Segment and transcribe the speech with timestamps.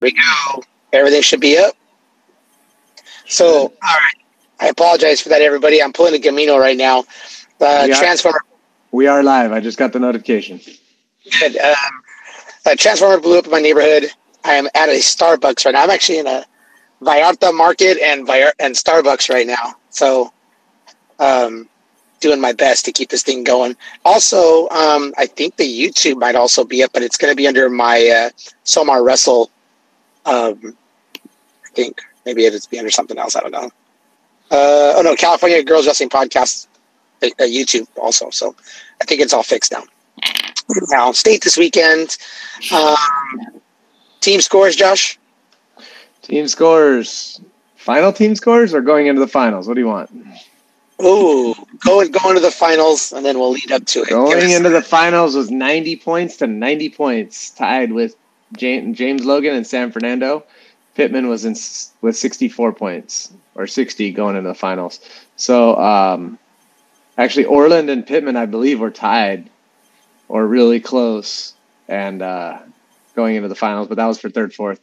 [0.00, 0.62] we go.
[0.92, 1.74] Everything should be up.
[3.26, 4.14] So, all right.
[4.60, 5.82] I apologize for that, everybody.
[5.82, 7.00] I'm pulling a Gamino right now.
[7.60, 8.40] Uh, We are- Transformer.
[8.90, 9.52] We are live.
[9.52, 10.60] I just got the notification.
[11.40, 11.58] Good.
[11.58, 11.76] Um,
[12.66, 14.10] a Transformer blew up in my neighborhood.
[14.44, 15.82] I am at a Starbucks right now.
[15.82, 16.46] I'm actually in a
[17.02, 18.28] Vallarta Market and
[18.58, 19.74] and Starbucks right now.
[19.90, 20.32] So,
[21.18, 21.68] um,
[22.20, 23.76] doing my best to keep this thing going.
[24.04, 27.46] Also, um, I think the YouTube might also be up, but it's going to be
[27.46, 28.30] under my uh,
[28.64, 29.50] Somar Wrestle.
[30.28, 30.76] Um,
[31.64, 33.34] I think maybe it'll be under something else.
[33.36, 33.70] I don't know.
[34.50, 36.66] Uh, oh no, California Girls Wrestling Podcast,
[37.22, 38.30] uh, uh, YouTube also.
[38.30, 38.54] So
[39.00, 39.84] I think it's all fixed now.
[40.90, 42.16] Now, state this weekend.
[42.72, 42.96] Um,
[44.20, 45.18] team scores, Josh.
[46.22, 47.40] Team scores.
[47.76, 49.66] Final team scores or going into the finals?
[49.66, 50.10] What do you want?
[51.02, 54.08] Ooh, go and go into the finals, and then we'll lead up to it.
[54.08, 58.16] Going into the finals was 90 points to 90 points, tied with
[58.56, 60.44] James, Logan and San Fernando.
[60.94, 61.54] Pitman was in
[62.00, 65.00] with 64 points or 60 going into the finals.
[65.36, 66.38] So um,
[67.16, 69.48] actually, Orland and Pitman, I believe, were tied
[70.28, 71.54] or really close
[71.88, 72.58] and uh,
[73.14, 74.80] going into the finals, but that was for third, fourth.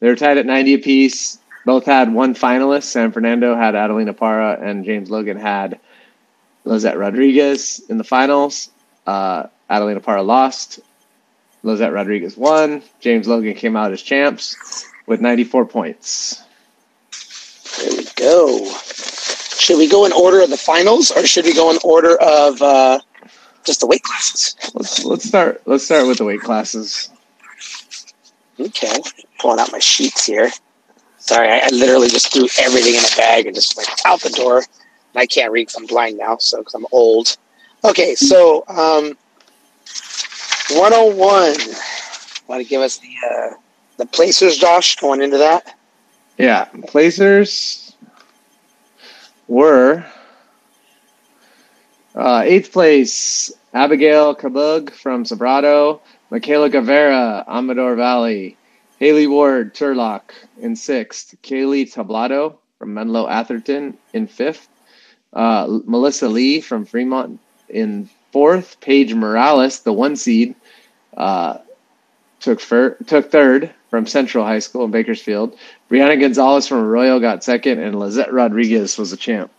[0.00, 1.38] They were tied at 90 apiece.
[1.66, 2.84] Both had one finalist.
[2.84, 5.78] San Fernando had Adelina Parra, and James Logan had
[6.64, 8.70] Lizette Rodriguez in the finals.
[9.06, 10.80] Uh, Adelina Parra lost.
[11.62, 12.82] Lizette Rodriguez won.
[13.00, 16.42] James Logan came out as champs with 94 points.
[17.78, 18.72] There we go.
[19.58, 22.62] Should we go in order of the finals, or should we go in order of
[22.62, 23.00] uh,
[23.64, 24.56] just the weight classes?
[24.74, 27.10] Let's let's start let's start with the weight classes.
[28.58, 28.96] Okay,
[29.38, 30.50] pulling out my sheets here.
[31.18, 34.30] Sorry, I, I literally just threw everything in a bag and just like out the
[34.30, 34.62] door.
[35.14, 37.36] I can't read because I'm blind now, so because I'm old.
[37.84, 39.16] Okay, so um,
[40.70, 41.54] 101.
[42.46, 43.54] Want to give us the uh,
[43.96, 44.96] the placers, Josh?
[44.96, 45.78] Going into that.
[46.36, 47.94] Yeah, placers
[49.48, 50.04] were
[52.14, 58.56] uh, eighth place Abigail Kabug from Sobrato, Michaela Guevara, Amador Valley,
[58.98, 64.68] Haley Ward, Turlock in sixth, Kaylee Tablado from Menlo Atherton in fifth,
[65.32, 70.54] uh, Melissa Lee from Fremont in fourth, Paige Morales, the one seed,
[71.18, 71.58] uh,
[72.40, 75.58] took fir- took third from Central High School in Bakersfield.
[75.90, 79.52] Brianna Gonzalez from Arroyo got second, and Lizette Rodriguez was the champ,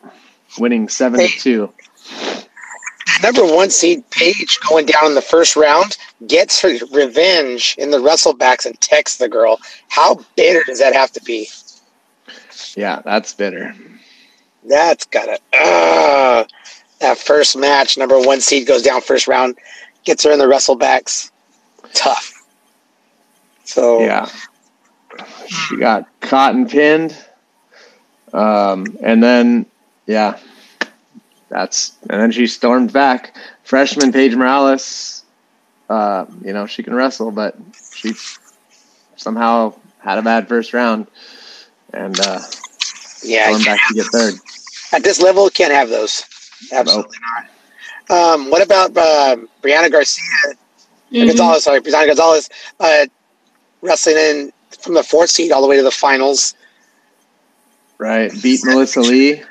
[0.58, 1.74] winning seven to two.
[3.22, 7.98] Number one seed Paige going down in the first round gets her revenge in the
[7.98, 9.60] wrestlebacks and texts the girl.
[9.90, 11.50] How bitter does that have to be?
[12.76, 13.76] Yeah, that's bitter.
[14.64, 16.46] That's gotta uh
[17.00, 19.58] that first match, number one seed goes down first round,
[20.06, 21.29] gets her in the wrestlebacks.
[21.94, 22.34] Tough.
[23.64, 24.30] So Yeah,
[25.48, 27.16] she got caught and pinned,
[28.34, 29.66] um, and then
[30.08, 30.40] yeah,
[31.50, 33.36] that's and then she stormed back.
[33.64, 35.24] Freshman Paige Morales,
[35.90, 37.56] uh, you know she can wrestle, but
[37.94, 38.14] she
[39.16, 41.08] somehow had a bad first round,
[41.94, 42.40] and uh,
[43.24, 44.34] yeah, stormed back to get third.
[44.94, 46.24] at this level can't have those.
[46.72, 47.50] Absolutely not.
[48.12, 50.56] Um, what about uh, Brianna Garcia
[51.12, 51.28] Mm-hmm.
[51.28, 51.64] Gonzalez?
[51.64, 52.50] Sorry, Brianna Gonzalez
[52.80, 53.06] uh,
[53.82, 56.54] wrestling in from the fourth seed all the way to the finals.
[57.98, 59.44] Right, beat Melissa Lee.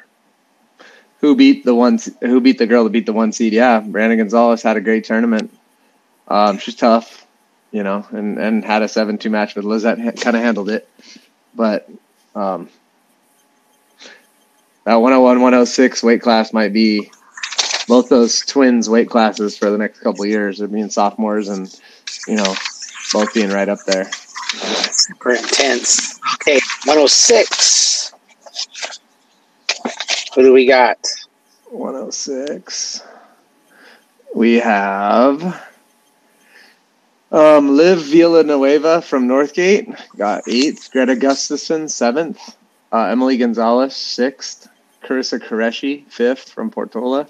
[1.21, 1.99] Who beat the one?
[2.21, 3.53] Who beat the girl that beat the one seed?
[3.53, 5.53] Yeah, Brandon Gonzalez had a great tournament.
[6.29, 7.27] Um, she's tough,
[7.73, 9.99] you know, and and had a seven-two match with Lizette.
[10.21, 10.89] Kind of handled it,
[11.55, 11.91] but
[12.35, 12.71] um,
[14.85, 17.11] that 101, 106 weight class might be
[17.89, 20.59] both those twins weight classes for the next couple of years.
[20.59, 21.75] They're being sophomores, and
[22.29, 22.55] you know,
[23.13, 24.09] both being right up there.
[24.93, 26.21] Super intense.
[26.35, 28.13] Okay, 106.
[30.35, 30.99] Who do we got?
[31.71, 33.03] 106.
[34.35, 35.63] We have
[37.33, 40.91] um, Liv Villanueva from Northgate, got eighth.
[40.93, 42.57] Greta Gustafson, seventh.
[42.93, 44.69] Uh, Emily Gonzalez, sixth.
[45.03, 47.29] Carissa Koreshi, fifth from Portola.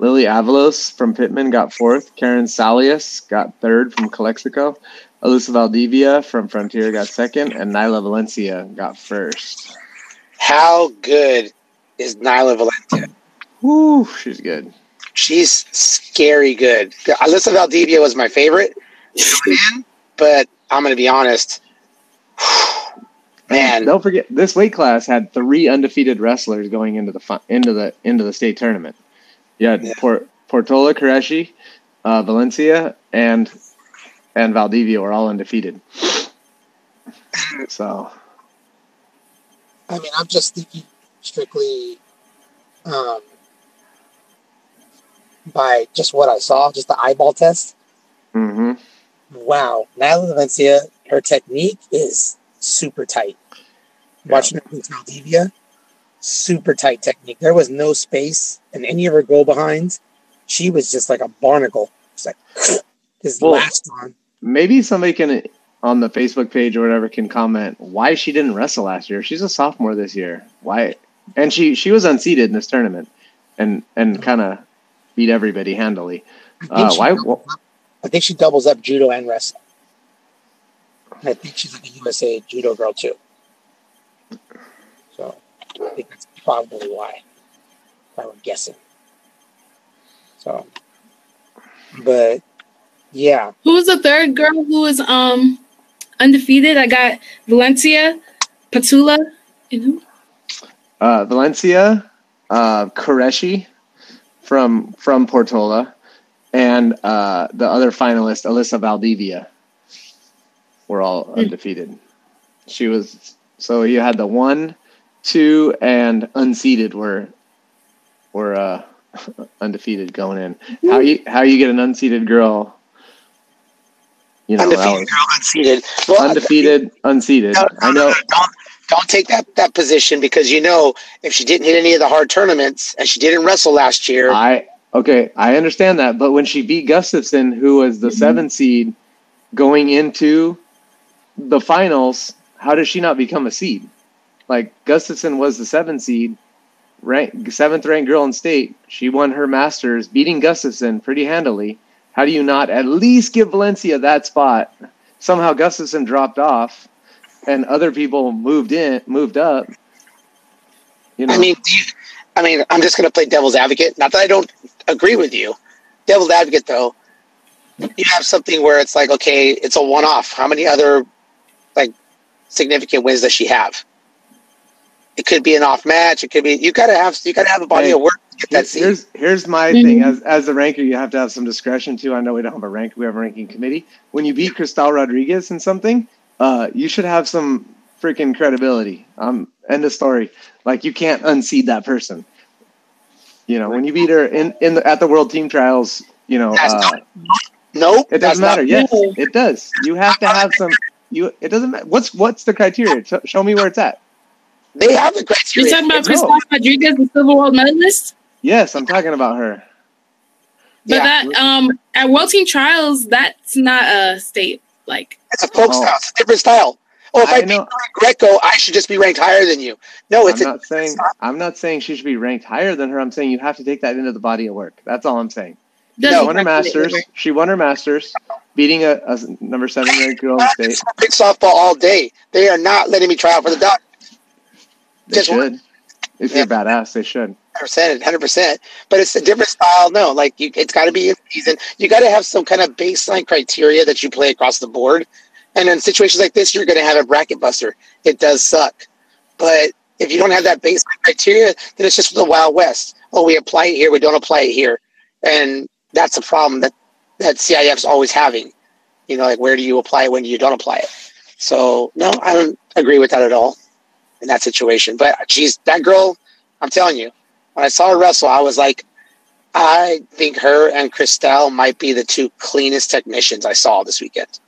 [0.00, 2.16] Lily Avalos from Pitman got fourth.
[2.16, 4.74] Karen Salias got third from Calexico.
[5.22, 7.52] Alyssa Valdivia from Frontier got second.
[7.52, 9.76] And Nyla Valencia got first.
[10.38, 11.52] How good
[11.98, 13.14] is Nyla Valencia?
[13.60, 14.72] Woo, she's good.
[15.12, 16.92] She's scary good.
[16.92, 18.72] Alyssa Valdivia was my favorite,
[20.16, 21.60] but I'm going to be honest.
[23.50, 27.92] Man, don't forget this weight class had three undefeated wrestlers going into the into the
[28.02, 28.96] into the state tournament.
[29.60, 29.76] Yeah.
[29.98, 31.52] Port, Portola, Koreshi,
[32.04, 33.48] uh, Valencia, and
[34.34, 35.80] and Valdivia were all undefeated.
[37.68, 38.10] So
[39.88, 40.84] I mean, I'm just thinking
[41.20, 41.98] strictly
[42.84, 43.20] um,
[45.52, 47.76] by just what I saw, just the eyeball test.
[48.32, 48.72] hmm
[49.32, 53.36] Wow, Natalie Valencia, her technique is super tight.
[54.24, 54.32] Yeah.
[54.32, 55.52] Watching her against Valdivia,
[56.20, 57.38] super tight technique.
[57.40, 60.00] There was no space in any of her goal behinds.
[60.46, 61.90] She was just like a barnacle.
[62.14, 62.36] It's like
[63.22, 64.14] just Well- latched on.
[64.42, 65.42] maybe somebody can
[65.82, 69.22] on the Facebook page or whatever can comment why she didn't wrestle last year.
[69.22, 70.44] She's a sophomore this year.
[70.60, 70.94] Why?
[71.36, 73.08] And she she was unseeded in this tournament,
[73.56, 74.58] and and kind of
[75.16, 76.24] beat everybody handily.
[76.70, 77.12] Uh, why?
[77.12, 77.46] up-
[78.04, 79.62] I think she doubles up judo and wrestling.
[81.22, 83.14] I think she's like a USA judo girl too.
[85.80, 87.22] So I think that's probably why.
[88.12, 88.74] If I were guessing.
[90.38, 90.66] So,
[92.04, 92.42] but
[93.12, 95.58] yeah, Who was the third girl who was um
[96.20, 96.76] undefeated?
[96.76, 97.18] I got
[97.48, 98.20] Valencia,
[98.70, 99.18] Patula,
[99.72, 100.02] and who?
[101.00, 102.10] Uh, Valencia,
[102.50, 103.66] uh, Koreshi
[104.42, 105.94] from from Portola,
[106.52, 109.48] and uh, the other finalist, Alyssa Valdivia,
[110.88, 111.40] were all Hmm.
[111.40, 111.98] undefeated.
[112.66, 114.74] She was so you had the one,
[115.22, 117.28] two, and unseeded were
[118.32, 118.82] were uh,
[119.60, 120.56] undefeated going in.
[120.90, 122.76] How you how you get an unseeded girl?
[124.46, 125.84] You know, undefeated was girl, unseated.
[126.08, 127.54] Well, undefeated, unseeded.
[127.54, 128.08] No, no, I know.
[128.08, 128.50] no, don't
[128.88, 132.08] don't take that that position because you know if she didn't hit any of the
[132.08, 136.44] hard tournaments and she didn't wrestle last year, I okay, I understand that, but when
[136.44, 138.12] she beat Gustafson, who was the Mhm.
[138.18, 138.92] seventh seed,
[139.54, 140.58] going into
[141.38, 143.88] the finals, how does she not become a seed?
[144.50, 146.36] Like Gustafson was the seventh seed,
[147.02, 148.74] rank seventh ranked girl in state.
[148.88, 151.78] She won her masters, beating Gustafson pretty handily.
[152.10, 154.74] How do you not at least give Valencia that spot?
[155.20, 156.88] Somehow Gustafson dropped off,
[157.46, 159.68] and other people moved in, moved up.
[161.16, 161.84] You know, I mean, do you,
[162.34, 163.98] I mean, I'm just going to play devil's advocate.
[163.98, 164.52] Not that I don't
[164.88, 165.54] agree with you.
[166.06, 166.96] Devil's advocate, though,
[167.78, 170.32] you have something where it's like, okay, it's a one-off.
[170.32, 171.06] How many other
[171.76, 171.92] like
[172.48, 173.84] significant wins does she have?
[175.16, 176.24] It could be an off match.
[176.24, 178.00] It could be you got to have you got to have a body Hey, of
[178.00, 178.82] work to get that seed.
[178.82, 179.82] Here's here's my Mhm.
[179.82, 182.14] thing as as a ranker, you have to have some discretion too.
[182.14, 183.86] I know we don't have a rank; we have a ranking committee.
[184.12, 186.06] When you beat Cristal Rodriguez in something,
[186.38, 187.66] uh, you should have some
[188.02, 189.06] freaking credibility.
[189.18, 190.30] Um, end of story.
[190.64, 192.24] Like you can't unseed that person.
[193.46, 196.38] You know, when you beat her in in the, at the World Team Trials, you
[196.38, 197.02] know, That's uh, not-
[197.74, 198.62] Nope, it doesn't matter.
[198.64, 199.12] Yes, No.
[199.16, 199.70] it does.
[199.84, 200.70] You have to have some.
[201.10, 201.86] You it doesn't matter.
[201.86, 203.04] What's what's the criteria?
[203.04, 204.00] Show- show me where it's at.
[204.74, 205.24] They have the
[205.54, 206.02] You're talking about No.
[206.02, 208.14] Cristal Rodriguez, the silver world medalist?
[208.42, 209.62] Yes, I'm talking about her.
[210.86, 215.48] But yeah, that um at World Team Trials, that's not a state like it's a
[215.48, 215.82] folk Oh.
[215.82, 215.94] style.
[215.96, 216.78] It's a different style.
[217.12, 217.60] Oh, if I, I beat.
[217.94, 219.76] Greco, I should just be ranked higher than you.
[220.10, 222.88] No, it's I'm a not saying I'm not saying she should be ranked higher than
[222.90, 223.00] her.
[223.00, 224.80] I'm saying you have to take that into the body of work.
[224.84, 225.56] That's all I'm saying.
[225.96, 226.94] She doesn't won her masters.
[227.12, 228.14] She won her masters,
[228.54, 230.80] beating a, a number seven ranked girl in the state.
[230.98, 232.12] big softball all day.
[232.32, 233.78] They are not letting me try out for the dog.
[235.10, 235.60] They Just should.
[236.18, 237.34] If you're badass, they should.
[237.54, 238.60] percent, hundred percent.
[238.90, 239.90] But it's a different style.
[239.90, 241.56] No, like you, it's got to be in season.
[241.78, 245.06] You got to have some kind of baseline criteria that you play across the board.
[245.56, 247.74] And in situations like this, you're going to have a bracket buster.
[248.04, 248.86] It does suck,
[249.38, 252.96] but if you don't have that baseline criteria, then it's just the Wild West.
[253.12, 254.78] Oh, we apply it here, we don't apply it here,
[255.22, 256.72] and that's a problem that
[257.18, 258.52] that CIF's always having.
[259.08, 260.88] You know, like where do you apply it when you don't apply it?
[261.38, 263.56] So no, I don't agree with that at all
[264.20, 264.96] in that situation.
[264.96, 266.16] But she's that girl.
[266.60, 267.10] I'm telling you,
[267.54, 268.84] when I saw her wrestle, I was like,
[269.54, 274.38] I think her and Cristal might be the two cleanest technicians I saw this weekend,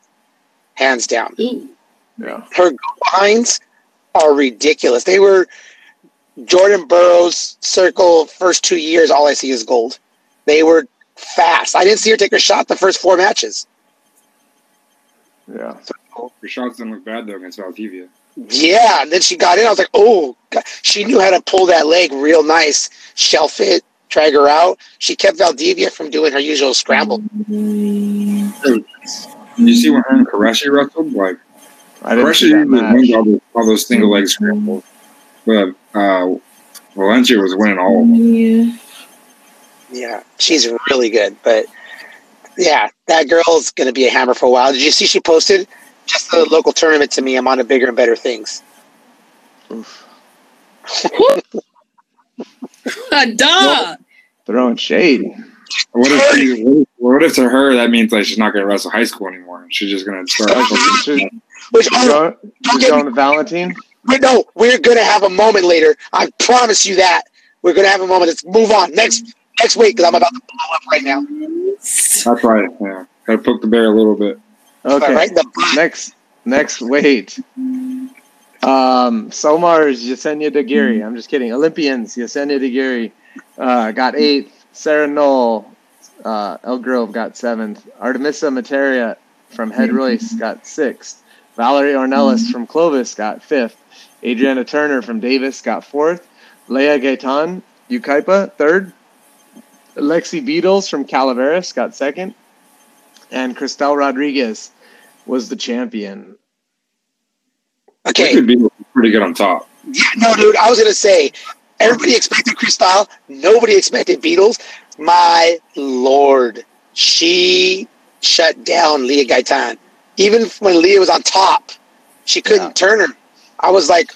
[0.74, 1.34] hands down.
[1.40, 1.68] Ooh.
[2.18, 2.44] Yeah.
[2.54, 2.72] Her
[3.12, 3.60] lines
[4.14, 5.04] are ridiculous.
[5.04, 5.48] They were
[6.44, 9.10] Jordan Burroughs circle first two years.
[9.10, 9.98] All I see is gold.
[10.44, 10.86] They were
[11.16, 11.74] fast.
[11.74, 13.66] I didn't see her take a shot the first four matches.
[15.52, 15.76] Yeah.
[16.16, 18.08] Her shots didn't look bad though against Valdivia.
[18.36, 19.66] Yeah, and then she got in.
[19.66, 20.64] I was like, oh, God.
[20.82, 24.78] she knew how to pull that leg real nice, shelf it, drag her out.
[24.98, 27.18] She kept Valdivia from doing her usual scramble.
[27.48, 28.84] Did
[29.58, 31.12] you see when her and Koreshi wrestled?
[31.12, 31.38] Like
[32.02, 33.12] I didn't Koreshi see that usually match.
[33.14, 34.84] all those, all those single leg scrambles,
[35.44, 36.34] but uh,
[36.94, 38.14] Valencia was winning all of them.
[38.16, 38.76] Yeah.
[39.92, 41.36] Yeah, she's really good.
[41.42, 41.66] But
[42.56, 44.72] yeah, that girl's going to be a hammer for a while.
[44.72, 45.68] Did you see she posted
[46.12, 47.36] just the local tournament to me?
[47.36, 48.62] I'm on to bigger and better things.
[49.70, 50.06] Oof.
[53.12, 53.98] A.
[54.46, 55.24] Throwing shade.
[55.92, 58.62] What if, she, what if what if to her that means like she's not going
[58.62, 59.66] to wrestle high school anymore?
[59.70, 60.66] She's just going to start.
[61.04, 61.22] She's,
[61.70, 63.74] Which You oh, going, don't get going me, to Valentine?
[64.04, 65.94] we no, we're gonna have a moment later.
[66.12, 67.24] I promise you that.
[67.62, 68.28] We're gonna have a moment.
[68.28, 71.22] Let's move on next next week because I'm about to blow up right now.
[71.76, 72.68] That's right.
[72.80, 74.40] Yeah, gotta poke the bear a little bit.
[74.84, 75.14] Okay.
[75.14, 75.30] Right.
[75.74, 77.38] Next, next weight.
[78.62, 81.04] Um, Somar's Yesenia Dagiri.
[81.04, 81.52] I'm just kidding.
[81.52, 83.12] Olympians Yesenia Dagiri
[83.58, 84.66] uh, got eighth.
[84.72, 85.70] Sarah Knoll,
[86.24, 87.86] uh, Elk Grove got seventh.
[88.00, 89.16] Artemisa Materia
[89.50, 91.22] from Head Royce got sixth.
[91.56, 93.76] Valerie Ornelas from Clovis got fifth.
[94.24, 96.26] Adriana Turner from Davis got fourth.
[96.68, 98.92] Leah Gaitan, Yucaipa, third.
[99.96, 102.34] Lexi Beatles from Calaveras got second.
[103.32, 104.70] And Cristal Rodriguez
[105.26, 106.36] was the champion.
[108.06, 108.34] Okay.
[108.36, 109.68] Wicked Beatles is pretty good on top.
[109.90, 110.56] Yeah, no, dude.
[110.56, 111.32] I was gonna say
[111.80, 113.08] everybody expected Cristal.
[113.28, 114.60] Nobody expected Beatles.
[114.98, 117.88] My lord, she
[118.20, 119.78] shut down Leah Gaitan.
[120.18, 121.72] Even when Leah was on top,
[122.26, 122.72] she couldn't Yeah.
[122.72, 123.16] turn her.
[123.60, 124.12] I was like,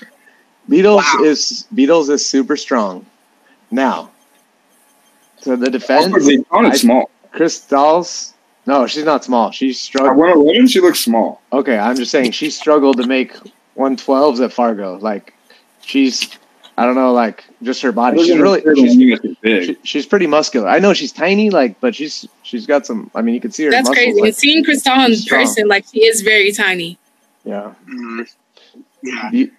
[0.68, 1.24] Beatles Wow.
[1.24, 3.06] is Beatles is super strong.
[3.70, 4.10] Now,
[5.42, 6.18] to the defense, Also,
[8.66, 8.82] they I- sounded small.
[8.82, 9.50] Cristal's no, she's not small.
[9.52, 11.40] She At 111, she looks small.
[11.52, 13.34] Okay, I'm just saying she struggled to make
[13.76, 14.98] 112s at Fargo.
[14.98, 15.34] Like
[15.82, 16.28] she's,
[16.76, 18.22] I don't know, like just her body.
[18.24, 19.64] She's really, she's, she's big.
[19.64, 20.68] she, she's pretty muscular.
[20.68, 23.10] I know she's tiny, like, but she's she's got some.
[23.14, 23.70] I mean, you can see her.
[23.70, 24.20] That's muscles, crazy.
[24.20, 25.42] like- and seeing Cristal in she's strong.
[25.44, 26.98] person, like she is very tiny.
[27.44, 28.26] yeah, mm,
[29.02, 29.30] yeah.
[29.32, 29.50] You-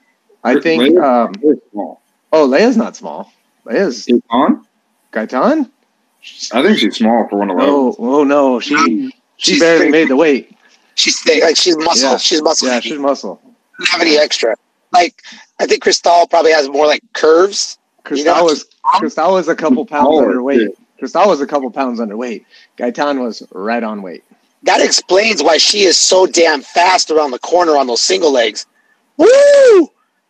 [0.43, 0.83] I think.
[0.83, 2.01] Leia- Um, Very small.
[2.31, 3.31] oh, Leia's not small.
[3.65, 4.65] Leia's Is on?
[5.11, 5.69] Gaitan.
[6.53, 7.73] I think she's small for 111.
[7.73, 9.91] Oh, oh no, she she barely big.
[9.91, 10.55] made the weight.
[10.95, 12.11] She's thick, like she's muscle.
[12.11, 12.17] Yeah.
[12.17, 12.67] She's muscle.
[12.67, 12.89] Yeah, heavy.
[12.89, 13.41] she's muscle.
[13.79, 14.55] doesn't have any extra.
[14.91, 15.21] Like
[15.59, 17.77] I think Cristal probably has more like curves.
[18.03, 18.65] Cristal know, was
[18.99, 20.57] Cristal was a couple pounds Smaller, underweight.
[20.57, 20.77] too.
[20.99, 22.45] Cristal was a couple pounds underweight.
[22.77, 24.23] Gaitan was right on weight.
[24.63, 28.65] That explains why she is so damn fast around the corner on those single legs.
[29.17, 29.27] Woo!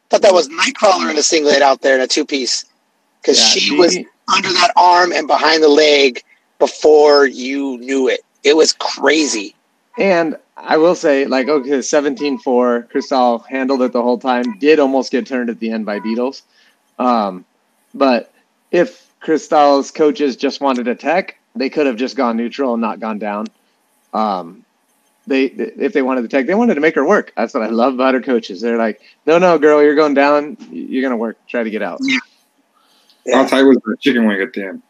[0.10, 2.66] Thought that was Nightcrawler in a singlet out there in a two piece.
[3.22, 3.98] Because Yeah, she was
[4.34, 6.24] under that arm and behind the leg
[6.60, 8.22] before you knew it.
[8.44, 9.56] It was crazy.
[9.98, 14.58] And I will say, like, okay, 17-4, Cristal handled it the whole time.
[14.60, 16.44] Did almost get turned at the end by Beatles.
[17.00, 17.46] Um,
[17.94, 18.32] but
[18.72, 23.00] if Cristal's coaches just wanted a tech, they could have just gone neutral and not
[23.00, 23.48] gone down.
[24.14, 24.64] Um,
[25.26, 27.34] they if they wanted to tech, they wanted to make her work.
[27.36, 28.62] That's what I love about her coaches.
[28.62, 30.58] They're like, no, no, girl, you're going down.
[30.72, 31.38] You're gonna work.
[31.48, 32.00] Try to get out.
[32.00, 32.20] How
[33.28, 33.46] Yeah.
[33.48, 34.82] tight was the chicken wing at the end?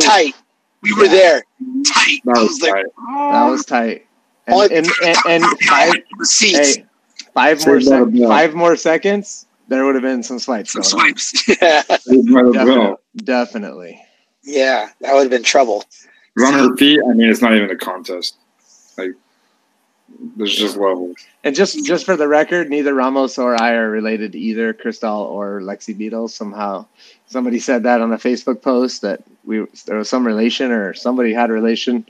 [0.00, 0.34] Tight.
[0.82, 1.10] We were Yeah.
[1.10, 1.44] there.
[1.86, 2.20] Tight.
[2.24, 2.84] That I was was like, tight.
[3.32, 4.06] That was tight.
[4.46, 6.76] And oh, Only- and, and, and five, seats.
[6.76, 6.86] hey,
[7.34, 11.48] five more sec- five more seconds, there would have been some swipes Some swipes.
[11.60, 11.82] yeah.
[11.82, 14.02] Saved by the Definitely, definitely.
[14.44, 15.84] yeah, that would have been trouble.
[16.38, 18.36] On her feet, I mean, it's not even a contest.
[18.96, 19.12] Like,
[20.36, 21.16] there's just levels.
[21.42, 25.22] And just just for the record, neither Ramos or I are related to either Cristal
[25.22, 26.30] or Lexi Beatles.
[26.30, 26.86] Somehow,
[27.26, 31.32] somebody said that on a Facebook post that we there was some relation or somebody
[31.32, 32.06] had a relation.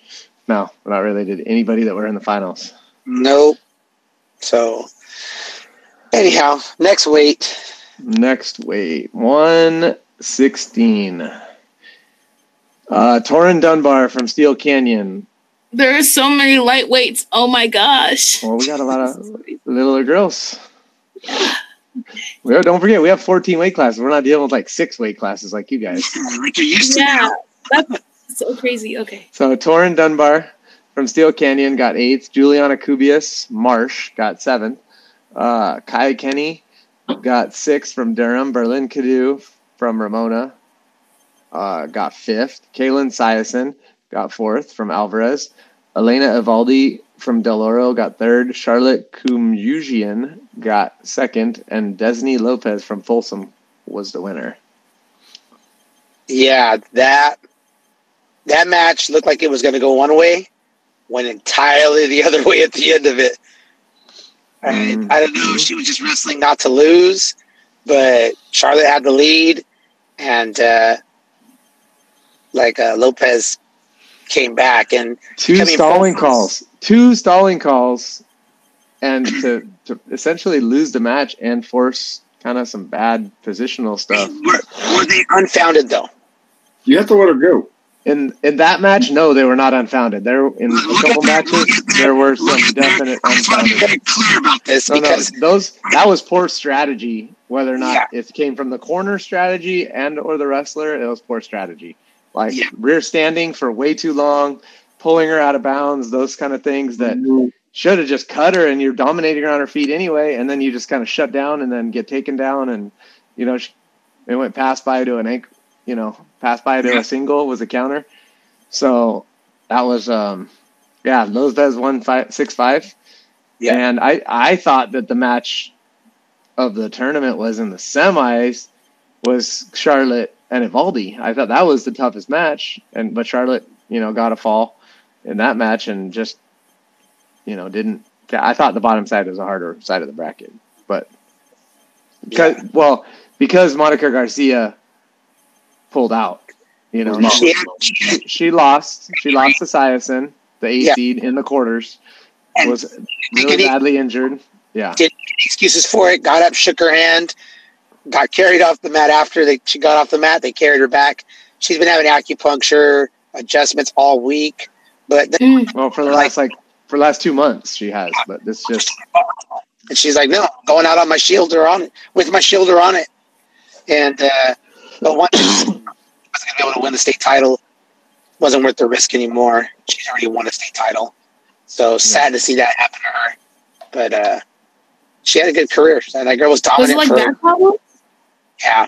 [0.49, 2.73] No, we're not related to anybody that were in the finals.
[3.05, 3.59] Nope.
[4.41, 4.87] So,
[6.13, 7.59] anyhow, next weight.
[7.99, 11.23] Next weight, one sixteen.
[12.89, 15.27] Uh, Torin Dunbar from Steele Canyon.
[15.73, 17.27] There are so many lightweights.
[17.33, 18.43] Oh my gosh.
[18.43, 19.17] Well, we got a lot of
[19.65, 20.59] littler girls.
[21.15, 21.29] We
[22.51, 24.01] have, don't forget, we have 14 weight classes.
[24.01, 26.05] We're not dealing with like six weight classes like you guys.
[26.41, 27.31] Like you're used to Yeah,
[27.71, 28.99] that's so crazy.
[28.99, 29.27] Okay.
[29.33, 30.51] So Torin Dunbar
[30.95, 32.33] from Steele Canyon got eighth.
[32.33, 34.79] Juliana Kubius Marsh got seventh.
[35.35, 36.63] Uh, Kai Kenny
[37.23, 38.53] got sixth from Durham.
[38.53, 39.41] Berlin Cadu
[39.77, 40.53] from Ramona
[41.53, 42.67] uh, got fifth.
[42.75, 43.75] Kaylin Siason
[44.11, 45.51] got fourth from Alvarez.
[45.95, 48.55] Elena Evaldi from Del Oro got third.
[48.55, 51.65] Charlotte Kumjugian got second.
[51.69, 53.53] And Desney Lopez from Folsom
[53.87, 54.57] was the winner.
[56.29, 57.37] Yeah, that
[58.47, 60.49] that match looked like it was going to go one way,
[61.09, 63.39] went entirely the other way at the end of it.
[64.63, 65.13] I, Mm.
[65.13, 65.57] I don't know.
[65.59, 67.35] She was just wrestling not to lose,
[67.85, 69.65] but Charlotte had the lead,
[70.19, 70.97] and uh,
[72.53, 73.59] like uh, Lopez
[74.29, 78.23] came back and two I stalling calls two stalling calls
[79.03, 84.31] and to, to essentially lose the match and force kind of some bad positional stuff
[84.45, 86.09] were, were they unfounded though?
[86.85, 87.69] You have to let her go.
[88.05, 91.23] in in that match no they were not unfounded there in a Look at couple
[91.23, 92.75] that, matches that, there were some at that.
[92.75, 95.79] definite I just want to be unfounded very clear about this no, no, because those
[95.93, 98.21] that was poor strategy whether or not Yeah.
[98.21, 101.97] it came from the corner strategy and or the wrestler it was poor strategy
[102.35, 102.67] like Yeah.
[102.79, 104.61] rear standing for way too long
[104.99, 107.17] pulling her out of bounds those kind of things that
[107.77, 110.35] should have just cut her and you're dominating her on her feet anyway.
[110.37, 112.71] And then you just kind of shut down and then get taken down.
[112.71, 112.91] And,
[113.37, 113.71] you know, she,
[114.27, 115.53] it went pass by to an ankle,
[115.85, 118.07] you know, pass by to a single was a counter.
[118.71, 119.27] So
[119.69, 120.49] that was, um,
[121.05, 122.95] yeah, Lopez won five, six, five.
[123.59, 123.75] Yeah.
[123.75, 125.71] And I, I thought that the match
[126.57, 128.69] of the tournament was in the semis
[129.23, 131.19] was Charlotte and Evaldi.
[131.21, 132.81] I thought that was the toughest match.
[132.95, 134.81] And, but Charlotte, you know, got a fall
[135.27, 136.39] in that match and just
[137.47, 138.05] you know, didn't.
[138.33, 140.53] I thought the bottom side was a harder side of the bracket,
[140.89, 141.09] but
[142.29, 142.65] because Yeah.
[142.73, 143.05] well,
[143.39, 144.77] because Monica Garcia
[145.91, 146.43] pulled out,
[146.93, 149.11] you know, She she, she lost.
[149.17, 150.95] She lost to Siasen, the eight Yeah.
[150.95, 151.99] seed in the quarters,
[152.57, 152.99] And was
[153.33, 154.41] really badly injured.
[154.75, 154.95] Yeah,
[155.45, 156.23] excuses for it.
[156.23, 157.35] Got up, shook her hand,
[158.11, 160.43] got carried off the mat after they she got off the mat.
[160.43, 161.25] They carried her back.
[161.59, 164.69] She's been having acupuncture adjustments all week,
[165.09, 165.75] but then, Mm.
[165.75, 166.51] well, for the last like
[166.89, 168.93] for the last two months she has, but this just
[169.89, 172.95] and she's like, "No, going out on my shielder on it with my shielder on
[172.97, 173.09] it."
[173.89, 174.55] And uh,
[175.01, 177.61] but once she wasn't gonna be able to win the state title,
[178.41, 179.69] wasn't worth the risk anymore.
[179.89, 181.15] She's already won a state title,
[181.67, 183.37] so sad to see that happen to her.
[183.93, 184.41] But uh,
[185.23, 186.03] she had a good career.
[186.15, 187.79] And that girl was Was dominant it like for back problems?
[188.61, 188.87] yeah.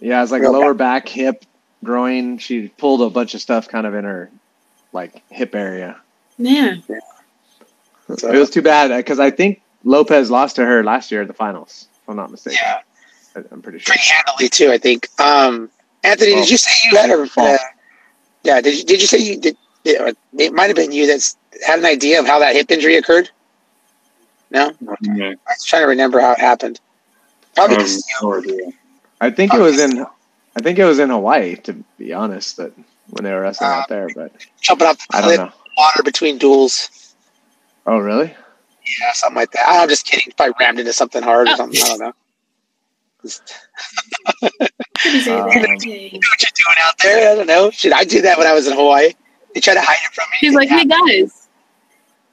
[0.00, 1.44] yeah, it's like Real lower back, hip,
[1.84, 2.38] groin.
[2.38, 4.30] She pulled a bunch of stuff kind of in her
[4.94, 5.96] like hip area.
[6.38, 6.82] Man.
[8.16, 11.28] So- It was too bad because I think Lopez lost to her last year at
[11.28, 11.88] the finals.
[12.02, 12.58] If I'm not mistaken.
[12.62, 12.80] Yeah.
[13.36, 13.92] I- I'm pretty sure.
[13.94, 14.70] pretty handily too.
[14.70, 15.08] I think.
[15.20, 15.70] Um,
[16.02, 17.28] Anthony, Well, did you say you had a?
[17.36, 17.56] Uh,
[18.42, 18.60] yeah.
[18.60, 19.56] Did you, did you say you did?
[19.84, 21.36] It, it might have been you that's
[21.66, 23.30] had an idea of how that hip injury occurred.
[24.50, 24.72] No,
[25.02, 25.30] Yeah.
[25.30, 26.78] I was trying to remember how it happened.
[27.56, 28.70] Probably Um, 'cause you- no idea.
[29.20, 30.06] I think it was in.
[30.56, 32.58] I think it was in Hawaii, to be honest.
[32.58, 32.72] That
[33.10, 35.52] when they were wrestling out there, but jumping off the I don't cliff, know.
[35.76, 37.14] water between duels.
[37.86, 38.26] Oh, really?
[39.00, 39.64] Yeah, something like that.
[39.66, 40.32] I'm just kidding.
[40.36, 41.80] Probably rammed into something hard or something.
[41.82, 42.12] I don't know.
[43.22, 43.54] Just,
[44.40, 45.78] Couldn't say Um, that.
[45.80, 45.80] Dang.
[45.80, 47.32] what you doing out there?
[47.32, 47.70] I don't know.
[47.70, 49.12] Should I do that when I was in Hawaii?
[49.54, 50.36] They tried to hide it from me.
[50.40, 51.48] He's like, hey guys.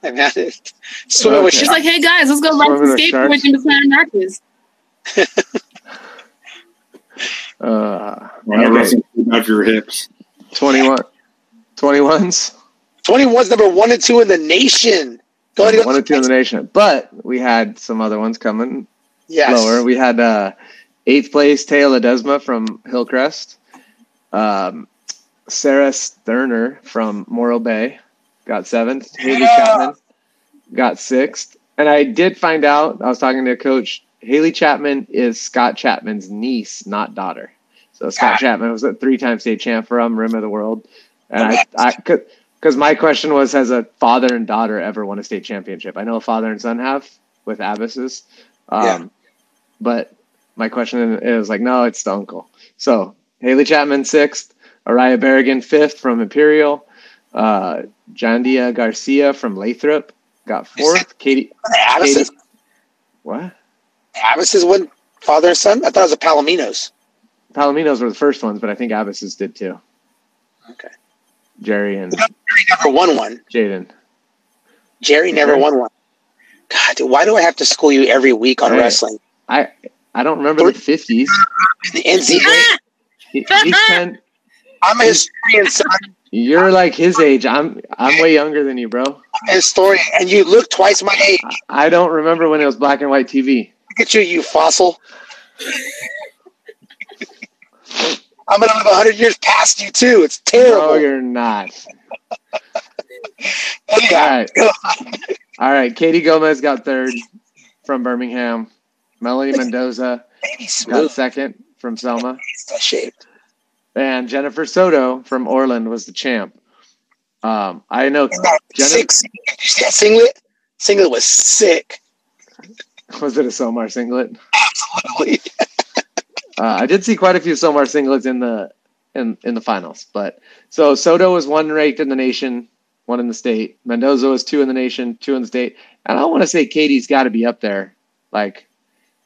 [0.04, 0.52] I mean,
[1.08, 1.60] swimming with Okay.
[1.60, 3.45] He's like, hey guys, let's go Swim ride with some the skateboard sharks.
[3.45, 4.41] in between Marcus.
[7.60, 8.72] Uh, When I okay.
[8.74, 10.10] wrestle out your hips.
[10.56, 10.98] 21,
[11.76, 12.56] 21s,
[13.08, 15.22] 21's number one and two in the nation.
[15.56, 16.70] Go ahead and one or two in the nation.
[16.72, 18.88] But we had some other ones coming
[19.28, 19.58] Yes.
[19.58, 19.84] lower.
[19.84, 20.52] We had uh,
[21.08, 23.58] eighth place Taya Ledesma from Hillcrest.
[24.34, 24.88] Um,
[25.48, 28.00] Sarah Sterner from Morro Bay
[28.46, 29.16] got seventh.
[29.18, 29.58] Haley Yeah.
[29.58, 29.96] Chapman
[30.74, 31.56] got sixth.
[31.78, 35.76] And I did find out, I was talking to a coach, Haley Chapman is Scott
[35.78, 37.52] Chapman's niece, not daughter.
[38.10, 38.40] Scott.
[38.40, 40.88] Chapman was a three time state champ from Rim of the World.
[41.30, 42.26] And I, I could,
[42.60, 45.98] because my question was, has a father and daughter ever won a state championship?
[45.98, 47.10] I know a father and son have
[47.46, 48.24] with Abysses.
[48.70, 49.06] Um, Yeah.
[49.80, 50.16] But
[50.56, 52.50] my question is like, no, it's the uncle.
[52.78, 54.54] So Haley Chapman sixth,
[54.86, 56.86] Araya Berrigan fifth from Imperial,
[57.34, 57.84] uh,
[58.14, 60.12] Jandia Garcia from Lathrop
[60.48, 61.18] got fourth.
[61.18, 62.38] Katie, Abbas Katie
[63.24, 63.56] what?
[64.34, 64.90] Abbas is one
[65.22, 65.86] father and son?
[65.86, 66.92] I thought it was a Palominos.
[67.54, 69.80] Palominos were the first ones, but I think Abysses did too.
[70.72, 70.90] Okay.
[71.62, 73.42] Jerry and Jerry never won one.
[73.54, 73.90] Jaden.
[75.02, 75.62] Jerry never Okay.
[75.62, 75.90] won one.
[76.70, 78.80] God, why do I have to school you every week on Right.
[78.80, 79.18] wrestling?
[79.50, 79.70] I
[80.14, 81.30] I don't remember the fifties.
[81.94, 82.64] The NCAA,
[83.32, 84.20] He, he's ten.
[84.82, 85.88] I'm a historian, son.
[86.32, 87.46] You're like his age.
[87.46, 89.04] I'm I'm way younger than you, bro.
[89.04, 91.42] I'm a historian, and you look twice my age.
[91.70, 93.72] I don't remember when it was black and white TV.
[93.90, 95.00] Look at you, you fossil.
[98.52, 100.22] I'm gonna live hundred years past you too.
[100.24, 100.88] It's terrible.
[100.88, 101.70] No, you're not.
[103.88, 104.52] Anyhow, All right.
[105.60, 105.96] All right.
[105.96, 107.12] Katie Gomez got third
[107.86, 108.68] from Birmingham.
[109.20, 110.26] Melanie Mendoza
[110.88, 112.38] got second from Selma.
[113.96, 116.58] And Jennifer Soto from Orland was the champ.
[117.44, 119.22] Um, I know And that Jenna- six.
[119.22, 120.42] Did you see that singlet?
[120.78, 122.00] Singlet was sick.
[123.22, 124.36] was it a Somar singlet?
[124.54, 125.40] Absolutely.
[126.62, 128.71] Uh, I did see quite a few Somar singlets in the
[129.15, 130.06] in in the finals.
[130.13, 132.67] But so Soto was one ranked in the nation,
[133.08, 133.80] one in the state.
[133.84, 135.76] Mendoza was two in the nation, two in the state.
[136.06, 137.95] And I want to say Katie's got to be up there,
[138.32, 138.67] like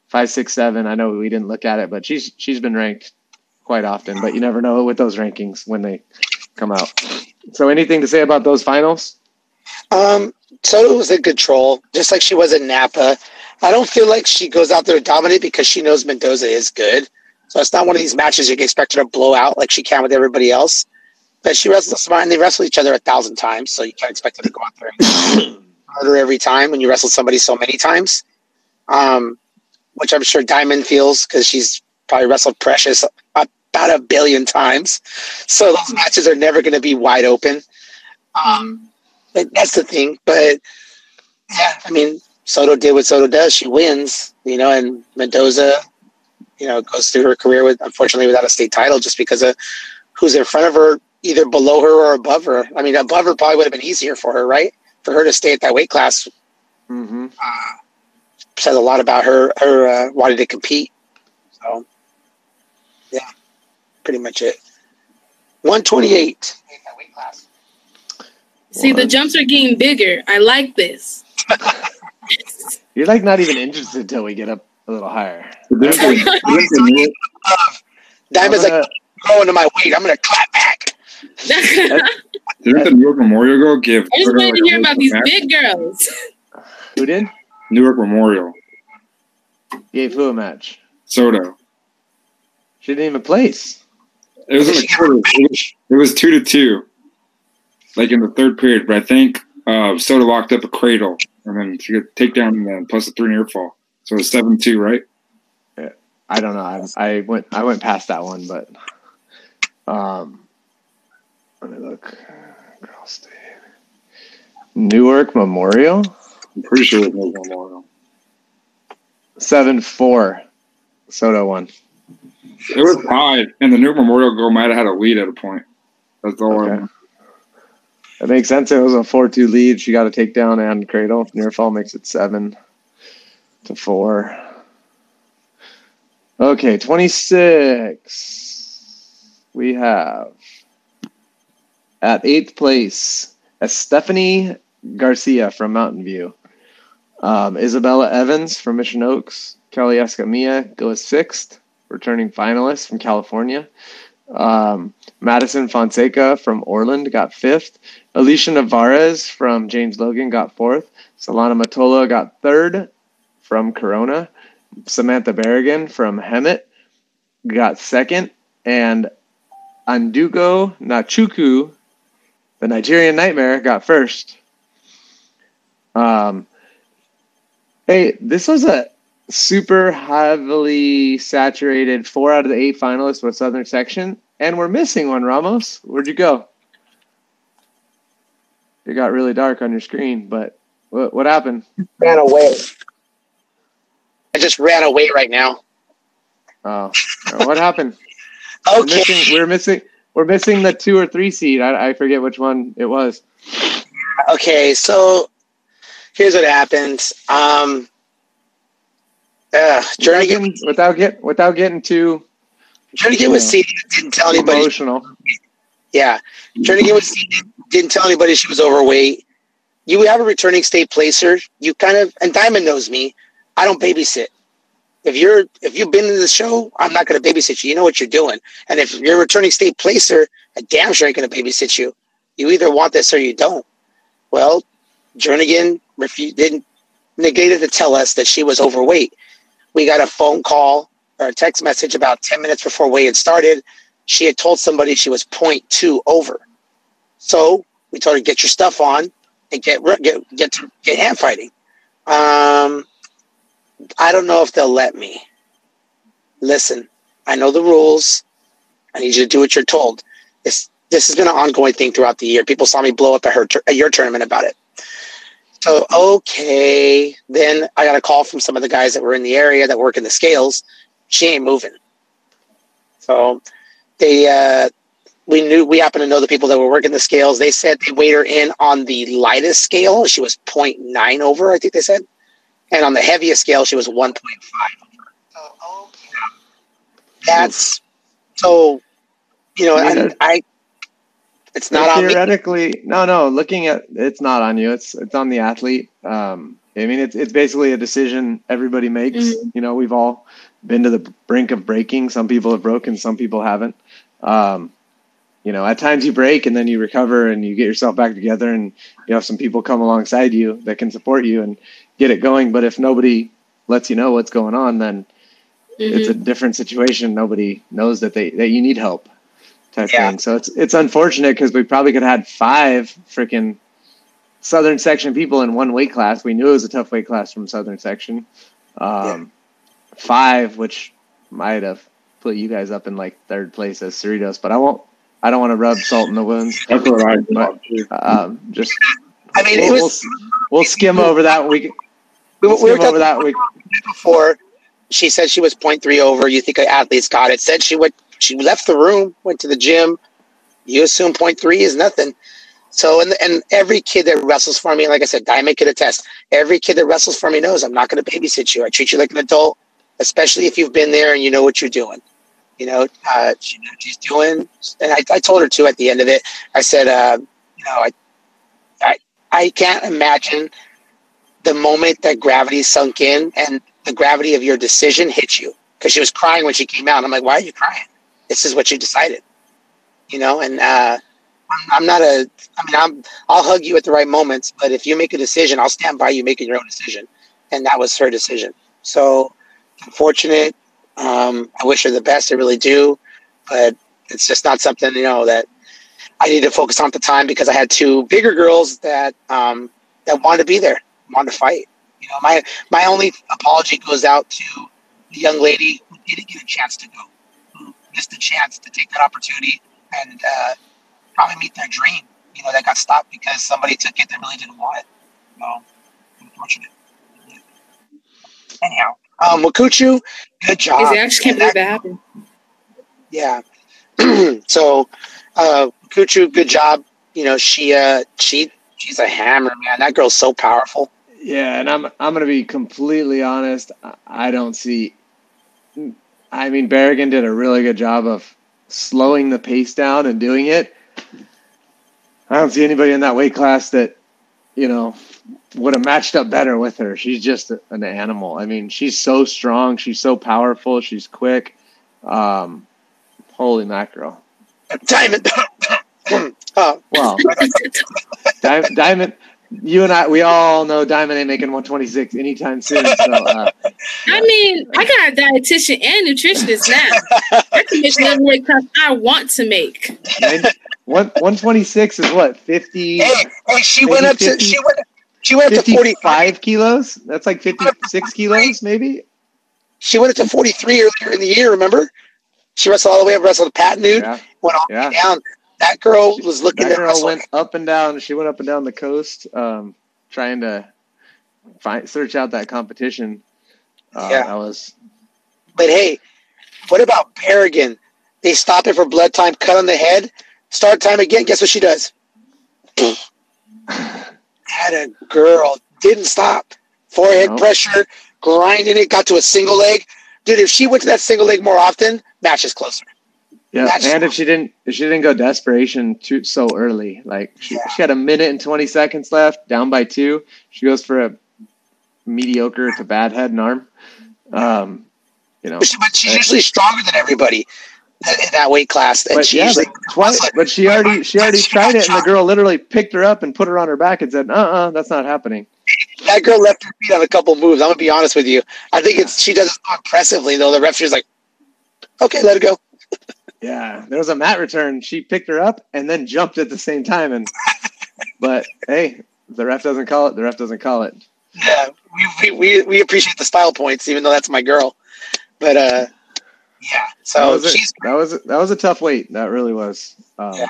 [0.07, 0.87] five, six, seven.
[0.87, 3.11] I know we didn't look at it, but she's she's been ranked
[3.65, 4.21] quite often.
[4.21, 6.03] But you never know with those rankings when they
[6.55, 6.93] come out.
[7.51, 9.17] So anything to say about those finals?
[9.91, 13.17] Um, Soto was in control, just like she was in Napa.
[13.61, 16.71] I don't feel like she goes out there to dominate because she knows Mendoza is
[16.71, 17.09] good.
[17.47, 19.71] So it's not one of these matches you can expect her to blow out like
[19.71, 20.85] she can with everybody else.
[21.43, 24.09] But she wrestles smart and they wrestle each other a thousand times, so you can't
[24.09, 27.55] expect her to go out there and harder every time when you wrestle somebody so
[27.55, 28.23] many times.
[28.87, 29.37] Um,
[29.93, 33.03] which I'm sure Diamond feels because she's probably wrestled Precious
[33.35, 35.01] about a billion times.
[35.47, 37.61] So those matches are never going to be wide open.
[38.33, 38.89] Um,
[39.33, 40.17] but that's the thing.
[40.25, 40.59] But
[41.51, 43.53] yeah, I mean, Soto did what Soto does.
[43.53, 45.81] She wins, you know, and Mendoza,
[46.57, 49.55] you know, goes through her career with unfortunately without a state title just because of
[50.13, 52.65] who's in front of her, either below her or above her.
[52.75, 54.73] I mean, above her probably would have been easier for her, right?
[55.03, 56.27] For her to stay at that weight class.
[56.89, 57.27] Mm-hmm.
[57.41, 57.77] Uh,
[58.57, 60.91] says a lot about her her uh, wanting to compete.
[61.51, 61.85] So,
[63.11, 63.29] yeah,
[64.03, 64.55] pretty much it.
[65.61, 66.55] One twenty eight.
[68.71, 70.21] See, the jumps are getting bigger.
[70.27, 71.23] I like this.
[72.95, 75.49] You're like not even interested until we get up a little higher.
[75.69, 77.13] Didn't the- didn't New-
[78.31, 79.93] Diamond's like gonna- my weight.
[79.95, 80.91] I'm gonna clap back.
[81.49, 82.01] I
[82.61, 84.07] didn't the Newark Memorial go give?
[84.13, 85.23] I just wanted like, to hear about these match?
[85.25, 86.07] big girls.
[86.95, 87.25] who did?
[87.71, 88.53] Newark Memorial.
[89.93, 90.79] Gave who a match?
[91.05, 91.57] Soto.
[92.79, 93.83] She didn't even place.
[94.47, 95.21] It was in the quarters.
[95.33, 96.85] It was, it was two to two,
[97.95, 98.85] like in the third period.
[98.85, 102.67] But I think uh, Soto locked up a cradle, and then she got takedown and
[102.67, 103.75] then plus a three near fall.
[104.05, 105.03] So it was seven two, right?
[106.27, 106.61] I don't know.
[106.61, 108.69] I, I went I went past that one, but
[109.87, 110.47] um,
[111.61, 112.17] let me look.
[112.81, 113.31] Girl State.
[114.73, 116.03] Newark Memorial
[116.55, 117.85] I'm pretty sure it was Memorial.
[119.37, 120.41] seven four.
[121.09, 121.69] Soto won.
[122.75, 125.33] It was tied, and the Newark Memorial girl might have had a lead at a
[125.33, 125.63] point.
[126.23, 126.67] That's all.
[126.67, 126.85] Okay.
[128.19, 128.71] That makes sense.
[128.71, 129.79] It was a four two lead.
[129.79, 131.29] She got a takedown and cradle.
[131.35, 132.57] Near fall makes it seven
[133.65, 134.37] to four.
[136.39, 138.01] Okay, twenty six.
[139.53, 140.31] We have
[142.01, 143.33] at eighth place
[143.65, 144.57] Stephanie
[144.95, 146.33] Garcia from Mountain View.
[147.21, 149.57] Um, Isabella Evans from Mission Oaks.
[149.71, 153.67] Kelly Escamilla goes sixth, returning finalist from California.
[154.33, 157.79] Um, Madison Fonseca from Orland got fifth.
[158.13, 160.89] Alicia Navarez from James Logan got fourth.
[161.19, 162.89] Solana Matola got third
[163.45, 164.27] from Corona.
[164.85, 166.61] Samantha Berrigan from Hemet
[167.47, 168.31] got second.
[168.65, 169.09] And
[169.87, 171.71] Adaugo Nwachukwu,
[172.59, 174.37] the Nigerian Nightmare, got first.
[175.93, 176.47] Um,
[177.85, 178.89] hey, this was a
[179.29, 185.09] super heavily saturated four out of the eight finalists with Southern Section, and we're missing
[185.09, 185.23] one.
[185.23, 186.47] Ramos, where'd you go?
[188.85, 191.63] It got really dark on your screen, but what what happened?
[191.99, 192.55] Ran away.
[194.35, 195.61] I just ran away right now.
[196.65, 196.91] Oh,
[197.45, 197.97] what happened?
[198.75, 198.95] We're Okay.
[198.97, 199.81] missing, we're missing.
[200.15, 201.61] We're missing the two or three seed.
[201.61, 203.21] I, I forget which one it was.
[204.29, 205.29] Okay, so
[206.13, 206.99] here's what happened.
[207.29, 207.87] Um,
[209.53, 212.23] uh, Without Jernigan, getting, without get without getting too
[212.97, 213.75] Jernigan was seated.
[213.89, 214.57] Didn't tell anybody.
[214.59, 215.07] emotional.
[215.93, 216.19] Yeah,
[216.57, 217.45] Jernigan was seated.
[217.69, 219.25] Didn't tell anybody she was overweight.
[219.85, 221.37] You have a returning state placer.
[221.59, 223.13] You kind of and Diamond knows me.
[223.57, 224.27] I don't babysit.
[225.03, 227.69] If you're if you've been in the show, I'm not going to babysit you.
[227.69, 228.39] You know what you're doing.
[228.69, 231.95] And if you're a returning state placer, I damn sure ain't going to babysit you.
[232.37, 233.65] You either want this or you don't.
[234.31, 234.63] Well,
[235.17, 236.65] Jernigan refused, didn't
[237.17, 239.13] negated to tell us that she was overweight.
[239.73, 240.89] We got a phone call
[241.19, 243.63] or a text message about 10 minutes before weigh-in started.
[244.05, 246.41] She had told somebody she was 0.2 over.
[247.17, 249.11] So we told her, get your stuff on
[249.51, 251.51] and get get get to get hand fighting.
[252.05, 252.85] Um,
[253.97, 255.21] I don't know if they'll let me.
[256.41, 256.87] Listen,
[257.27, 258.23] I know the rules.
[258.93, 260.03] I need you to do what you're told.
[260.43, 262.45] This this has been an ongoing thing throughout the year.
[262.45, 264.55] People saw me blow up at her at your tournament about it.
[265.61, 269.23] So okay, then I got a call from some of the guys that were in
[269.23, 270.63] the area that work in the scales.
[271.07, 271.75] She ain't moving.
[272.99, 273.41] So
[273.97, 274.69] they uh,
[275.25, 277.39] we knew we happened to know the people that were working the scales.
[277.39, 280.05] They said they weighed her in on the lightest scale.
[280.05, 282.01] She was 0.9 over, I think they said.
[282.75, 285.13] And on the heaviest scale, she was 1.5 over.
[285.29, 285.39] So,
[285.83, 286.09] okay.
[287.25, 287.81] That's
[288.35, 288.81] so,
[289.57, 290.41] you know, I mean, I, I
[291.55, 295.39] it's not theoretically no no looking at it's not on you it's it's on the
[295.39, 299.51] athlete um i mean it's it's basically a decision everybody makes Mhm.
[299.53, 300.25] you know we've all
[300.65, 303.75] been to the brink of breaking some people have broken some people haven't
[304.21, 304.71] um
[305.45, 308.13] you know at times you break and then you recover and you get yourself back
[308.15, 308.73] together and
[309.07, 311.57] you have some people come alongside you that can support you and
[311.99, 313.31] get it going but if nobody
[313.67, 315.05] lets you know what's going on then
[315.79, 316.23] it's a Mhm.
[316.25, 317.13] different situation.
[317.15, 319.09] Nobody knows that they that you need help,
[319.73, 320.09] type Yeah.
[320.09, 320.19] thing.
[320.19, 323.57] So it's it's unfortunate because we probably could have had five freaking
[324.41, 326.23] Southern section people in one weight class.
[326.23, 328.25] We knew it was a tough weight class from Southern section.
[328.77, 329.31] Um,
[329.97, 330.93] Five, which
[331.31, 331.87] might have
[332.21, 334.81] put you guys up in like third place as Cerritos, but I won't.
[335.25, 336.63] I don't want to rub salt in the wounds.
[336.67, 337.59] That's what I thought.
[337.89, 338.71] Um, just
[339.35, 340.07] I mean, we'll, it we'll, was
[340.51, 341.49] we'll skim over that.
[341.49, 341.71] We can
[342.41, 343.17] we, we'll we were skim over that.
[343.17, 343.33] We
[343.87, 344.37] before.
[344.91, 346.27] She said she was 0.3 over.
[346.27, 347.41] You think athletes got it?
[347.41, 347.95] Said she went.
[348.19, 349.97] She left the room, went to the gym.
[350.65, 352.13] You assume 0.3 is nothing.
[352.69, 356.05] So and and every kid that wrestles for me, like I said, Diamond could attest.
[356.31, 358.63] Every kid that wrestles for me knows I'm not going to babysit you.
[358.63, 359.57] I treat you like an adult,
[359.99, 361.99] especially if you've been there and you know what you're doing.
[362.57, 364.47] You know, uh, she she's doing,
[364.81, 366.23] and I, I told her too at the end of it.
[366.53, 367.17] I said, uh,
[367.57, 367.91] you know, I,
[368.81, 368.97] I,
[369.31, 370.49] I can't imagine
[371.43, 375.91] the moment that gravity sunk in and the gravity of your decision hit you because
[375.93, 377.03] she was crying when she came out.
[377.03, 377.85] I'm like, why are you crying?
[378.29, 379.21] This is what you decided,
[380.09, 380.41] you know.
[380.41, 380.97] And uh,
[381.51, 382.29] I'm, I'm not a.
[382.57, 383.03] I mean, I'm.
[383.29, 385.99] I'll hug you at the right moments, but if you make a decision, I'll stand
[385.99, 387.07] by you making your own decision.
[387.51, 388.53] And that was her decision.
[388.81, 389.33] So,
[389.85, 390.55] unfortunate.
[390.97, 392.31] Um, I wish her the best.
[392.31, 392.97] I really do,
[393.49, 393.75] but
[394.09, 395.45] it's just not something you know that
[396.19, 399.15] I need to focus on at the time because I had two bigger girls that
[399.29, 399.69] um,
[400.05, 400.79] that wanted to be there,
[401.13, 401.67] wanted to fight.
[402.01, 404.67] You know, my my only apology goes out to
[405.11, 407.01] the young lady who didn't get a chance to go,
[407.57, 409.61] who missed a chance to take that opportunity
[410.05, 410.53] and uh,
[411.15, 412.01] probably meet their dream.
[412.35, 414.85] You know, that got stopped because somebody took it that really didn't want it.
[415.39, 415.63] So,
[416.21, 416.69] unfortunate.
[418.63, 419.99] Anyhow, um, Wakuchu,
[420.47, 420.87] good job.
[420.87, 420.99] Crazy.
[421.01, 421.99] I just can't believe that- that happened.
[423.11, 423.41] yeah.
[424.47, 424.89] so,
[425.35, 426.83] uh, Kuchu, good job.
[427.13, 429.79] You know, she, uh, she, she's a hammer, man.
[429.79, 430.91] That girl's so powerful.
[431.21, 433.71] Yeah, and I'm I'm gonna be completely honest.
[433.83, 434.93] I- I don't see.
[436.31, 438.35] I mean, Berrigan did a really good job of
[438.67, 440.75] slowing the pace down and doing it.
[442.29, 443.95] I don't see anybody in that weight class that,
[444.55, 444.95] you know,
[445.55, 446.95] would have matched up better with her.
[446.95, 448.37] She's just an animal.
[448.37, 449.77] I mean, she's so strong.
[449.77, 450.81] She's so powerful.
[450.81, 451.55] She's quick.
[452.03, 452.67] Um,
[453.33, 454.21] holy mackerel!
[454.85, 455.27] Diamond.
[456.55, 457.17] uh, Well,
[458.41, 459.13] Di- Diamond.
[459.61, 462.83] You and I, we all know Diamond ain't making 126 anytime soon.
[462.83, 463.51] So, uh,
[464.07, 467.41] I mean, I got a dietitian and nutritionist now.
[467.53, 469.99] I can make whatever weight class I want to make.
[470.85, 474.79] 126 is what fifty hey, hey, she went up to, 50 she went,
[475.25, 476.41] she went up to 45.
[476.41, 476.95] kilos.
[476.95, 479.03] That's like fifty six kilos, maybe.
[479.79, 481.89] She went up to 43 earlier in the year, remember?
[482.55, 484.89] She wrestled all the way up, wrestled Pat Nude, Yeah, went all Yeah.
[484.91, 485.19] down.
[485.59, 487.07] That girl was looking that girl wrestle.
[487.07, 487.99] went up and down.
[487.99, 489.75] She went up and down the coast, um,
[490.11, 490.71] trying to
[491.59, 493.23] find search out that competition.
[493.95, 494.23] Uh, Yeah.
[494.23, 494.73] that was
[495.55, 495.99] But hey,
[496.69, 497.77] what about Berrigan?
[498.21, 500.11] They stop it for blood time, cut on the head,
[500.49, 501.23] start time again.
[501.23, 501.93] Guess what she does?
[504.47, 506.53] Had a girl, didn't stop.
[506.89, 507.39] Forehead Nope.
[507.39, 507.85] pressure,
[508.21, 509.85] grinding it, got to a single leg.
[510.23, 512.85] Dude, if she went to that single leg more often, match is closer.
[513.51, 513.65] yeah.
[513.65, 517.55] That's- And if she didn't, if she didn't go desperation too so early, like she,
[517.55, 517.67] Yeah.
[517.75, 520.23] she had a minute and twenty seconds left, down by two.
[520.49, 521.13] She goes for a
[522.05, 523.67] mediocre to bad head and arm.
[524.33, 524.85] Um,
[525.43, 527.47] you know, But, she, but she's usually stronger than everybody
[528.01, 529.05] that weight class.
[529.05, 532.03] And But she yeah, but, twice, but she already she already tried it, and the
[532.03, 534.71] girl literally picked her up and put her on her back and said, "Uh, uh
[534.71, 535.47] that's not happening."
[536.05, 537.61] that girl left her feet on a couple moves.
[537.61, 538.41] I'm gonna be honest with you.
[538.71, 540.51] I think it's she does it so impressively though.
[540.51, 541.05] The referee's like,
[542.01, 542.57] okay, let it go.
[543.41, 544.81] Yeah, there was a mat return.
[544.81, 547.27] She picked her up and then jumped at the same time, and
[548.19, 550.15] but hey, the ref doesn't call it.
[550.15, 550.95] The ref doesn't call it.
[551.33, 554.75] Yeah, we, we, we, we appreciate the style points, even though that's my girl.
[555.37, 555.85] But uh,
[556.71, 556.85] yeah.
[556.97, 559.11] that So was she's that was a, that was a tough weight.
[559.13, 559.95] That really was.
[560.19, 560.47] Um, Yeah.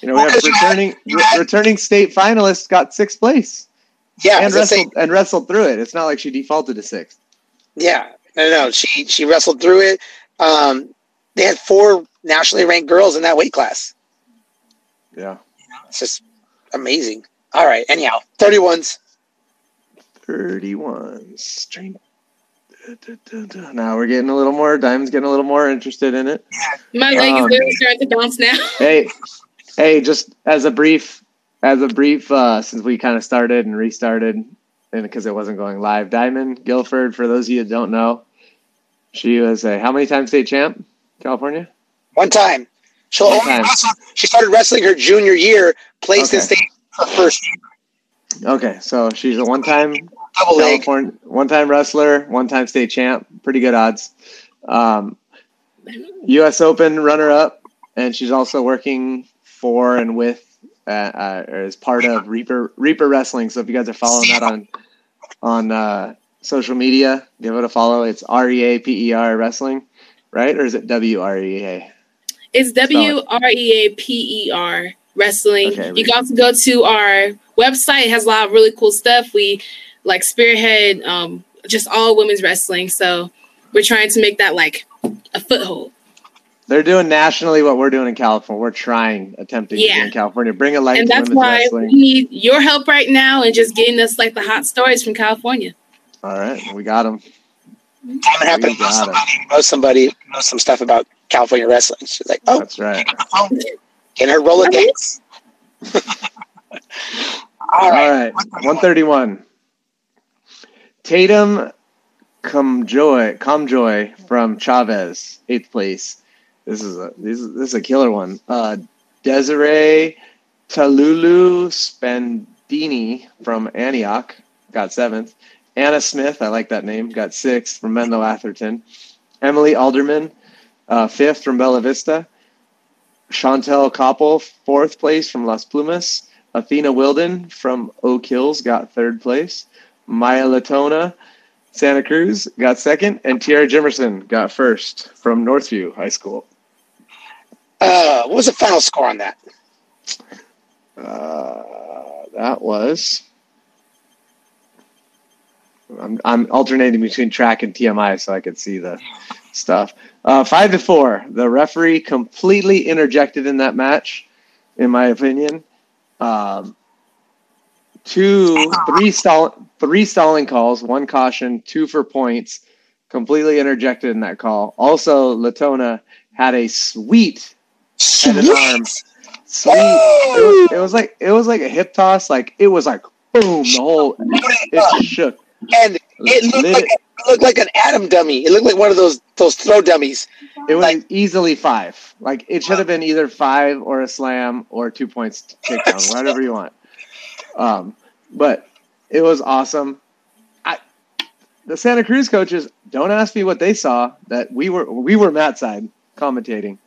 [0.00, 2.94] You know, Well, we have 'cause you had- returning you had- returning state finalists got
[2.94, 3.66] sixth place
[4.22, 5.78] yeah, and as I say, wrestled and wrestled through it.
[5.78, 7.18] It's not like she defaulted to sixth.
[7.76, 8.12] yeah.
[8.36, 10.00] No, no, she she wrestled through it.
[10.38, 10.94] Um,
[11.34, 13.92] they had four nationally ranked girls in that weight class.
[15.16, 15.36] Yeah,
[15.88, 16.22] It's just
[16.72, 17.24] amazing.
[17.52, 17.84] All right.
[17.88, 18.98] Anyhow, thirty ones.
[20.26, 21.36] thirty-one.
[21.36, 21.98] String.
[23.72, 24.78] Now we're getting a little more.
[24.78, 26.44] Diamond's getting a little more interested in it.
[26.94, 28.68] My leg Um, is literally starting to bounce now.
[28.78, 29.08] hey,
[29.76, 31.22] hey, just as a brief,
[31.62, 34.36] as a brief, uh, since we kind of started and restarted,
[34.92, 38.22] and because it wasn't going live, Diamond Guilford, for those of you that don't know,
[39.12, 40.84] she was a how many time state champ,
[41.20, 41.68] California?
[42.14, 42.66] One time.
[43.10, 43.94] She'll One only time.
[44.14, 45.74] She started wrestling her junior year.
[46.00, 46.58] Placed in state
[46.92, 47.56] her first year.
[48.52, 50.82] Okay, so she's a one-time double leg.
[50.82, 54.14] California, one-time wrestler, one-time state champ, pretty good odds.
[54.66, 55.16] Um,
[56.24, 56.60] U.S.
[56.60, 57.62] Open runner-up,
[57.96, 60.46] and she's also working for and with
[60.86, 63.50] uh, uh, is part of Reaper Reaper Wrestling.
[63.50, 64.68] So if you guys are following that on
[65.42, 68.02] on uh, social media, give it a follow.
[68.02, 69.86] It's R E A P E R Wrestling,
[70.30, 70.56] right?
[70.56, 71.92] Or is it W R E A?
[72.52, 75.68] It's W R E A P E R Wrestling.
[75.72, 78.06] Okay, you can also go to our website.
[78.06, 79.32] It has a lot of really cool stuff.
[79.34, 79.60] We
[80.04, 82.88] like spearhead um, just all women's wrestling.
[82.88, 83.30] So
[83.72, 84.86] we're trying to make that like
[85.34, 85.92] a foothold.
[86.66, 88.60] They're doing nationally what we're doing in California.
[88.60, 90.04] We're trying, attempting to do Yeah.
[90.04, 90.52] in California.
[90.52, 93.52] Bring a light and to that's women's why we need your help right now and
[93.52, 95.74] just getting us like the hot stories from California.
[96.22, 97.20] All right, we got them.
[98.08, 101.66] I'm gonna have to We know got somebody, know somebody, know some stuff about California
[101.68, 101.98] wrestling.
[102.06, 103.04] She's like, oh, That's right.
[104.20, 105.20] in her Rolodex.
[105.92, 105.92] All
[107.72, 108.32] All right.
[108.32, 109.44] right, 131.
[111.10, 111.72] Tatum
[112.42, 116.22] Comjoy, Comjoy from Chavez, eighth place.
[116.66, 118.38] This is a this is, this is a killer one.
[118.46, 118.76] Uh,
[119.24, 120.16] Desiree
[120.68, 124.36] Talulu Spandini from Antioch
[124.70, 125.34] got seventh.
[125.74, 128.84] Anna Smith, I like that name, got sixth from Menlo Atherton.
[129.42, 130.30] Emily Alderman,
[130.86, 132.24] uh, fifth from Bella Vista.
[133.32, 136.28] Chantel Koppel, fourth place from Las Plumas.
[136.54, 139.66] Athena Wilden from Oak Hills got third place.
[140.10, 141.14] Maya Latona,
[141.70, 146.46] Santa Cruz got second, and Tiara Jimerson got first from Northview High School.
[147.80, 149.38] Uh, what was the final score on that?
[150.96, 151.62] Uh,
[152.36, 153.22] that was.
[155.98, 159.00] I'm, I'm alternating between track and TMI so I could see the
[159.52, 159.94] stuff.
[160.24, 161.24] Uh, five to four.
[161.30, 164.26] The referee completely interjected in that match,
[164.76, 165.62] in my opinion.
[166.18, 166.76] Um,
[168.04, 172.60] two, three stall, three stalling calls, one caution, two for points.
[173.08, 174.72] Completely interjected in that call.
[174.78, 176.00] Also, Latona
[176.32, 177.54] had a sweet
[178.22, 178.84] head and arm
[179.50, 179.74] sweet.
[179.74, 182.30] It was, it was like it was like a hip toss.
[182.30, 183.64] Like it was like boom.
[183.64, 185.38] The whole it shook.
[185.76, 187.00] And it looked Lit like it.
[187.18, 188.44] it looked like an atom dummy.
[188.46, 190.28] It looked like one of those those throw dummies.
[190.68, 192.14] It was like- easily five.
[192.20, 196.40] Like it should have been either five or a slam or two points takedown, whatever
[196.40, 196.72] you want.
[197.60, 197.94] Um,
[198.32, 198.66] but
[199.10, 200.00] it was awesome.
[200.64, 200.78] I
[201.66, 204.12] the Santa Cruz coaches don't ask me what they saw.
[204.28, 206.78] That we were we were mat side commentating.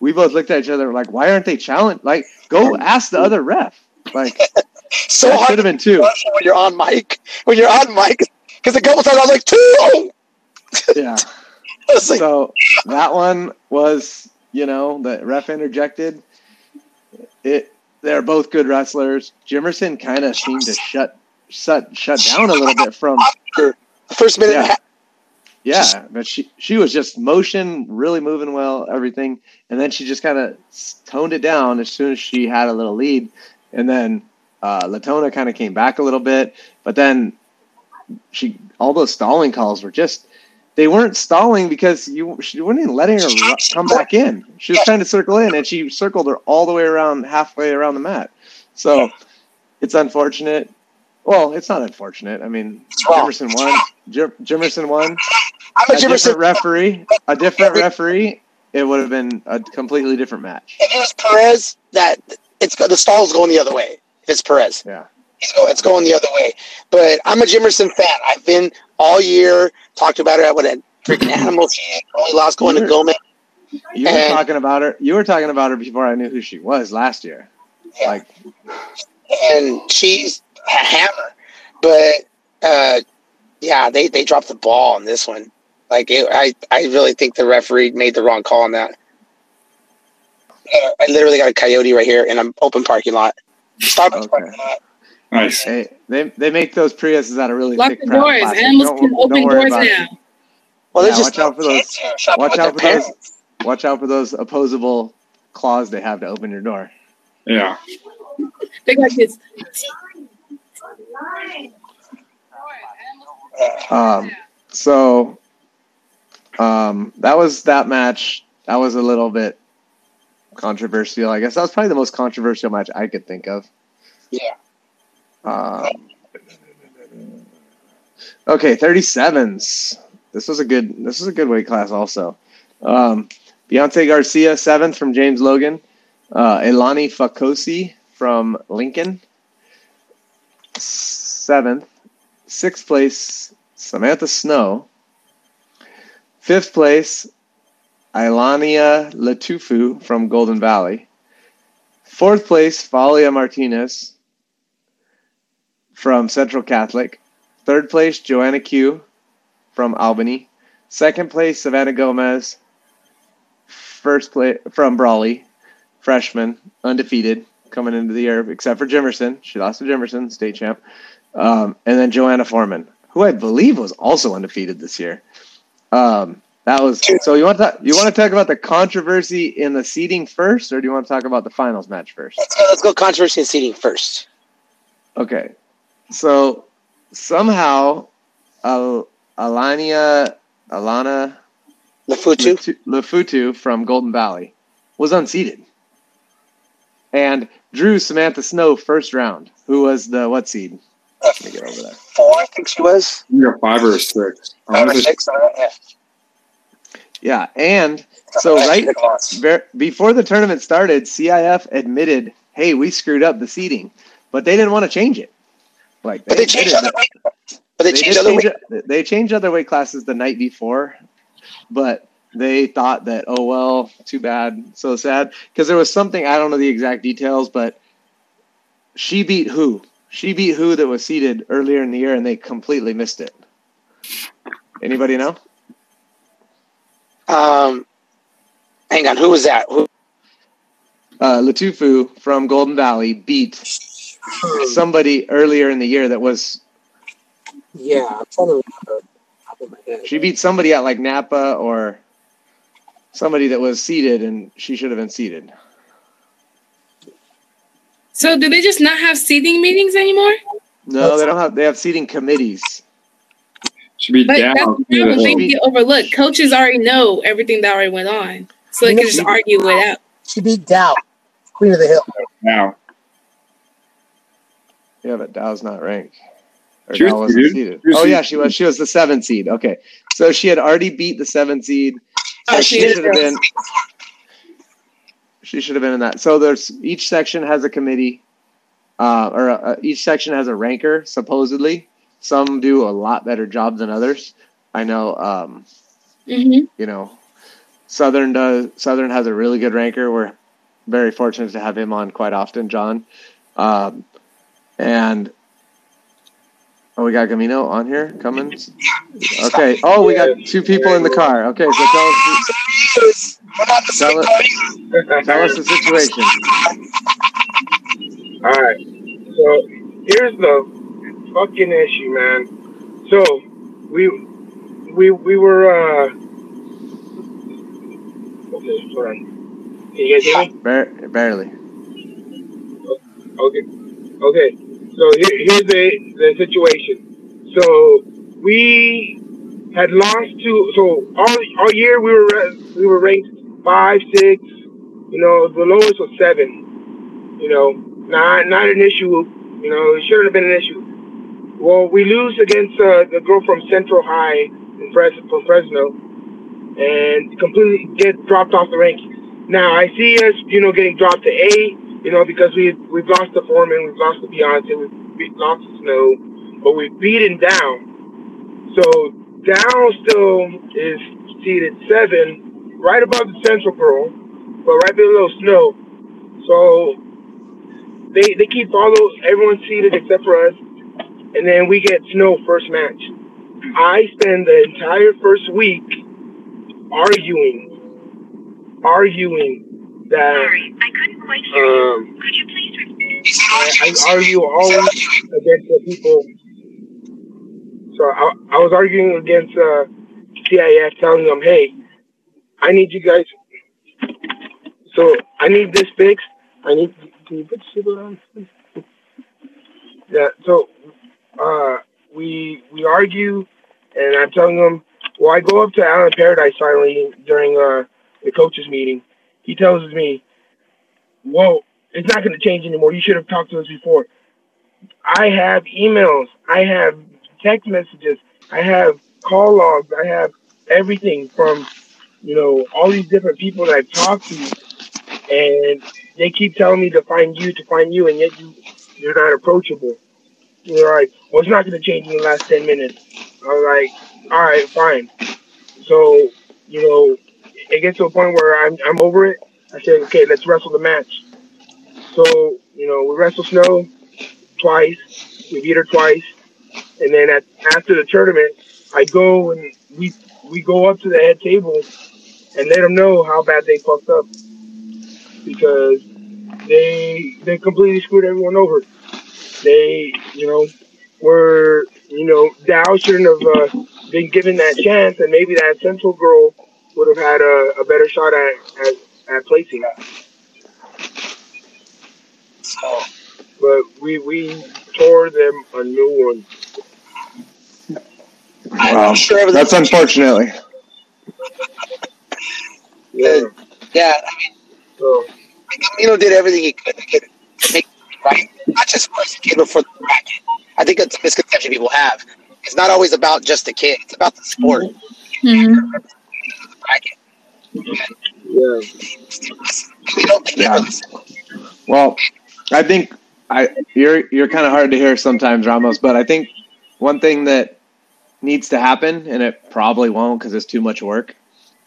[0.00, 2.02] We both looked at each other like, why aren't they challenged?
[2.02, 3.78] Like, go ask the other ref.
[4.14, 4.36] Like
[4.92, 6.00] So that should have been two.
[6.00, 7.20] when you're on mic.
[7.44, 8.18] When you're on mic,
[8.56, 10.10] because a couple times I was like two.
[10.96, 11.16] Yeah.
[11.88, 12.54] Was like, so
[12.86, 16.22] that one was, you know, the ref interjected.
[17.44, 17.71] It
[18.02, 19.32] they're both good wrestlers.
[19.48, 21.16] Jimerson kind of seemed to shut
[21.48, 23.18] shut shut down a little bit from
[23.56, 23.74] the
[24.14, 24.76] first minute Yeah.
[25.94, 30.22] yeah, but she she was just motion, really moving well, everything, and then she just
[30.22, 30.56] kind of
[31.06, 33.30] toned it down as soon as she had a little lead,
[33.72, 34.22] and then
[34.62, 37.32] uh, Latona kind of came back a little bit, but then
[38.32, 40.26] she all those stalling calls were just
[40.74, 44.44] they weren't stalling because you she wasn't even letting her ru- come back in.
[44.58, 47.70] She was trying to circle in, and she circled her all the way around halfway
[47.70, 48.30] around the mat.
[48.74, 49.10] So
[49.80, 50.70] it's unfortunate.
[51.24, 52.42] Well, it's not unfortunate.
[52.42, 53.78] I mean, Jimerson won.
[54.10, 55.16] Jim, Jimerson won
[55.76, 56.36] I'm a a different Jimerson.
[56.38, 58.40] referee, a different referee,
[58.72, 60.76] it would have been a completely different match.
[60.80, 62.16] If it was Perez, that
[62.60, 63.98] it's the stall's going the other way.
[64.24, 65.04] If it's Perez, Yeah.
[65.42, 66.52] It's going, it's going the other way.
[66.90, 68.06] But I'm a Jimerson fan.
[68.26, 72.02] I've been all year talked about her at what a freaking animal she is.
[72.14, 72.86] Only lost going to.
[72.86, 73.16] Gomez.
[73.94, 74.96] You were talking about her.
[75.00, 77.48] You were talking about her before I knew who she was last year.
[78.00, 78.08] Yeah.
[78.08, 78.26] Like,
[79.44, 81.34] and she's a hammer.
[81.80, 82.14] But
[82.62, 83.00] uh,
[83.60, 85.50] yeah, they, they dropped the ball on this one.
[85.90, 88.96] Like it, I I really think the referee made the wrong call on that.
[90.74, 93.34] Uh, I literally got a coyote right here in an open parking lot.
[93.80, 94.28] Starbucks Okay.
[94.28, 94.78] parking lot.
[95.32, 95.62] Nice.
[95.62, 98.40] hey, they they make those Priuses out of really Lock thick the crap doors.
[98.40, 98.62] plastic.
[98.64, 99.88] Animals Don't- can open doors about it.
[99.98, 100.18] now.
[100.92, 103.32] Well, Yeah, just watch out for those- kids here shopping watch out their for those-
[103.64, 105.14] Watch out for those opposable
[105.52, 106.90] claws they have to open your door.
[107.46, 107.76] Yeah.
[108.84, 109.38] They got kids.
[113.90, 114.30] Um,
[114.68, 115.38] so
[116.58, 118.44] um, that was that match.
[118.66, 119.58] That was a little bit
[120.54, 121.28] controversial.
[121.30, 123.68] I guess that was probably the most controversial match I could think of.
[124.30, 124.54] Yeah.
[125.44, 126.10] Um,
[128.46, 129.98] okay, thirty sevens.
[130.32, 131.04] This was a good.
[131.04, 132.36] This was a good weight class also.
[132.82, 133.28] Um,
[133.70, 135.80] Beyonce Garcia seventh from James Logan.
[136.30, 139.20] Uh, Elani Fakosi from Lincoln
[140.76, 141.88] seventh.
[142.46, 144.86] Sixth place Samantha Snow.
[146.40, 147.26] Fifth place
[148.14, 151.08] Ilania Latufu from Golden Valley.
[152.04, 154.11] Fourth place, Valia Martinez
[155.92, 157.20] from Central Catholic.
[157.64, 159.02] Third place, Joanna Q
[159.72, 160.48] from Albany.
[160.88, 162.56] Second place, Savannah Gomez.
[163.66, 165.44] First place from Brawley,
[166.00, 169.38] freshman, undefeated coming into the year, except for Jimerson.
[169.42, 170.80] She lost to Jimerson, state champ.
[171.34, 175.22] Um, and then Joanna Foreman, who I believe was also undefeated this year.
[175.92, 177.34] Um, that was so.
[177.34, 180.80] You want to you want to talk about the controversy in the seating first, or
[180.80, 182.38] do you want to talk about the finals match first?
[182.38, 184.28] Let's go, let's go controversy in seating first.
[185.16, 185.50] Okay,
[186.14, 186.64] so
[187.12, 188.06] somehow,
[188.64, 189.08] Al-
[189.38, 190.34] Alania
[190.70, 191.36] Alana
[192.08, 192.54] Lafutu.
[192.54, 194.54] Lefu- Lefutu from Golden Valley
[194.98, 195.62] was unseated,
[197.12, 200.78] and drew Samantha Snow first round, who was the what seed?
[201.22, 201.92] Let me get over there.
[201.92, 203.24] Four, I think she was.
[203.30, 204.54] You got five or six.
[204.66, 205.28] Five or six.
[205.56, 205.68] yeah.
[207.20, 209.34] Yeah, and so right a good loss.
[209.34, 213.92] ver- before the tournament started, CIF admitted, "Hey, we screwed up the seeding,"
[214.32, 215.32] but they didn't want to change it.
[216.02, 217.10] Like But they changed other weight.
[217.78, 218.88] But they they changed other change weight.
[218.88, 220.96] They changed other weight classes the night before,
[221.70, 226.38] but they thought that oh well, too bad, so sad because there was something I
[226.38, 227.80] don't know the exact details, but
[228.94, 229.82] she beat who?
[230.10, 233.34] She beat who that was seated earlier in the year, and they completely missed it.
[234.82, 235.36] Anybody know?
[237.28, 237.86] Um,
[238.90, 239.16] hang on.
[239.16, 239.66] Who was that?
[239.70, 239.86] Who?
[241.20, 243.54] Uh, Latufu from Golden Valley beat
[244.72, 246.60] somebody earlier in the year that was
[247.74, 249.06] Yeah, I'm trying to remember.
[249.46, 250.06] Top of my head.
[250.06, 251.98] she beat somebody at like Napa or
[253.12, 255.52] somebody that was seated and she should have been seated.
[258.12, 260.32] So do they just not have seating meetings anymore?
[260.86, 261.54] No, they don't have.
[261.54, 262.82] They have seating committees.
[263.98, 264.54] Should be But down.
[264.54, 265.18] that's the Yeah, problem.
[265.18, 266.12] They Maybe- get overlooked.
[266.12, 269.98] Coaches already know everything that already went on, so they can just argue it out.
[270.26, 270.94] She beat Dow,
[271.54, 272.04] Queen of the Hill.
[272.42, 272.76] now.
[275.02, 276.16] Yeah, but Dow's not ranked.
[276.88, 277.52] Or Dow wasn't seated.
[277.52, 277.82] seated.
[277.84, 278.54] She Oh yeah, she was.
[278.54, 279.48] She was the seventh seed.
[279.48, 279.78] Okay,
[280.14, 281.94] so she had already beat the seventh seed.
[282.46, 283.36] So Oh, she she should have been.
[285.42, 286.20] She should have been in that.
[286.20, 288.22] So there's each section has a committee,
[288.98, 291.04] uh, or uh, each section has a ranker.
[291.04, 291.88] Supposedly,
[292.20, 294.34] some do a lot better job than others.
[294.74, 295.16] I know.
[295.16, 295.64] Um,
[296.26, 297.10] hmm you know,
[297.86, 298.70] Southern does.
[298.76, 300.10] Southern has a really good ranker.
[300.10, 300.32] We're
[300.86, 303.04] very fortunate to have him on quite often, John.
[303.56, 304.04] Um,
[304.78, 305.32] and
[306.96, 308.12] oh, we got Gamino on here.
[308.12, 308.70] Cummins.
[309.44, 309.78] Okay.
[309.82, 311.46] Oh, we got two people in the car.
[311.46, 313.38] Okay, so tell us,
[313.98, 314.26] tell us,
[315.26, 316.24] tell us the situation.
[318.44, 318.78] All right.
[319.36, 319.66] So
[320.06, 323.06] here's the fucking issue, man.
[323.10, 323.24] So
[323.90, 324.08] we
[324.92, 326.08] we we were uh
[328.54, 329.92] okay, hold on.
[329.94, 330.48] Can you guys hear me?
[330.62, 331.52] Bar- barely.
[333.38, 333.81] Okay.
[334.22, 334.56] Okay.
[334.96, 335.84] So here, here's the
[336.16, 337.52] the situation.
[337.58, 338.02] So
[338.40, 339.18] we
[339.74, 343.28] had lost to so all all year we were we were ranked
[343.64, 344.42] five six.
[344.42, 347.38] You know the lowest was seven.
[347.40, 349.24] You know not not an issue.
[349.62, 350.80] You know it shouldn't have been an issue.
[351.60, 354.50] Well, we lose against uh, the girl from Central High
[354.82, 359.48] in Fres- from Fresno, and completely get dropped off the rankings.
[359.48, 363.06] Now I see us, you know, getting dropped to A, you know, because we we've
[363.06, 367.38] lost the Foreman, we've lost the Beyonce, we've beat, lost the Snow, but we've beaten
[367.38, 367.70] Dow.
[368.74, 369.10] So
[369.46, 371.00] Dow still is
[371.44, 375.74] seated seven, right above the Central girl, but right below Snow.
[376.46, 376.96] So
[378.12, 382.38] they they keep all those everyone seated except for us, and then we get Snow
[382.44, 383.00] first match.
[383.76, 385.84] I spend the entire first week
[386.90, 389.71] arguing, arguing
[390.12, 391.94] that Sorry, I couldn't quite hear you.
[391.96, 393.26] um, Could you please repeat?
[393.50, 396.24] I, I argue always against the people.
[397.96, 399.84] So I, I was arguing against uh,
[400.50, 401.74] CIF, telling them, "Hey,
[402.60, 403.24] I need you guys.
[404.94, 406.26] So I need this fixed.
[406.64, 406.94] I need.
[407.26, 408.18] Can you put the shit on?
[408.34, 408.46] please?
[410.10, 410.28] Yeah.
[410.44, 410.68] So
[411.40, 411.78] uh,
[412.14, 413.46] we we argue,
[413.96, 414.84] and I'm telling them.
[415.18, 417.84] Well, I go up to Alan Paradise finally during uh,
[418.24, 419.02] the coaches meeting.
[419.42, 420.22] He tells me,
[421.24, 422.92] "Whoa, it's not going to change anymore.
[422.92, 424.06] You should have talked to us before."
[425.04, 426.28] I have emails.
[426.48, 426.98] I have
[427.40, 428.18] text messages.
[428.50, 429.92] I have call logs.
[429.92, 430.32] I have
[430.68, 431.66] everything from,
[432.22, 434.36] you know, all these different people that I've talked to,
[435.30, 435.82] and
[436.16, 438.54] they keep telling me to find you, to find you, and yet you,
[438.96, 439.96] you're not approachable.
[440.64, 443.04] You're like, well, it's not going to change in the last ten minutes.
[443.44, 445.10] I was like, all right, fine.
[445.84, 446.28] So,
[446.68, 447.16] you know,
[447.72, 449.38] it gets to a point where I'm I'm over it.
[449.74, 451.24] I said, okay, let's wrestle the match.
[452.14, 453.86] So you know, we wrestled Snow
[454.60, 454.98] twice.
[455.50, 456.24] We beat her twice,
[457.00, 457.44] and then at,
[457.74, 458.54] after the tournament,
[458.94, 460.12] I go and we
[460.50, 461.80] we go up to the head table
[462.58, 464.26] and let them know how bad they fucked up
[465.44, 466.02] because
[466.68, 468.82] they they completely screwed everyone over.
[469.62, 470.66] They you know
[471.22, 476.12] were you know Dow shouldn't have uh, been given that chance, and maybe that Central
[476.12, 476.54] girl
[476.96, 478.52] would have had a, a better shot at,
[478.86, 478.94] at
[479.36, 479.82] at placing.
[482.62, 483.00] So
[483.60, 484.62] But we we
[484.96, 486.46] tore them a new one.
[488.72, 489.14] I'm Wow.
[489.14, 489.58] sure everything.
[489.60, 490.52] That's unfortunately.
[493.12, 493.40] Yeah.
[493.94, 494.56] Yeah, I mean,
[494.98, 495.24] So
[495.96, 498.48] Camino did everything he could to get to make it right.
[498.68, 500.42] Not just for his kid, but for the bracket.
[500.78, 502.24] I think that's a misconception people have.
[502.64, 504.84] It's not always about just the kid; it's about the sport.
[505.44, 505.76] Mhm.
[508.44, 508.80] Yeah.
[510.56, 510.80] yeah.
[511.86, 512.16] Well,
[512.72, 513.14] I think
[513.50, 515.98] I you're you're kind of hard to hear sometimes, Ramos.
[515.98, 516.48] But I think
[516.98, 517.78] one thing that
[518.42, 521.34] needs to happen, and it probably won't because it's too much work,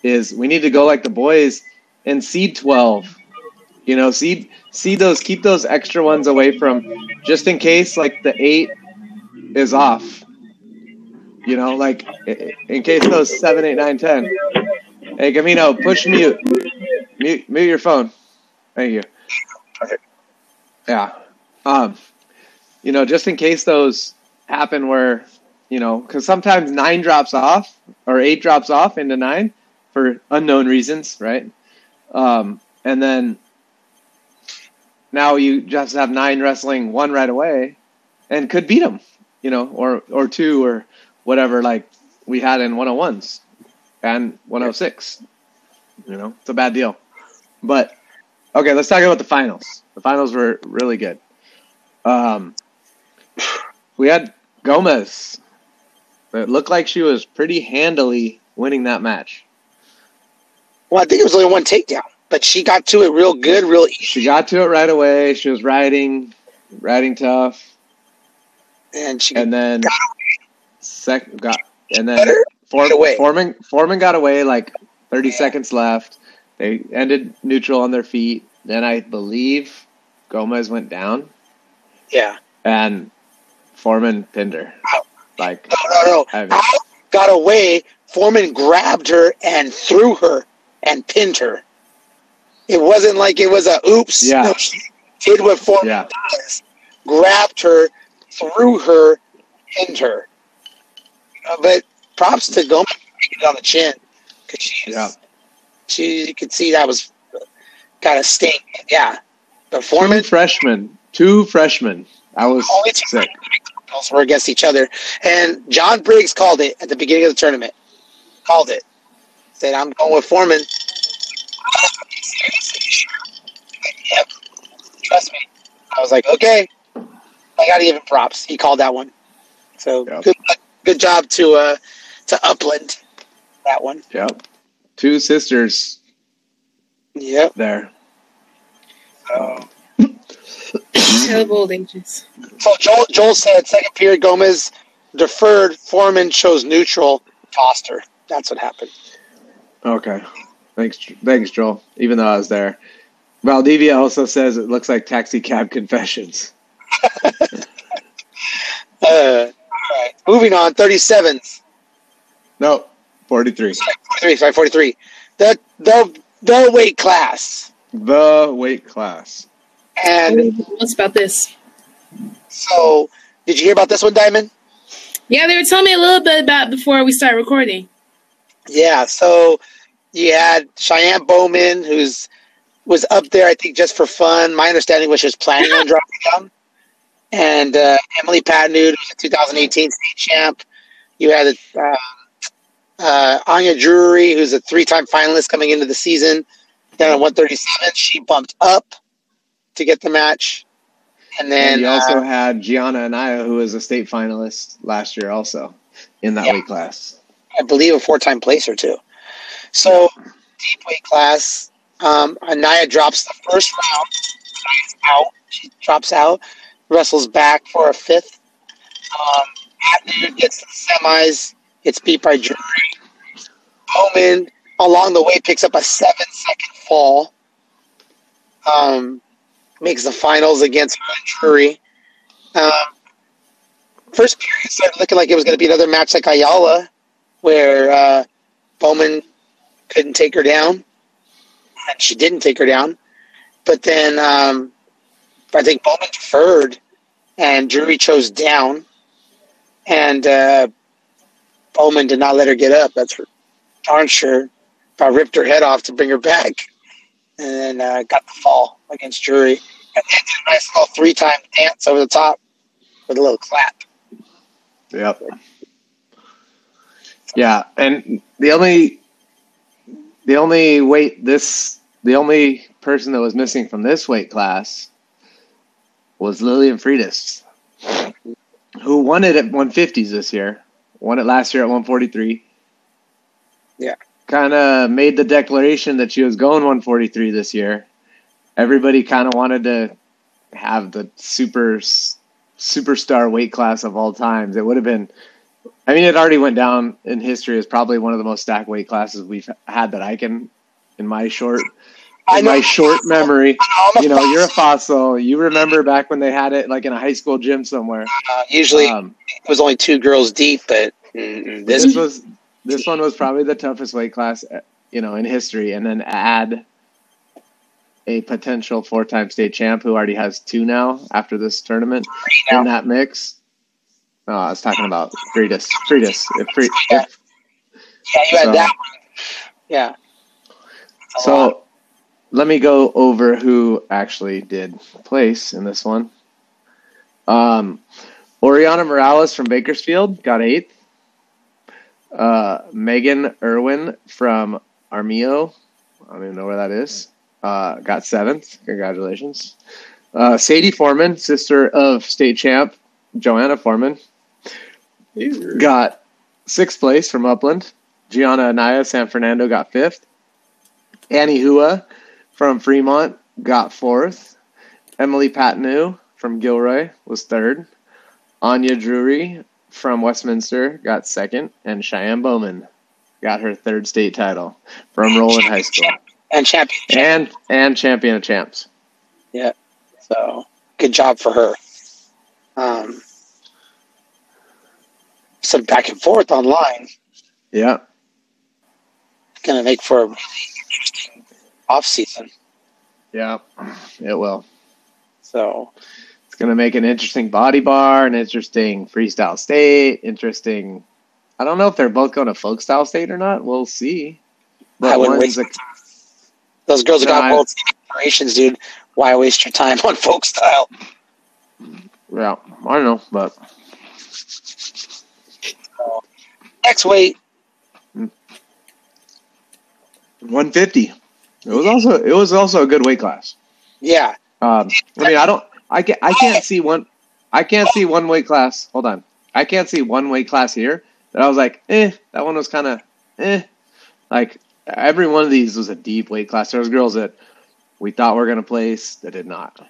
[0.03, 1.63] is we need to go like the boys
[2.05, 3.17] and seed twelve.
[3.85, 6.85] You know, seed seed those, keep those extra ones away from,
[7.23, 8.71] just in case like the eight
[9.55, 10.23] is off.
[11.45, 14.29] You know, like in case those seven, eight, nine, ten.
[15.17, 16.39] Hey, Camino, push mute.
[17.17, 18.11] Mute, mute your phone.
[18.75, 19.01] Thank you.
[19.81, 19.95] Okay.
[20.89, 21.13] Yeah.
[21.65, 21.95] Um,
[22.83, 24.13] you know, just in case those
[24.47, 25.25] happen where,
[25.69, 29.53] you know, because sometimes nine drops off or eight drops off into nine
[29.93, 31.49] for unknown reasons, right?
[32.11, 33.37] Um, and then
[35.13, 37.77] now you just have nine wrestling one right away
[38.29, 38.99] and could beat them,
[39.41, 40.85] you know, or, or two or
[41.23, 41.89] whatever, like
[42.25, 43.39] we had in 101s
[44.05, 45.23] and 106.
[46.07, 46.95] You know, it's a bad deal.
[47.63, 47.97] But
[48.53, 49.83] okay, let's talk about the finals.
[49.95, 51.19] The finals were really good.
[52.03, 52.55] Um,
[53.97, 54.33] we had
[54.63, 55.41] Gomez.
[56.33, 59.45] It looked like she was pretty handily winning that match.
[60.89, 63.63] Well, I think it was only one takedown, but she got to it real good,
[63.63, 64.03] real easy.
[64.03, 65.33] She got to it right away.
[65.33, 66.33] She was riding,
[66.81, 67.75] riding tough,
[68.93, 69.81] And she and then
[70.79, 71.57] sec got
[71.97, 73.17] and then Better For, get away.
[73.17, 74.73] Foreman Foreman got away like
[75.11, 76.17] 30 seconds left.
[76.57, 78.47] They ended neutral on their feet.
[78.63, 79.85] Then I believe
[80.29, 81.29] Gomez went down
[82.09, 82.37] yeah.
[82.63, 83.11] and
[83.73, 84.73] Foreman pinned her.
[85.37, 86.25] Like No, no, no.
[86.33, 86.61] I mean,
[87.11, 87.83] got away.
[88.07, 90.45] Foreman grabbed her and threw her
[90.83, 91.61] and pinned her.
[92.67, 94.27] It wasn't like it was a oops.
[94.27, 94.43] Yeah.
[94.43, 94.79] No, she
[95.19, 96.07] did what Foreman Yeah.
[96.31, 96.63] does.
[97.05, 97.89] Grabbed her,
[98.31, 99.17] threw her,
[99.71, 100.27] pinned her.
[101.47, 101.83] Uh, but
[102.15, 102.85] props to Gomez
[103.47, 103.93] on the chin.
[104.47, 105.09] Cause she, Yeah.
[105.87, 107.11] she, you could see that was
[108.01, 108.63] kind of stink.
[108.89, 109.19] Yeah.
[109.71, 112.05] The two Foreman freshmen, two freshmen.
[112.37, 113.29] I was Only two sick.
[114.11, 114.89] were against each other.
[115.23, 117.73] And John Briggs called it at the beginning of the tournament.
[118.45, 118.83] Called it.
[119.53, 120.59] Said, I'm going with Foreman.
[124.11, 124.27] Yep.
[125.03, 125.39] Trust me.
[125.97, 126.67] I was like, okay.
[126.95, 128.43] I got to give him props.
[128.43, 129.11] He called that one.
[129.77, 130.23] So Yep.
[130.23, 130.35] good,
[130.83, 131.75] good job to uh,
[132.27, 132.97] to Upland.
[133.65, 134.03] That one.
[134.11, 134.43] Yep.
[134.95, 135.99] Two sisters
[137.15, 137.53] Yep.
[137.55, 137.91] there.
[139.33, 139.69] Um,
[141.25, 142.25] Terrible old ages.
[142.59, 144.71] so Joel, Joel said second period Gomez
[145.15, 145.75] deferred.
[145.77, 147.23] Foreman chose neutral.
[147.51, 148.01] Tossed her.
[148.27, 148.91] That's what happened.
[149.83, 150.21] Okay.
[150.75, 151.81] Thanks, thanks, Joel.
[151.97, 152.77] Even though I was there.
[153.43, 156.53] Valdivia also says it looks like taxi cab confessions.
[159.01, 160.13] Uh, all right.
[160.27, 160.73] Moving on.
[160.73, 161.61] 37s.
[162.59, 162.85] No,
[163.27, 163.73] 43.
[163.73, 164.97] 43, sorry, 43.
[165.37, 167.73] The, the, the weight class.
[167.93, 169.47] The weight class.
[170.03, 171.55] And What's about this?
[172.49, 173.09] so,
[173.45, 174.51] did you hear about this one, Diamond?
[175.27, 177.89] Yeah, they were telling me a little bit about before we start recording.
[178.67, 179.05] Yeah.
[179.05, 179.59] So,
[180.11, 182.29] you had Cheyenne Bowman, who's
[182.85, 184.55] was up there, I think, just for fun.
[184.55, 186.51] My understanding was she was planning on dropping down.
[187.31, 190.61] And uh, Emily Patnude, who's a 2018 state champ.
[191.17, 191.95] You had uh,
[192.99, 196.45] uh, Anya Drury, who's a three-time finalist coming into the season.
[196.97, 198.95] Down at 137, she bumped up
[199.75, 200.65] to get the match.
[201.39, 205.17] And then And you also uh, had Gianna Anaya, who was a state finalist last
[205.17, 205.73] year, also
[206.21, 206.53] in that Yeah.
[206.53, 207.19] weight class.
[207.59, 208.97] I believe a four-time placer too.
[209.71, 210.09] So
[210.59, 214.07] deep weight class, um, Anaya drops the first round.
[214.65, 215.27] Anaya's out.
[215.49, 216.39] She drops out.
[216.89, 218.39] Wrestles back for a fifth.
[219.19, 219.43] Um,
[219.83, 221.55] Patnude gets the semis.
[221.85, 222.57] Gets beat by Drury.
[223.93, 227.31] Bowman along the way picks up a seven-second fall.
[228.65, 229.21] Um,
[229.79, 231.79] makes the finals against Drury.
[232.55, 232.71] Um,
[234.13, 236.89] first period started looking like it was going to be another match like Ayala,
[237.41, 238.23] where uh,
[238.79, 239.21] Bowman
[239.89, 240.83] couldn't take her down,
[241.87, 242.97] and she didn't take her down.
[243.63, 244.71] But then um,
[245.53, 246.79] I think Bowman deferred,
[247.37, 248.85] and Drury chose down,
[249.85, 250.67] and uh,
[251.75, 252.93] Bowman did not let her get up.
[252.93, 253.25] That's for
[253.83, 254.49] darn sure.
[254.99, 256.53] I ripped her head off to bring her back,
[257.37, 259.59] and then uh, got the fall against Drury.
[259.95, 262.39] And then did a nice little three time dance over the top
[263.07, 263.75] with a little clap.
[264.91, 265.21] Yep.
[267.35, 269.01] Yeah, and the only
[270.25, 274.89] the only weight this the only person that was missing from this weight class
[276.19, 277.43] was Lillian Freitas,
[278.81, 280.63] who won it at 150s this year.
[281.05, 282.43] Won it last year at 143.
[283.77, 283.93] Yeah.
[284.25, 287.85] Kind of made the declaration that she was going 143 this year.
[288.57, 289.95] Everybody kind of wanted to
[290.53, 291.77] have the super
[292.57, 294.55] superstar weight class of all times.
[294.55, 295.09] It would have been
[295.87, 298.67] I mean, it already went down in history as probably one of the most stacked
[298.67, 300.49] weight classes we've had that I can,
[300.97, 301.61] in my short,
[302.35, 303.55] in my short memory.
[304.01, 305.19] You know, you're a fossil.
[305.19, 308.05] You remember back when they had it like in a high school gym somewhere.
[308.31, 312.21] Uh, usually Um, it was only two girls deep, but mm, this this was
[312.65, 314.61] this one was probably the toughest weight class, uh,
[314.91, 315.71] you know, in history.
[315.71, 316.65] And then add
[318.07, 322.07] a potential four-time state champ who already has two now after this tournament
[322.51, 323.35] in that mix.
[324.27, 325.67] No, I was talking about Freitas.
[325.89, 326.25] Freitas.
[326.39, 327.19] If, Fri- if
[328.15, 328.73] yeah, you had so- that.
[329.69, 329.95] Yeah.
[331.13, 331.25] That's.
[331.25, 331.63] So
[332.31, 336.09] let me go over who actually did place in this one.
[337.27, 337.79] Um,
[338.43, 340.74] Oriana Morales from Bakersfield got eighth.
[342.15, 344.61] Uh, Megan Irwin from
[344.91, 345.53] Armijo,
[346.07, 347.09] I don't even know where that is,
[347.43, 348.57] uh, got seventh.
[348.65, 349.55] Congratulations.
[350.13, 352.73] Uh, Sadie Foreman, sister of state champ
[353.19, 353.97] Joanna Foreman,
[355.57, 356.03] got
[356.45, 357.71] sixth place from Upland.
[358.09, 360.05] Gianna Anaya, San Fernando, got fifth.
[361.09, 361.85] Annie Hua
[362.31, 364.37] from Fremont got fourth.
[364.99, 367.67] Emily Patnude from Gilroy was third.
[368.41, 369.43] Anya Drury
[369.75, 371.51] from Westminster got second.
[371.65, 372.67] And Cheyenne Bowman
[373.21, 374.57] got her third state title
[374.93, 375.91] from Rowland High School.
[376.31, 376.79] and champion.
[376.97, 378.67] And and champion of champs.
[379.33, 379.51] Yeah.
[379.99, 380.45] So
[380.77, 381.53] good job for her.
[382.55, 383.01] Um,
[385.41, 386.87] some back and forth online.
[387.51, 387.79] Yeah.
[389.43, 390.15] To make for a
[391.69, 392.29] off season.
[393.11, 393.39] Yeah.
[393.99, 394.45] It will.
[395.21, 395.71] So
[396.35, 400.83] It's gonna make an interesting body bar, an interesting freestyle state, interesting
[401.39, 403.45] I don't know if they're both going to folk style state or not.
[403.45, 404.19] We'll see.
[404.81, 405.45] But I wouldn't waste a-
[406.65, 407.55] those girls have No, got both
[407.87, 408.57] inspirations, dude.
[408.95, 410.69] Why waste your time on folk style?
[412.13, 412.35] Yeah,
[412.67, 413.33] I don't know, but
[416.65, 417.15] Next weight,
[417.93, 420.91] 150.
[421.45, 423.35] It was also it was also a good weight class.
[423.79, 424.15] yeah.
[424.41, 424.67] Um,
[424.99, 426.85] I mean, I don't, I can't, I can't see one,
[427.33, 428.69] I can't see one weight class.
[428.71, 429.03] Hold on,
[429.33, 432.47] I can't see one weight class here that I was like, eh, that one was
[432.47, 432.81] kind of,
[433.19, 433.43] eh,
[434.11, 434.37] like
[434.67, 436.51] every one of these was a deep weight class.
[436.51, 437.13] There was girls that
[437.79, 439.67] we thought we were gonna place that did not.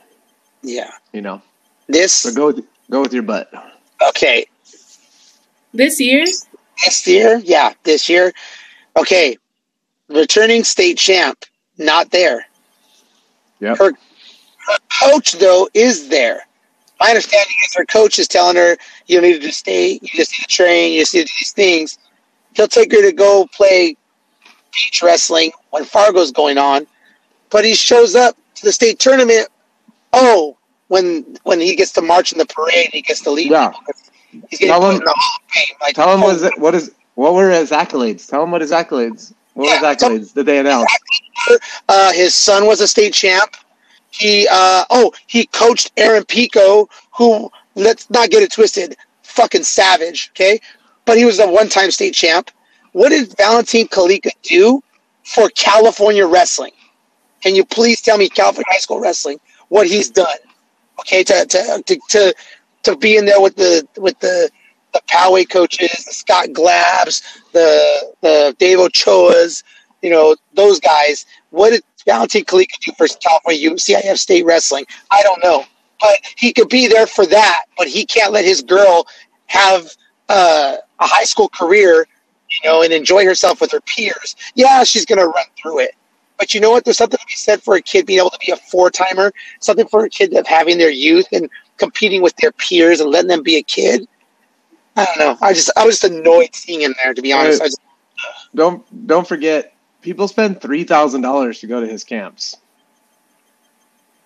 [0.61, 0.91] Yeah.
[1.13, 1.41] You know,
[1.87, 3.51] This so go with, go with your butt.
[4.09, 4.45] okay.
[5.73, 6.25] This year,
[6.83, 8.33] This year, yeah, this year.
[8.97, 9.37] Okay.
[10.07, 11.45] Returning state champ,
[11.77, 12.45] not there.
[13.59, 13.77] Yep.
[13.77, 13.97] Her, her
[15.01, 16.41] coach though is there.
[16.99, 20.43] My understanding is her coach is telling her you need to stay, you just need
[20.43, 21.97] to train, you just need to do these things.
[22.53, 23.97] He'll take her to go play
[24.74, 26.88] beach wrestling when Fargo's going on,
[27.49, 29.47] but he shows up to the state tournament.
[30.13, 30.57] Oh,
[30.88, 33.51] when when he gets to march in the parade, he gets to lead.
[33.51, 33.74] Yeah.
[34.49, 35.76] He's getting Tell him- in the Hall of Fame.
[35.82, 38.28] Like, Tell him oh, what is what is what were his accolades?
[38.30, 39.34] Tell him what his accolades.
[39.53, 40.89] What Yeah, was accolades did they announce?
[41.89, 43.55] Uh, his son was a state champ.
[44.18, 46.88] He uh, oh he coached Aaron Pico,
[47.18, 50.30] who let's not get it twisted, fucking savage.
[50.32, 50.59] Okay,
[51.05, 52.49] but he was a one-time state champ.
[52.93, 54.82] What did Valentin Kalika do
[55.26, 56.72] for California wrestling?
[57.41, 60.38] Can you please tell me California high school wrestling what he's done?
[61.01, 62.36] Okay, to to to to,
[62.84, 64.49] to be in there with the with the
[64.93, 69.61] the Poway coaches, the Scott Glabs, the the Dave Ochoas,
[70.01, 71.26] you know those guys.
[71.49, 74.86] What did Valentin Kalika do for California CIF State Wrestling?
[75.12, 75.66] I don't know,
[75.99, 77.64] but he could be there for that.
[77.78, 79.08] But he can't let his girl
[79.47, 79.89] have
[80.30, 82.08] uh, a high school career,
[82.49, 84.36] you know, and enjoy herself with her peers.
[84.56, 85.95] Yeah, she's gonna run through it,
[86.38, 86.86] But you know what?
[86.86, 89.32] There's something to be said for a kid being able to be a four timer,
[89.60, 93.30] something for a kid of having their youth and competing with their peers and letting
[93.30, 94.08] them be a kid.
[94.95, 95.38] I don't know.
[95.41, 97.14] I just I was just annoyed seeing him there.
[97.14, 97.82] To be honest, just,
[98.56, 99.74] Don't don't forget,
[100.06, 102.56] people spend three thousand dollars to go to his camps.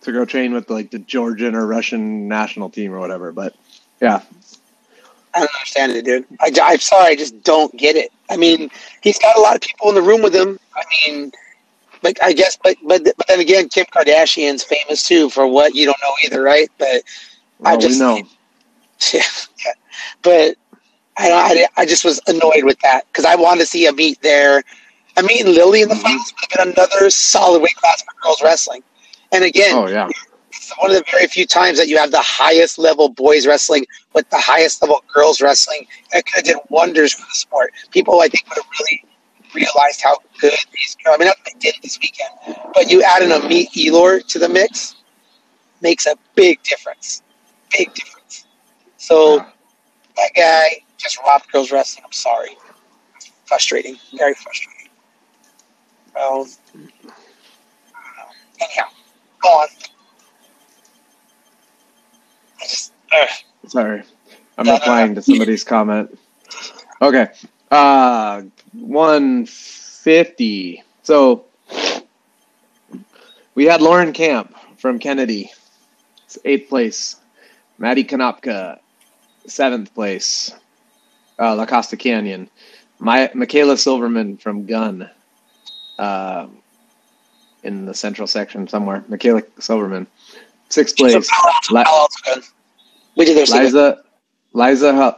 [0.01, 3.31] To go train with like the Georgian or Russian national team or whatever.
[3.31, 3.55] But
[3.99, 4.21] yeah.
[5.33, 6.25] I don't understand it, dude.
[6.39, 8.11] I, I'm sorry, I just don't get it.
[8.29, 8.69] I mean,
[9.01, 10.59] he's got a lot of people in the room with him.
[10.75, 11.31] I mean,
[12.03, 15.85] like I guess, but but but then again, Kim Kardashian's famous too for what you
[15.85, 16.69] don't know either, right?
[16.77, 17.03] But
[17.63, 18.21] I Well, just we know.
[19.13, 19.21] Yeah,
[19.65, 19.71] yeah.
[20.23, 20.57] But
[21.17, 24.63] I, I, I just was annoyed with that because I wanted to see Amit there.
[25.21, 28.41] Meet in Lily in the finals would have been another solid weight class for girls
[28.43, 28.83] wrestling.
[29.31, 30.07] And again, Oh yeah.
[30.49, 33.85] it's one of the very few times that you have the highest level boys wrestling
[34.13, 35.85] with the highest level girls wrestling.
[36.11, 37.73] That could have did wonders for the sport.
[37.91, 39.03] People, I think, would have really
[39.53, 41.15] realized how good these girls.
[41.15, 42.29] I mean, not that they did this weekend,
[42.73, 44.95] but you add in Amit Elor to the mix
[45.81, 47.21] makes a big difference.
[47.77, 48.45] Big difference.
[48.97, 49.37] So
[50.17, 52.03] that guy just robbed girls wrestling.
[52.05, 52.57] I'm sorry.
[53.45, 53.97] Frustrating.
[54.17, 54.78] Very frustrating.
[56.15, 56.47] Well,
[58.59, 58.83] anyhow,
[59.41, 59.67] go on.
[62.59, 63.29] I just, ugh.
[63.67, 64.03] Sorry.
[64.57, 64.73] I'm no.
[64.73, 66.17] replying to somebody's comment.
[67.01, 67.27] Okay.
[67.71, 68.43] Uh
[68.73, 70.83] 150.
[71.03, 71.45] So
[73.55, 75.51] we had Lauren Camp from Kennedy.
[76.25, 77.15] It's eighth place.
[77.77, 78.79] Maddie Konopka,
[79.47, 80.51] seventh place.
[81.39, 82.49] Uh, La Costa Canyon.
[82.99, 85.09] My Michaela Silverman from Gunn.
[85.99, 86.47] Uh,
[87.63, 89.03] in the central section somewhere.
[89.09, 90.07] Michaela Silverman.
[90.69, 91.29] Sixth place.
[91.71, 92.43] La- Palo Alto Gunn.
[93.17, 93.65] We did second.
[93.65, 94.03] Liza
[94.53, 95.17] Liza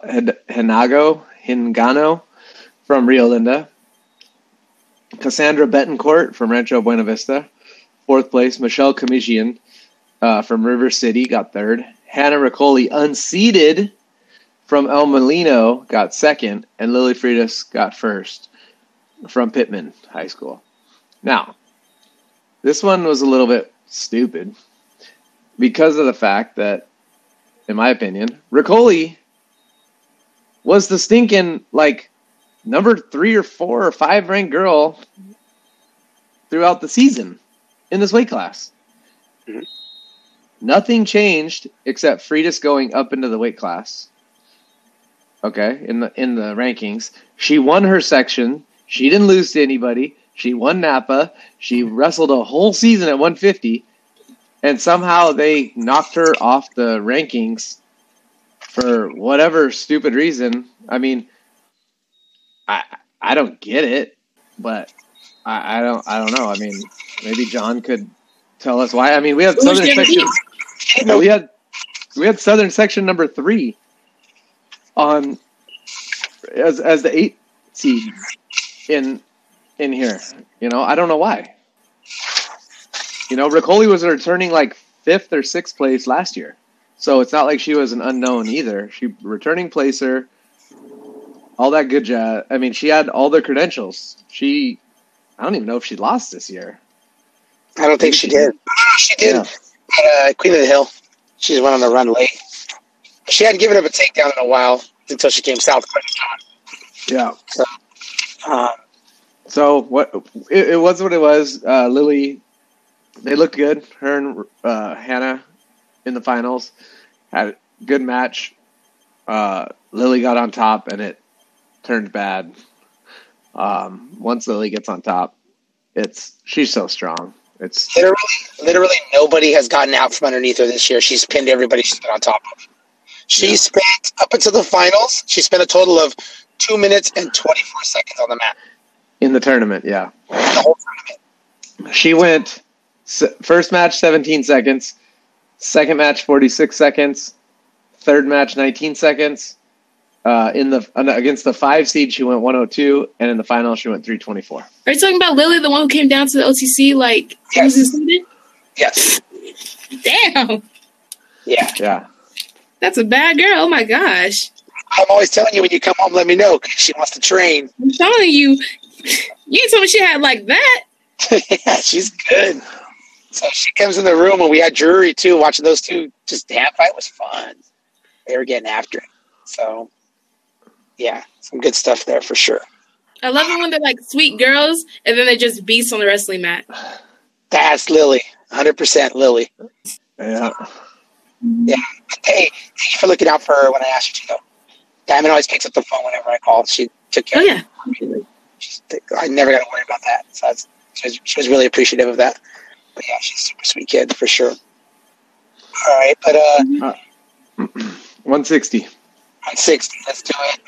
[0.49, 2.23] Hinago Hingano
[2.85, 3.69] from Rio Linda.
[5.19, 7.47] Cassandra Betancourt from Rancho Buena Vista,
[8.07, 8.59] fourth place.
[8.59, 9.59] Michelle Comisian
[10.21, 11.85] uh, from River City got third.
[12.07, 13.91] Hannah Riccoli, unseeded
[14.65, 18.49] from El Molino, got second, and Lily Freitas got first
[19.27, 20.63] from Pitman High School.
[21.23, 21.55] Now,
[22.61, 24.55] this one was a little bit stupid
[25.59, 26.87] because of the fact that
[27.71, 28.39] in my opinion.
[28.51, 29.17] Riccoli
[30.63, 32.09] was the stinking like
[32.65, 34.99] number three or four or five ranked girl
[36.49, 37.39] throughout the season
[37.89, 38.71] in this weight class.
[39.47, 39.65] Mhm.
[40.61, 44.09] Nothing changed except Freitas going up into the weight class.
[45.43, 48.63] Okay, in the in the rankings, she won her section.
[48.85, 50.15] She didn't lose to anybody.
[50.33, 51.31] She won Napa.
[51.59, 53.85] She wrestled a whole season at 150
[54.63, 57.77] and somehow they knocked her off the rankings
[58.59, 60.67] for whatever stupid reason.
[60.87, 61.27] I mean,
[62.67, 62.83] I
[63.21, 64.17] I don't get it,
[64.59, 64.93] but
[65.45, 66.49] I, I don't I don't know.
[66.49, 66.81] I mean,
[67.23, 68.09] maybe John could
[68.59, 69.13] tell us why.
[69.13, 70.25] I mean, we had Who's Southern section.
[71.05, 71.17] beat?
[71.17, 71.49] we had
[72.15, 73.75] we had Southern section number three
[74.95, 75.37] on
[76.55, 77.37] as as the eight
[77.73, 78.13] seed
[78.89, 79.21] in
[79.81, 80.19] in here.
[80.59, 81.55] You know, I don't know why.
[83.29, 86.55] You know, Riccoli was returning like fifth or sixth place last year.
[86.97, 88.89] So it's not like she was an unknown either.
[88.91, 90.27] She returning placer,
[91.57, 92.43] all that good jazz.
[92.49, 94.23] I mean, she had all the credentials.
[94.29, 94.79] She,
[95.39, 96.79] I don't even know if she lost this year.
[97.77, 98.53] I don't think she did.
[98.97, 99.35] She did.
[99.35, 100.27] Yeah.
[100.27, 100.87] Uh, Queen of the Hill.
[101.37, 102.39] She just went on the run late.
[103.29, 105.85] She hadn't given up a takedown in a while until she came south.
[107.07, 107.31] Yeah.
[108.47, 108.69] Um,
[109.51, 110.11] So what
[110.49, 111.61] it, it was what it was.
[111.61, 112.39] Uh, Lily,
[113.21, 113.85] they looked good.
[113.99, 115.43] Her and uh, Hannah
[116.05, 116.71] in the finals
[117.33, 118.55] had a good match.
[119.27, 121.21] Uh, Lily got on top, and it
[121.83, 122.53] turned bad.
[123.53, 125.35] Um, once Lily gets on top,
[125.95, 127.33] it's she's so strong.
[127.59, 128.15] It's literally,
[128.63, 131.01] literally nobody has gotten out from underneath her this year.
[131.01, 132.67] She's pinned everybody she's been on top of.
[133.27, 133.55] She Yeah.
[133.57, 135.25] spent up until the finals.
[135.27, 136.15] She spent a total of
[136.57, 138.55] two minutes and twenty four seconds on the mat.
[139.21, 139.85] In the tournament.
[139.85, 140.77] Yeah, The whole
[141.77, 141.95] tournament.
[141.95, 142.61] she went
[143.41, 144.95] first match 17 seconds,
[145.57, 147.33] second match 46 seconds,
[147.95, 149.57] third match 19 seconds.
[150.23, 153.75] Uh, in the uh, against the five seed, she went 102, and in the final,
[153.75, 154.59] she went 324.
[154.85, 157.75] Are you talking about Lily, the one who came down to the OTC like Yes.
[157.75, 158.21] was included?
[158.77, 159.19] Yes.
[160.03, 160.61] Damn,
[161.45, 161.71] Yeah.
[161.79, 162.05] Yeah,
[162.79, 163.61] that's a bad girl.
[163.61, 164.51] Oh my gosh.
[164.91, 167.19] I'm always telling you when you come home, let me know 'cause she wants to
[167.19, 167.69] train.
[167.81, 168.59] I'm telling you,
[169.03, 170.83] you ain't told me she had like that.
[171.65, 172.61] yeah, she's good.
[173.31, 175.37] So she comes in the room and we had jury too.
[175.37, 177.55] Watching those two just damn fight was fun.
[178.27, 179.05] They were getting after it.
[179.45, 179.89] So
[180.97, 182.61] yeah, some good stuff there for sure.
[183.23, 186.05] I love it when they're like sweet girls and then they're just beasts on the
[186.07, 186.65] wrestling mat.
[187.51, 188.21] That's Lily.
[188.51, 189.51] 100% Lily.
[190.17, 190.51] Yeah.
[192.25, 194.33] Hey, thank you for looking out for her when I asked you to.
[194.33, 194.73] Though.
[195.07, 196.65] Diamond always picks up the phone whenever I call.
[196.65, 197.65] She took care Oh of
[197.99, 198.17] yeah.
[198.61, 198.79] Me.
[198.89, 200.23] She's, I never got to worry about that.
[200.35, 202.39] So that's, she, was, she was really appreciative of that.
[202.95, 204.51] But yeah, she's a super sweet kid for sure.
[204.51, 206.93] All right, but uh,
[208.23, 208.87] 160.
[209.49, 210.59] on 60, let's do it.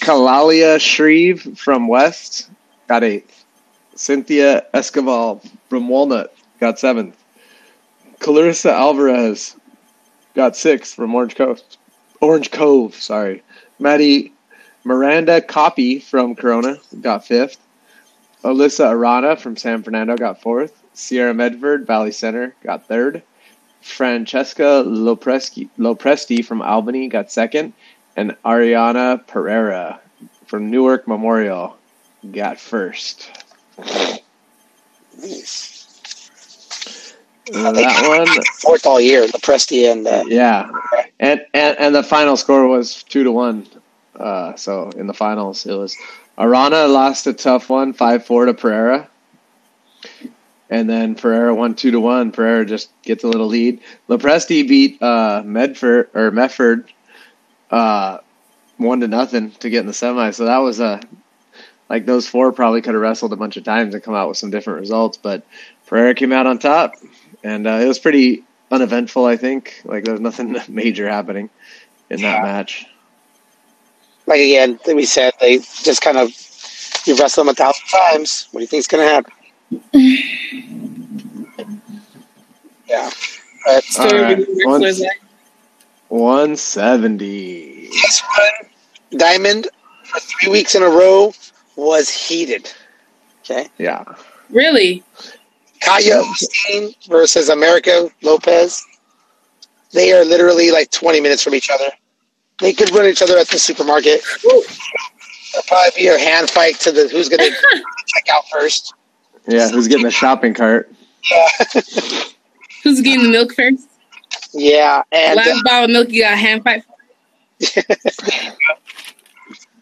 [0.00, 2.50] Kalalia Shreve from West
[2.88, 3.44] got eighth.
[3.94, 7.16] Cynthia Escobar from Walnut got seventh.
[8.18, 9.54] Clarissa Alvarez
[10.34, 11.60] got sixth from Orange Cove.
[12.20, 13.42] Orange Cove, sorry.
[13.78, 14.32] Maddie
[14.84, 17.58] Miranda Copy from Corona got fifth.
[18.42, 20.82] Alyssa Arana from San Fernando got fourth.
[20.94, 23.22] Sierra Medford, Valley Center, got third.
[23.80, 27.72] Francesca Lopresti, Lopresti from Albany got second.
[28.16, 30.00] And Ariana Pereira
[30.46, 31.76] from Newark Memorial
[32.30, 33.30] got first.
[35.18, 35.82] Nice.
[37.54, 40.70] Uh, that one, Fourth all year, Lopresti and uh, yeah,
[41.18, 43.66] and, and and the final score was two to one.
[44.22, 45.96] Uh, so in the finals, it was
[46.38, 49.08] Arana lost a tough one, five four to Pereira,
[50.70, 52.30] and then Pereira won two to one.
[52.30, 53.80] Pereira just gets a little lead.
[54.08, 56.90] Lopresti beat uh, Medford or Medford
[57.70, 58.18] uh,
[58.76, 60.30] one to nothing to get in the semi.
[60.30, 61.00] So that was a
[61.88, 64.38] like those four probably could have wrestled a bunch of times and come out with
[64.38, 65.44] some different results, but
[65.86, 66.94] Pereira came out on top,
[67.42, 69.26] and uh, it was pretty uneventful.
[69.26, 71.50] I think like there was nothing major happening
[72.08, 72.86] in that match.
[74.26, 76.30] Like again, like we said, they just kind of
[77.06, 78.48] you wrestle them a thousand times.
[78.52, 79.32] What do you think's going to happen?
[82.88, 83.10] yeah,
[83.64, 84.38] but All Story right.
[84.38, 85.20] of the Once- wrestlers, like,
[86.08, 87.88] One seventy.
[87.88, 88.70] this one,
[89.18, 89.68] Diamond,
[90.04, 91.32] for three weeks in a row,
[91.76, 92.70] was heated.
[93.44, 94.04] Okay, Yeah,
[94.50, 95.02] Really?
[95.80, 98.84] Kaya Osteen versus America Lopez.
[99.92, 101.88] They are literally like twenty minutes from each other.
[102.62, 104.22] They could run each other at the supermarket.
[104.44, 104.62] It'll
[105.66, 107.50] probably be a hand fight to the who's going to
[108.06, 108.94] check out first.
[109.46, 109.68] yeah.
[109.68, 110.90] Who's getting the shopping cart?
[111.30, 111.48] Yeah,
[112.82, 113.86] Who's getting the milk first?
[114.54, 116.84] yeah, and uh, Last bottle of milk, you got a hand fight.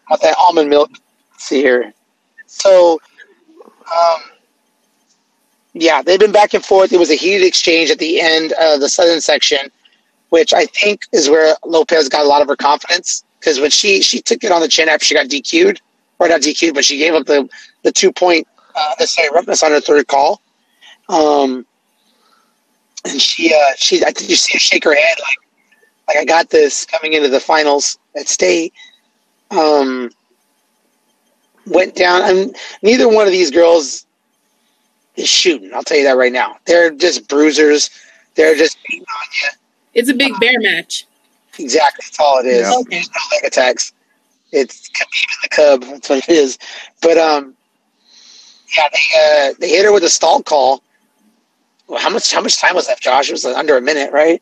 [0.09, 0.89] Got that almond milk.
[1.31, 1.93] Let's see here.
[2.47, 2.99] So,
[3.65, 4.21] um,
[5.73, 6.91] yeah, they've been back and forth.
[6.91, 9.71] It was a heated exchange at the end of the southern section,
[10.31, 14.01] which I think is where Lopez got a lot of her confidence because when she
[14.01, 15.81] she took it on the chin after she got DQ'd,
[16.19, 17.47] or not DQ'd, but she gave up the
[17.83, 20.41] the two point uh, necessary roughness on her third call.
[21.09, 21.65] Um,
[23.05, 25.37] and she uh, she I think you see her shake her head like
[26.07, 28.73] like I got this coming into the finals at state
[29.51, 30.09] um,
[31.67, 32.21] went down.
[32.23, 34.05] And neither one of these girls
[35.15, 35.73] is shooting.
[35.73, 36.57] I'll tell you that right now.
[36.65, 37.89] They're just bruisers.
[38.35, 39.60] They're just beating on you.
[39.93, 41.05] It's a big bear match.
[41.59, 42.03] Exactly.
[42.05, 42.61] That's all it is.
[42.61, 42.77] Yeah.
[42.79, 42.89] Okay.
[42.95, 43.93] There's no leg attacks.
[44.51, 45.83] It's Khabib and the Cub.
[45.93, 46.57] That's what it is.
[47.01, 47.55] But um,
[48.75, 50.81] yeah, they uh, they hit her with a stall call.
[51.87, 53.29] Well, how much how much time was left, Josh?
[53.29, 54.41] It was like under a minute, right?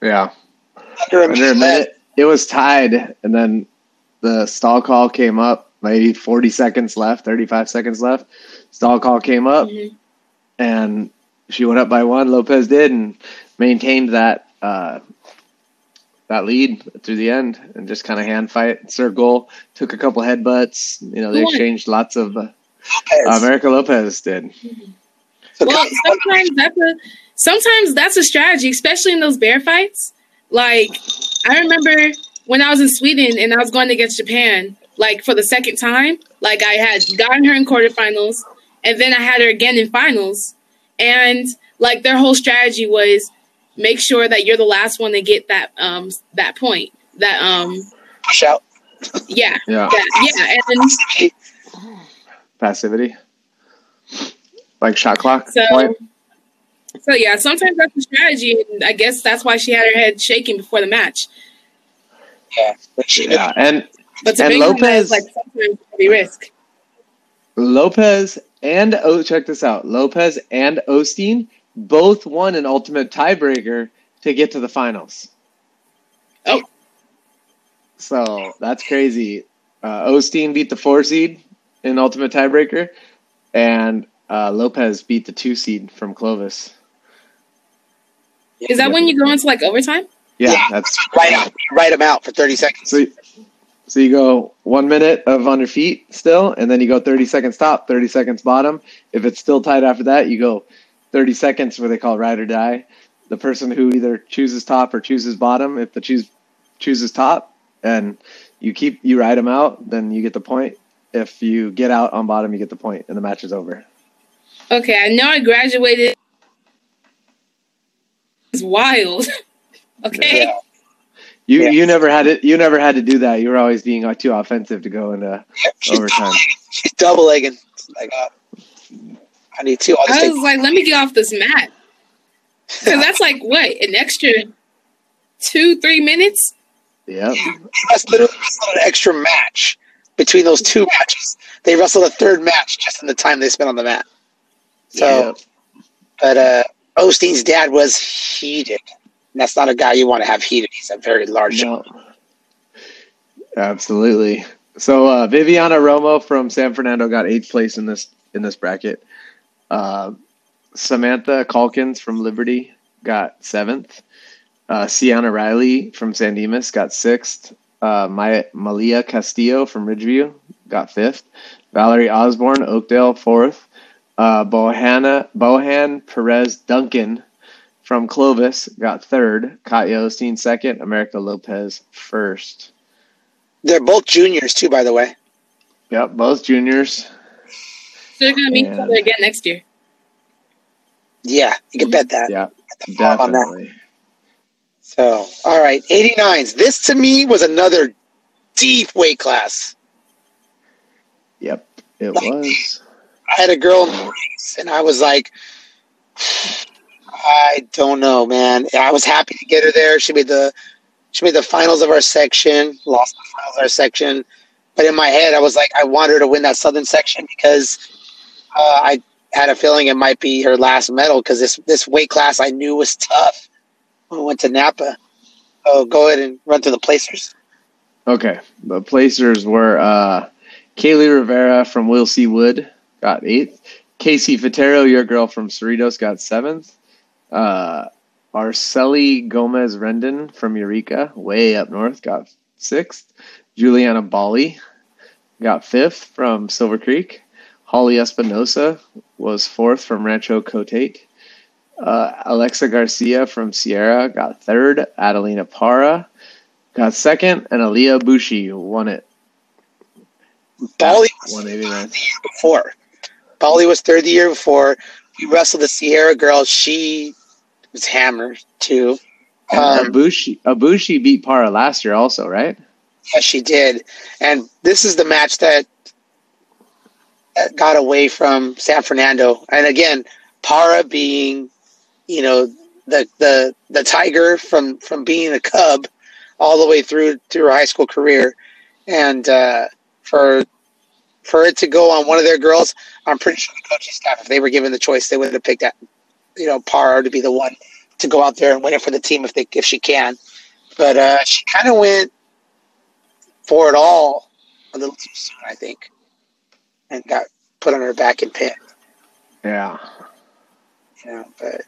[0.00, 0.30] Yeah,
[0.76, 1.56] Under a under minute.
[1.56, 1.58] left.
[1.58, 2.00] minute.
[2.16, 3.66] It was tied, and then
[4.20, 5.70] the stall call came up.
[5.82, 8.26] Maybe forty seconds left, thirty-five seconds left.
[8.70, 9.94] Stall call came up, Mhm.
[10.58, 11.10] and
[11.50, 12.30] she went up by one.
[12.30, 13.16] Lopez did and
[13.58, 15.00] maintained that uh,
[16.28, 19.50] that lead through the end, and just kind of hand fight circle.
[19.74, 21.02] Took a couple headbutts.
[21.02, 22.36] You know, they Who exchanged lots of.
[22.36, 22.48] Uh,
[23.26, 23.42] Lopez.
[23.42, 24.52] America Lopez did.
[25.54, 26.94] So Well, sometimes that's a
[27.34, 30.12] sometimes that's a strategy, especially in those bear fights.
[30.50, 30.90] Like
[31.46, 32.12] I remember
[32.46, 35.76] when I was in Sweden and I was going against Japan, like for the second
[35.76, 36.18] time.
[36.40, 38.36] Like I had gotten her in quarterfinals,
[38.82, 40.54] and then I had her again in finals,
[40.98, 41.46] and
[41.78, 43.30] like their whole strategy was
[43.76, 47.74] make sure that you're the last one to get that um that point that um
[48.26, 48.62] push out.
[49.28, 50.56] yeah Yeah, that, yeah
[51.22, 51.30] and
[52.58, 53.14] passivity,
[54.80, 55.48] like shot clock.
[55.50, 55.96] So, point.
[57.02, 60.20] so yeah, sometimes that's the strategy, and I guess that's why she had her head
[60.22, 61.26] shaking before the match.
[62.56, 63.88] Yeah, but Yeah, and
[64.24, 66.50] But to And bring Lopez- like sometimes heavy risk.
[67.56, 69.86] Lopez and oh, check this out.
[69.86, 71.46] Lopez and Osteen
[71.76, 73.90] both won an ultimate tiebreaker
[74.22, 75.28] to get to the finals.
[76.46, 76.62] Oh.
[77.98, 79.44] So that's crazy.
[79.82, 81.42] Uh, Osteen beat the four seed
[81.82, 82.88] in ultimate tiebreaker,
[83.52, 86.74] and uh, Lopez beat the two seed from Clovis.
[88.60, 90.06] Is that when you go into like overtime?
[90.38, 90.66] Yeah, Yeah.
[90.70, 92.90] that's write out, write them out for thirty seconds.
[92.90, 93.04] so.
[93.86, 97.26] So you go one minute of on your feet still, and then you go 30
[97.26, 98.80] seconds top, 30 seconds bottom.
[99.12, 100.64] If it's still tied after that, you go
[101.14, 102.86] 30 seconds, where they call ride or die.
[103.28, 106.28] The person who either chooses top or chooses bottom, if the choose
[106.80, 108.18] chooses top, and
[108.58, 110.76] you keep you ride them out, then you get the point.
[111.12, 113.84] If you get out on bottom, you get the point, and the match is over.
[114.72, 116.16] Okay, I know I graduated.
[118.52, 119.26] It's wild.
[120.04, 120.44] okay.
[120.44, 120.58] Yeah.
[121.46, 121.70] You Yeah.
[121.70, 122.42] you never had it.
[122.44, 123.36] You never had to do that.
[123.40, 125.44] You were always being uh, too offensive to go into
[125.80, 126.32] She's overtime.
[126.70, 127.56] She's double legging.
[127.96, 128.28] Like, uh,
[129.58, 129.96] I need two.
[129.98, 131.70] I'll just I take was like, let me get off this mat.
[132.66, 134.30] Because that's like, what, an extra
[135.40, 136.54] two, three minutes?
[137.06, 137.36] Yep.
[137.90, 139.78] That's literally wrestled an extra match
[140.16, 141.36] between those two matches.
[141.64, 144.06] They wrestled a third match just in the time they spent on the mat.
[144.88, 145.36] So, Yep.
[146.20, 146.62] but uh,
[146.96, 148.80] Osteen's dad was heated.
[149.34, 150.70] And that's not a guy you want to have heated.
[150.72, 151.62] He's a very large.
[151.62, 151.82] No.
[153.56, 154.44] Absolutely.
[154.76, 159.02] So uh, Viviana Romo from San Fernando got eighth place in this in this bracket.
[159.74, 160.12] Uh,
[160.76, 162.72] Samantha Calkins from Liberty
[163.02, 164.02] got seventh.
[164.68, 167.52] Uh, Sienna Riley from San Dimas got sixth.
[167.82, 170.32] Uh, My- Malia Castillo from Ridgeview
[170.68, 171.24] got fifth.
[171.72, 173.68] Valerie Osborne, Oakdale, fourth.
[174.16, 177.22] Uh, Bohanna, Bohan Perez Duncan
[177.82, 179.58] from Clovis got third.
[179.64, 180.80] Katya Osteen second.
[180.82, 182.70] America Lopez first.
[183.64, 185.16] They're both juniors too, by the way.
[185.90, 187.10] Yep, both juniors.
[188.14, 189.62] So they're going to meet each other again next year.
[191.24, 192.30] Yeah, you can bet that.
[192.30, 192.48] Yeah,
[192.96, 193.38] farm on that.
[193.38, 193.72] definitely.
[194.82, 196.54] So, all right, 89s.
[196.54, 197.94] This to me was another
[198.54, 199.74] deep weight class.
[201.40, 201.66] Yep,
[201.98, 202.82] it was.
[203.28, 205.32] I had a girl in the race, and I was like,
[207.08, 208.66] I don't know, man.
[208.78, 209.98] I was happy to get her there.
[209.98, 210.52] She made the
[211.12, 214.24] she made the finals of our section, lost the finals of our section.
[214.76, 217.26] But in my head, I was like, I want her to win that southern section
[217.28, 217.93] because
[218.54, 219.02] uh, I
[219.32, 222.50] had a feeling it might be her last medal because this this weight class I
[222.50, 223.48] knew was tough.
[224.08, 224.96] when we went to Napa.
[225.66, 227.34] Oh, go ahead and run through the placers.
[228.06, 230.28] Okay, the placers were uh,
[230.76, 232.26] Kaylee Rivera from Will C.
[232.26, 233.60] Wood got eighth.
[233.98, 236.76] Casey Fitero, your girl from Cerritos, got seventh.
[237.32, 237.86] Uh,
[238.34, 243.12] Arceli Gomez Rendon from Eureka, way up north, got sixth.
[243.56, 244.58] Juliana Bali
[245.40, 247.22] got fifth from Silver Creek.
[247.74, 248.78] Holly Espinosa
[249.18, 250.98] was fourth from Rancho Cotate.
[251.76, 254.86] Uh, Alexa Garcia from Sierra got third.
[254.96, 256.06] Adelina Para
[256.74, 259.04] got second, and Aaliyah Bushi won it.
[260.78, 261.88] Bali was 189.
[261.88, 262.74] the year before.
[263.40, 264.76] Bali was third the year before.
[265.20, 266.44] We wrestled the Sierra girl.
[266.44, 267.12] She
[267.72, 268.98] was hammered too.
[269.50, 272.56] Um, Abushi, Abushi beat Para last year, also, right?
[273.12, 273.82] Yes, she did.
[274.20, 275.66] And this is the match that
[277.56, 279.44] got away from San Fernando.
[279.50, 280.04] And again,
[280.42, 281.50] Para being,
[282.06, 282.46] you know,
[282.86, 285.86] the the the tiger from from being a cub
[286.38, 288.34] all the way through through her high school career,
[288.86, 289.68] and uh,
[290.02, 290.44] for
[291.22, 292.74] for it to go on one of their girls,
[293.06, 295.42] I'm pretty sure the coaching staff, if they were given the choice, they would have
[295.42, 295.74] picked that,
[296.36, 297.56] you know, Para to be the one
[297.98, 300.16] to go out there and win it for the team if they if she can.
[300.76, 302.12] But uh, she kind of went
[303.44, 304.30] for it all
[304.74, 305.90] a little too soon, I think,
[306.94, 307.26] and got
[307.60, 308.54] put on her back and pinned.
[309.44, 309.78] Yeah.
[311.04, 311.62] You know, but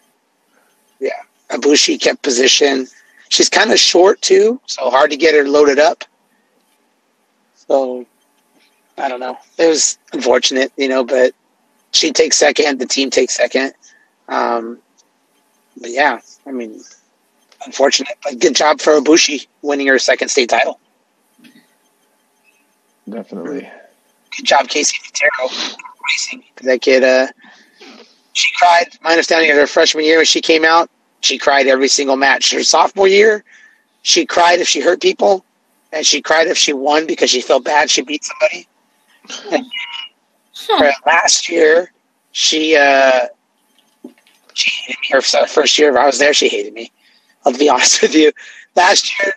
[1.00, 2.86] yeah, Abushi kept position.
[3.28, 6.04] She's kind of short too, so hard to get her loaded up.
[7.54, 8.06] So
[8.96, 9.36] I don't know.
[9.58, 11.34] It was unfortunate, you know, but
[11.92, 12.78] she takes second.
[12.78, 13.74] The team takes second.
[14.28, 14.78] Um,
[15.78, 16.80] but yeah, I mean,
[17.64, 20.80] unfortunate, but good job for Abushi winning her second state title.
[23.08, 23.68] Definitely.
[24.36, 25.76] Good job, Casey Fitero,
[26.08, 26.44] racing.
[26.62, 27.28] That kid, uh,
[28.32, 28.86] she cried.
[29.02, 32.52] My understanding of her freshman year when she came out, she cried every single match.
[32.52, 33.44] Her sophomore year,
[34.02, 35.44] she cried if she hurt people,
[35.92, 38.68] and she cried if she won because she felt bad she beat somebody.
[40.54, 40.78] Huh.
[40.78, 41.92] Her last year,
[42.32, 43.26] she uh,
[44.54, 45.08] she hated me.
[45.10, 46.90] Her first year I was there, she hated me.
[47.44, 48.32] I'll be honest with you.
[48.74, 49.34] Last year,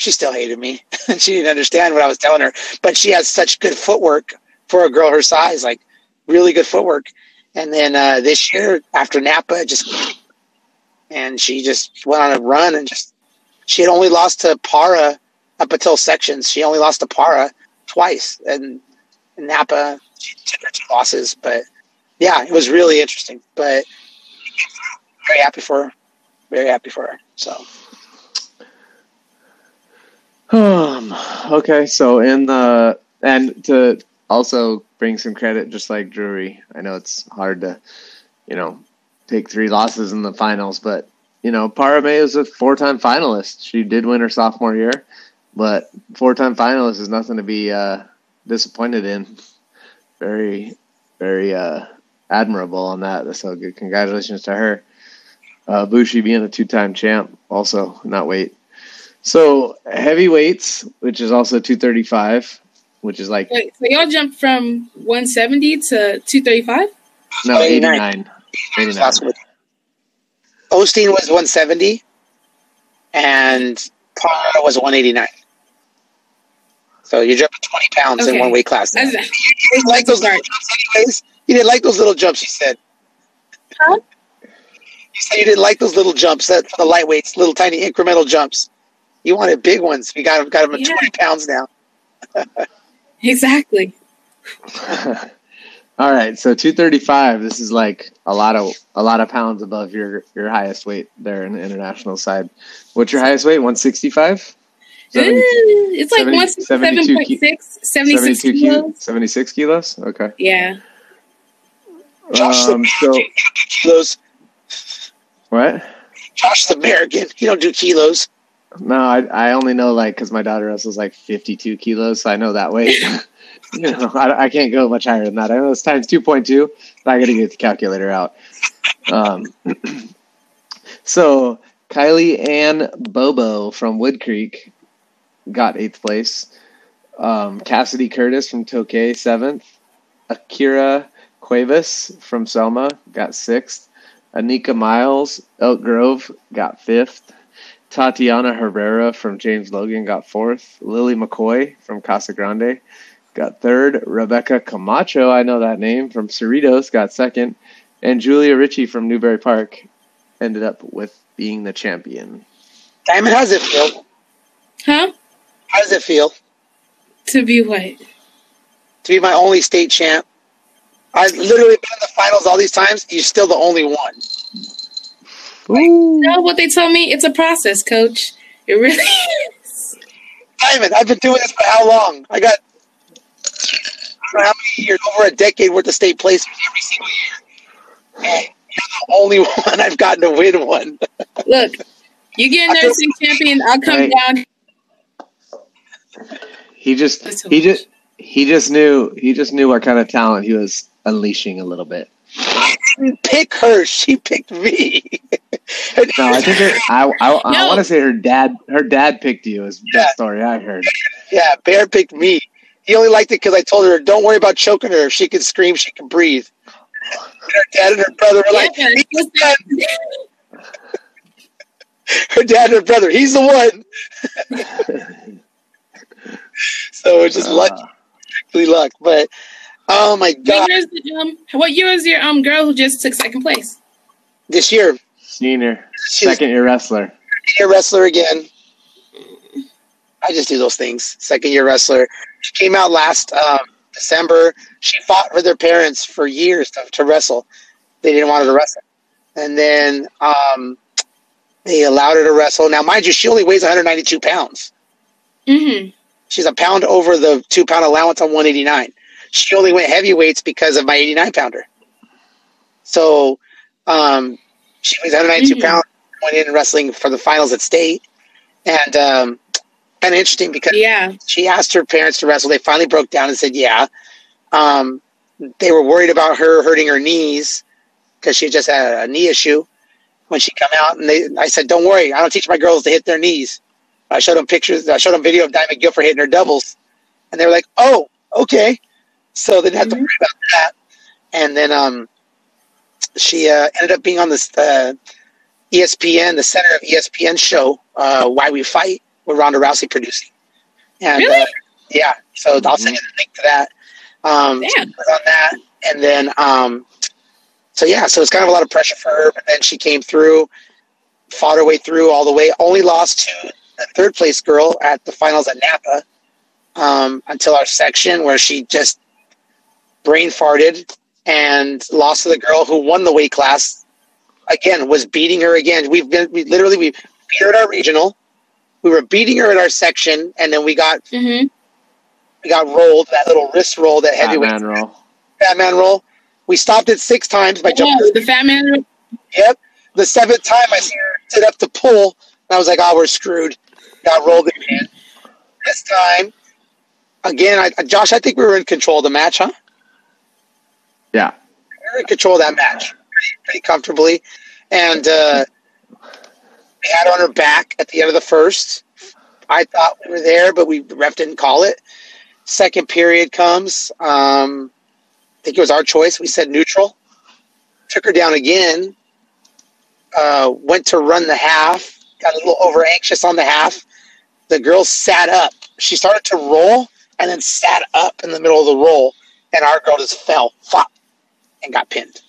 [0.00, 0.82] she still hated me.
[1.08, 2.52] And she didn't understand what I was telling her.
[2.80, 4.34] But she has such good footwork
[4.66, 5.80] for a girl her size, like
[6.26, 7.06] really good footwork.
[7.54, 10.16] And then uh, this year, after Napa, just
[11.10, 13.14] and she just went on a run and just
[13.66, 15.18] she had only lost to Para
[15.58, 16.48] up until sections.
[16.48, 17.50] She only lost to Para
[17.86, 18.80] twice, and
[19.36, 21.34] Napa she took her two losses.
[21.34, 21.64] But
[22.20, 23.42] yeah, it was really interesting.
[23.54, 23.84] But
[25.26, 25.92] very happy for her.
[26.48, 27.18] Very happy for her.
[27.36, 27.66] So
[30.52, 31.14] Um,
[31.50, 36.96] okay, so in the and to also bring some credit, just like Drury, I know
[36.96, 37.80] it's hard to,
[38.46, 38.80] you know,
[39.26, 41.08] take three losses in the finals, but
[41.42, 43.64] you know, Parame is a four-time finalist.
[43.64, 45.04] She did win her sophomore year,
[45.54, 48.02] but four-time finalist is nothing to be uh,
[48.46, 49.38] disappointed in.
[50.18, 50.76] Very,
[51.18, 51.86] very uh,
[52.28, 53.34] admirable on that.
[53.36, 54.82] So good, congratulations to her.
[55.66, 58.54] Uh, Bushi being a two-time champ, also not wait.
[59.22, 62.60] So heavyweights, which is also 235,
[63.02, 66.88] which is like Wait, so y'all jumped from 170 to 235?
[67.46, 67.94] no 89.
[67.94, 68.30] 89.
[68.78, 68.94] 89.
[68.96, 69.34] Last week.
[70.70, 72.02] Osteen was 170,
[73.12, 75.26] and Parr was 189.
[77.02, 78.92] So you jumped 20 pounds in one weight class.
[78.92, 81.22] That's- You didn't like those little jumps, anyways.
[81.46, 82.42] You didn't like those little jumps.
[82.42, 82.78] You said.
[83.80, 83.98] Huh?
[84.42, 88.26] You said you didn't like those little jumps that for the lightweights, little tiny incremental
[88.26, 88.70] jumps.
[89.24, 90.12] You wanted big ones.
[90.14, 90.94] We got them, got them at Yeah.
[90.96, 91.68] 20 pounds now.
[93.22, 93.92] Exactly.
[95.98, 97.42] All right, so 235.
[97.42, 101.10] This is like a lot of a lot of pounds above your your highest weight
[101.18, 102.48] there in the international side.
[102.94, 103.58] What's your highest weight?
[103.58, 104.56] 165.
[105.12, 105.20] Eh,
[105.92, 108.84] it's like 70 72 167.6, 76 kilos.
[108.92, 109.98] ki- 76 kilos.
[109.98, 110.30] Okay.
[110.38, 110.76] Yeah.
[112.32, 113.24] Josh Um, so the
[113.68, 114.16] kilos.
[115.50, 115.84] what?
[116.34, 117.26] Josh the American.
[117.36, 118.28] He don't do kilos.
[118.78, 122.36] No, I I only know like because my daughter wrestles like 52 kilos, so I
[122.36, 122.96] know that weight.
[123.74, 125.50] you know, I, I can't go much higher than that.
[125.50, 126.70] I know it's times 2.2,
[127.04, 128.34] but I got to get the calculator out.
[129.10, 129.46] Um,
[131.04, 131.58] so
[131.88, 134.70] Kylie Ann Bobo from Woodcreek
[135.50, 136.46] got eighth place.
[137.18, 139.64] Um, Cassidy Curtis from Tokay seventh.
[140.28, 141.08] Akira
[141.40, 143.88] Cuevas from Selma got sixth.
[144.32, 147.32] Anika Miles, Elk Grove, got fifth.
[147.90, 150.78] Tatiana Herrera from James Logan got fourth.
[150.80, 152.80] Lily McCoy from Casa Grande
[153.34, 154.04] got third.
[154.06, 157.56] Rebecca Camacho, I know that name, from Cerritos got second.
[158.02, 159.84] And Julia Ritchie from Newbury Park
[160.40, 162.44] ended up with being the champion.
[163.06, 164.06] Diamond, how does it feel?
[164.86, 165.12] Huh?
[165.66, 166.32] How does it feel
[167.26, 167.82] To be what?
[169.04, 170.24] to be my only state champ?
[171.12, 173.06] I've literally been in the finals all these times.
[173.10, 174.14] You're still the only one.
[175.78, 176.20] Ooh.
[176.20, 178.32] No, what they told me, it's a process, coach.
[178.66, 178.96] It really
[179.64, 179.98] is.
[180.58, 182.26] Diamond, I've been doing this for how long?
[182.30, 182.58] I got
[184.36, 188.36] I how many years, over a decade worth of state placements every single year.
[188.36, 190.98] And you're the only one I've gotten to win one.
[191.46, 191.72] Look,
[192.36, 194.12] you get a nursing champion, I'll come Right.
[194.26, 194.44] down.
[196.74, 197.62] He just he much.
[197.62, 201.64] just he just knew he just knew what kind of talent he was unleashing a
[201.64, 202.08] little bit.
[202.70, 203.84] I didn't pick her.
[203.84, 205.02] She picked me.
[206.18, 207.68] No, I think her, I I, I No.
[207.68, 210.84] want to say her dad her dad picked you is the story I heard.
[211.30, 212.40] yeah, Bear picked me.
[212.82, 215.06] He only liked it because I told her, don't worry about choking her.
[215.06, 216.46] If she can scream, she can breathe.
[217.42, 220.64] And her dad and her brother were like, Yeah, he's the one.
[222.30, 223.84] her dad and her brother, he's the one.
[226.92, 227.86] So it's just luck, Uh,
[228.20, 228.92] strictly luck.
[229.00, 229.28] But
[229.92, 232.74] oh my What god, year, is the, um, what year is your um girl who
[232.74, 233.78] just took second place?
[234.48, 237.12] this year senior, she's second year wrestler.
[237.58, 238.46] year wrestler again.
[240.22, 241.16] I just do those things.
[241.18, 242.06] Second year wrestler.
[242.42, 243.60] She came out last um,
[243.94, 244.54] December.
[244.80, 247.46] She fought with her parents for years to, to wrestle.
[248.02, 248.82] They didn't want her to wrestle,
[249.36, 250.76] and then um,
[251.64, 252.68] they allowed her to wrestle.
[252.68, 254.72] Now, mind you, she only weighs 192 pounds.
[255.46, 255.90] Mm-hmm.
[256.28, 258.92] She's a pound over the two pound allowance on 189.
[259.30, 261.66] She only went heavyweights because of my 89 pounder.
[262.82, 263.38] So
[263.86, 264.38] um,
[264.82, 265.62] she weighs 192 Mhm.
[265.62, 265.84] pounds.
[266.22, 268.02] Went in wrestling for the finals at state,
[268.66, 269.38] and um,
[270.02, 271.12] kind of interesting because Yeah.
[271.26, 272.50] she asked her parents to wrestle.
[272.50, 273.86] They finally broke down and said, "Yeah."
[274.52, 275.00] Um,
[275.60, 277.64] they were worried about her hurting her knees
[278.20, 279.64] because she just had a knee issue
[280.28, 280.98] when she come out.
[280.98, 283.60] And they, I said, "Don't worry, I don't teach my girls to hit their knees."
[284.10, 284.88] I showed them pictures.
[284.90, 286.76] I showed them video of Diamond Guilford hitting her doubles,
[287.32, 288.78] and they were like, "Oh, okay."
[289.34, 290.00] So they didn't have to Mhm.
[290.00, 290.72] worry about that.
[291.32, 292.08] And then um,
[293.16, 294.94] she uh, ended up being on this uh,
[295.72, 300.30] ESPN, the center of ESPN show, uh, "Why We Fight," with Ronda Rousey producing.
[301.00, 301.42] And Really?
[301.42, 301.46] uh,
[301.90, 303.68] yeah, so I'll send you the link to that.
[304.22, 304.94] Um, she on
[305.24, 305.52] that,
[305.84, 306.86] and then um,
[307.72, 309.32] so yeah, so it's kind of a lot of pressure for her.
[309.32, 310.48] But then she came through,
[311.30, 312.52] fought her way through all the way.
[312.58, 316.02] Only lost to the third place girl at the finals at Napa
[316.76, 319.00] um, until our section where she just
[320.04, 320.96] brain farted
[321.26, 323.84] and lost to the girl who won the weight class.
[324.48, 325.90] Again, was beating her again.
[325.90, 328.16] We've been we literally we beat her at our regional.
[328.82, 331.44] we were beating her in our section, and then we got hmm
[332.42, 334.96] we got rolled that little wrist roll that heavyweight Batman roll.
[335.38, 336.04] Batman roll.
[336.46, 337.98] We stopped it six times by jumping.
[338.06, 338.86] Yeah, the fat man.
[339.36, 339.58] Yep.
[339.94, 342.16] The seventh time I see her sit up to pull,
[342.48, 343.56] and I was like, "Oh, we're screwed."
[344.04, 344.88] Got rolled again.
[345.66, 346.32] This time,
[347.24, 349.50] again, I, Josh, I think we were in control of the match, huh?
[351.12, 351.32] Yeah.
[351.70, 354.22] We were in control of that match pretty, pretty comfortably,
[354.70, 355.44] and uh,
[356.02, 358.84] we had on her back at the end of the first.
[359.48, 361.80] I thought we were there, but we the ref didn't call it.
[362.44, 363.90] Second period comes.
[364.00, 364.70] Um,
[365.38, 366.20] I think it was our choice.
[366.20, 366.96] We said neutral.
[367.88, 368.94] Took her down again.
[370.16, 371.98] Uh, went to run the half.
[372.20, 373.84] Got a little over anxious on the half.
[374.48, 375.52] The girl sat up.
[375.78, 376.88] She started to roll
[377.18, 379.14] and then sat up in the middle of the roll,
[379.54, 380.90] and our girl just fell, flop,
[381.62, 382.20] and got pinned.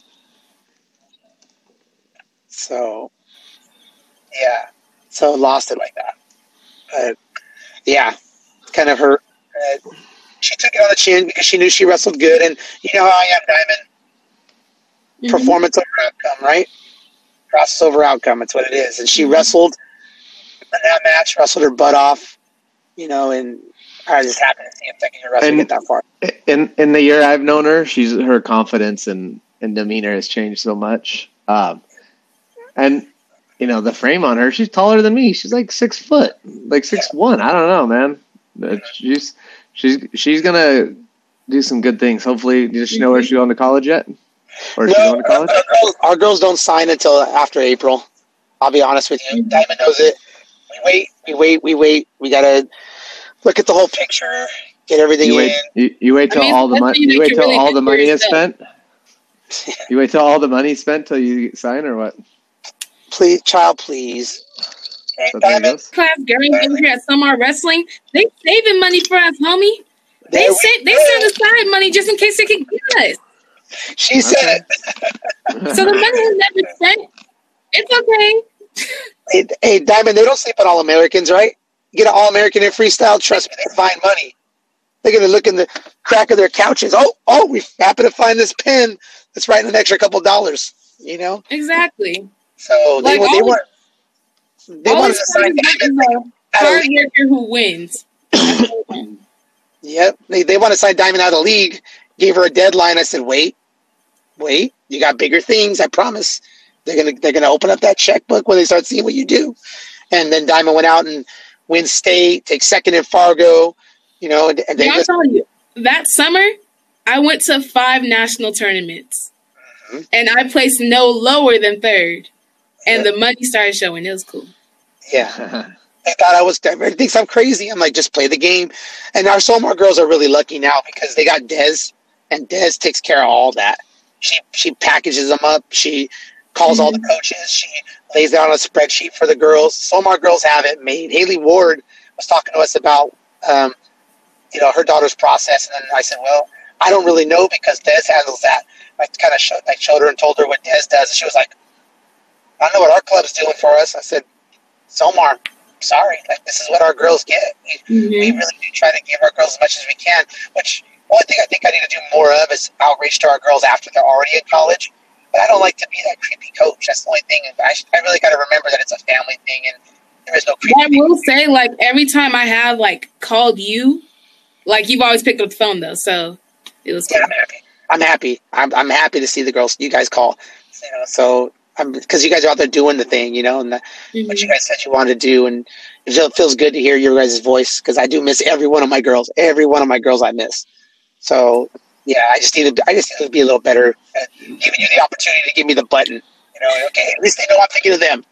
[2.47, 3.11] So,
[4.39, 4.67] yeah,
[5.09, 6.15] so lost it like that.
[6.91, 7.17] But
[7.85, 8.15] yeah,
[8.73, 9.21] kind of hurt.
[9.55, 9.91] Uh,
[10.41, 13.05] she took it on the chin because she knew she wrestled good, and you know
[13.05, 13.87] how I am, Diamond.
[15.23, 15.29] Mhm.
[15.29, 16.67] Performance over outcome, right?
[17.49, 18.41] Process over outcome.
[18.41, 18.99] It's what it is.
[18.99, 19.25] And she Mm-hmm.
[19.25, 19.75] wrestled
[20.73, 22.37] in that match, wrestled her butt off,
[22.95, 23.59] you know, and
[24.07, 26.03] I just happened to see him taking her wrestling And- get that far.
[26.47, 30.59] in in the year I've known her, she's her confidence and, and demeanor has changed
[30.61, 31.29] so much.
[31.47, 31.81] Um,
[32.75, 33.05] and
[33.59, 35.33] you know the frame on her, she's taller than me.
[35.33, 37.41] She's like six foot, like six one.
[37.41, 38.19] I don't know, man.
[38.61, 39.33] Uh, She's
[39.73, 40.93] she's she's gonna
[41.49, 42.23] do some good things.
[42.23, 44.07] Hopefully, does she know where she's going to college yet?
[44.77, 45.49] Or is she No, going to college?
[45.49, 48.03] our, girls, our girls don't sign until after April.
[48.59, 49.43] I'll be honest with you.
[49.43, 50.15] Diamond knows it.
[50.69, 52.07] We wait, we wait, we wait.
[52.19, 52.67] We gotta
[53.43, 54.45] look at the whole picture,
[54.87, 55.51] get everything You wait.
[55.75, 55.83] in.
[55.83, 56.99] You, you wait I till mean, all the money.
[56.99, 58.61] when you You wait till really all the for money is spent.
[59.89, 62.15] You wait till all the money's spent till you sign, or what?
[63.11, 64.43] Please, child, please.
[65.17, 65.79] Hey, So there Diamond.
[65.91, 69.69] Class girls over here at Summer Wrestling, they saving money for us, homie.
[70.31, 71.03] They there we sa- they go.
[71.19, 73.17] set aside money just in case they can get us.
[73.97, 74.63] She said it.
[75.75, 77.09] So the money is never spent.
[77.73, 78.41] It's okay.
[79.31, 81.55] Hey, hey, Diamond, they don't sleep on All Americans, right?
[81.93, 84.35] Get an All American in freestyle, trust me, they find money.
[85.03, 85.67] They're gonna look in the
[86.03, 86.93] crack of their couches.
[86.95, 88.97] Oh, oh, we happen to find this pen
[89.33, 90.73] that's writing an extra couple dollars.
[90.99, 92.29] You know, Exactly.
[92.57, 96.01] so they, Like, want they want they want to sign Diamond.
[96.01, 97.09] out of hard the league.
[97.17, 98.05] worker who wins.
[99.83, 101.81] Yep, they they want to sign Diamond out of the league.
[102.19, 102.99] Gave her a deadline.
[102.99, 103.55] I said, wait,
[104.37, 105.79] wait, you got bigger things.
[105.81, 106.39] I promise.
[106.85, 109.55] They're gonna they're gonna open up that checkbook when they start seeing what you do.
[110.11, 111.25] And then Diamond went out and
[111.67, 113.75] wins state, take second in Fargo.
[114.19, 115.47] You know, and, and they Yeah, I'm just telling you,
[115.77, 116.45] that summer
[117.07, 119.31] I went to five national tournaments,
[119.91, 120.07] Mhm.
[120.13, 122.29] and I placed no lower than third.
[122.87, 124.05] And the money started showing.
[124.05, 124.47] It was cool.
[125.13, 125.69] yeah.
[126.03, 126.59] They thought I was.
[126.63, 127.69] Everybody thinks I'm crazy.
[127.69, 128.71] I'm like, just play the game.
[129.13, 131.93] And our Somar girls are really lucky now because they got Dez,
[132.31, 133.77] and Dez takes care of all that.
[134.19, 135.63] She she packages them up.
[135.69, 136.09] She
[136.55, 137.37] calls all the coaches.
[137.51, 137.69] She
[138.15, 139.75] lays down a spreadsheet for the girls.
[139.75, 141.11] Somar girls have it made.
[141.11, 141.81] Haley Ward
[142.17, 143.15] was talking to us about,
[143.49, 143.73] um,
[144.53, 146.49] you know, her daughter's process, and then I said, well,
[146.81, 148.63] I don't really know because Des handles that.
[148.99, 151.25] I kind of showed, I showed her and told her what Des does, and she
[151.25, 151.55] was like,
[152.59, 153.95] I don't know what our club's doing for us.
[153.95, 154.23] I said,
[154.89, 155.39] Somar,
[155.79, 157.55] sorry, like this is what our girls get.
[157.63, 158.37] We, we Mhm.
[158.37, 160.25] really do try to give our girls as much as we can.
[160.55, 163.39] Which one thing I think I need to do more of is outreach to our
[163.39, 164.91] girls after they're already in college.
[165.31, 166.85] But I don't like to be that creepy coach.
[166.87, 167.41] That's the only thing.
[167.59, 169.81] I, I really got to remember that it's a family thing, and
[170.27, 170.75] there is no creepy.
[170.81, 174.01] I will say, like every time I have like called you,
[174.65, 176.37] like you've always picked up the phone though, so
[176.85, 177.25] it was Yeah, cool.
[177.25, 177.55] I'm happy.
[177.89, 178.39] I'm happy.
[178.53, 180.37] I'm, I'm happy to see the girls you guys call.
[180.83, 183.59] You know, so I'm because you guys are out there doing the thing, you know,
[183.59, 183.81] and the,
[184.25, 184.41] what Mhm.
[184.41, 185.67] you guys said you wanted to do, and
[186.05, 188.83] it feel- feels good to hear your guys' voice because I do miss every one
[188.83, 189.29] of my girls.
[189.37, 190.65] Every one of my girls I miss.
[191.19, 191.69] So
[192.05, 192.83] yeah, I just need to.
[192.87, 195.67] I just need to be a little better at giving you the opportunity to give
[195.67, 196.13] me the button.
[196.15, 198.23] You know, okay, at least they know I'm thinking of them.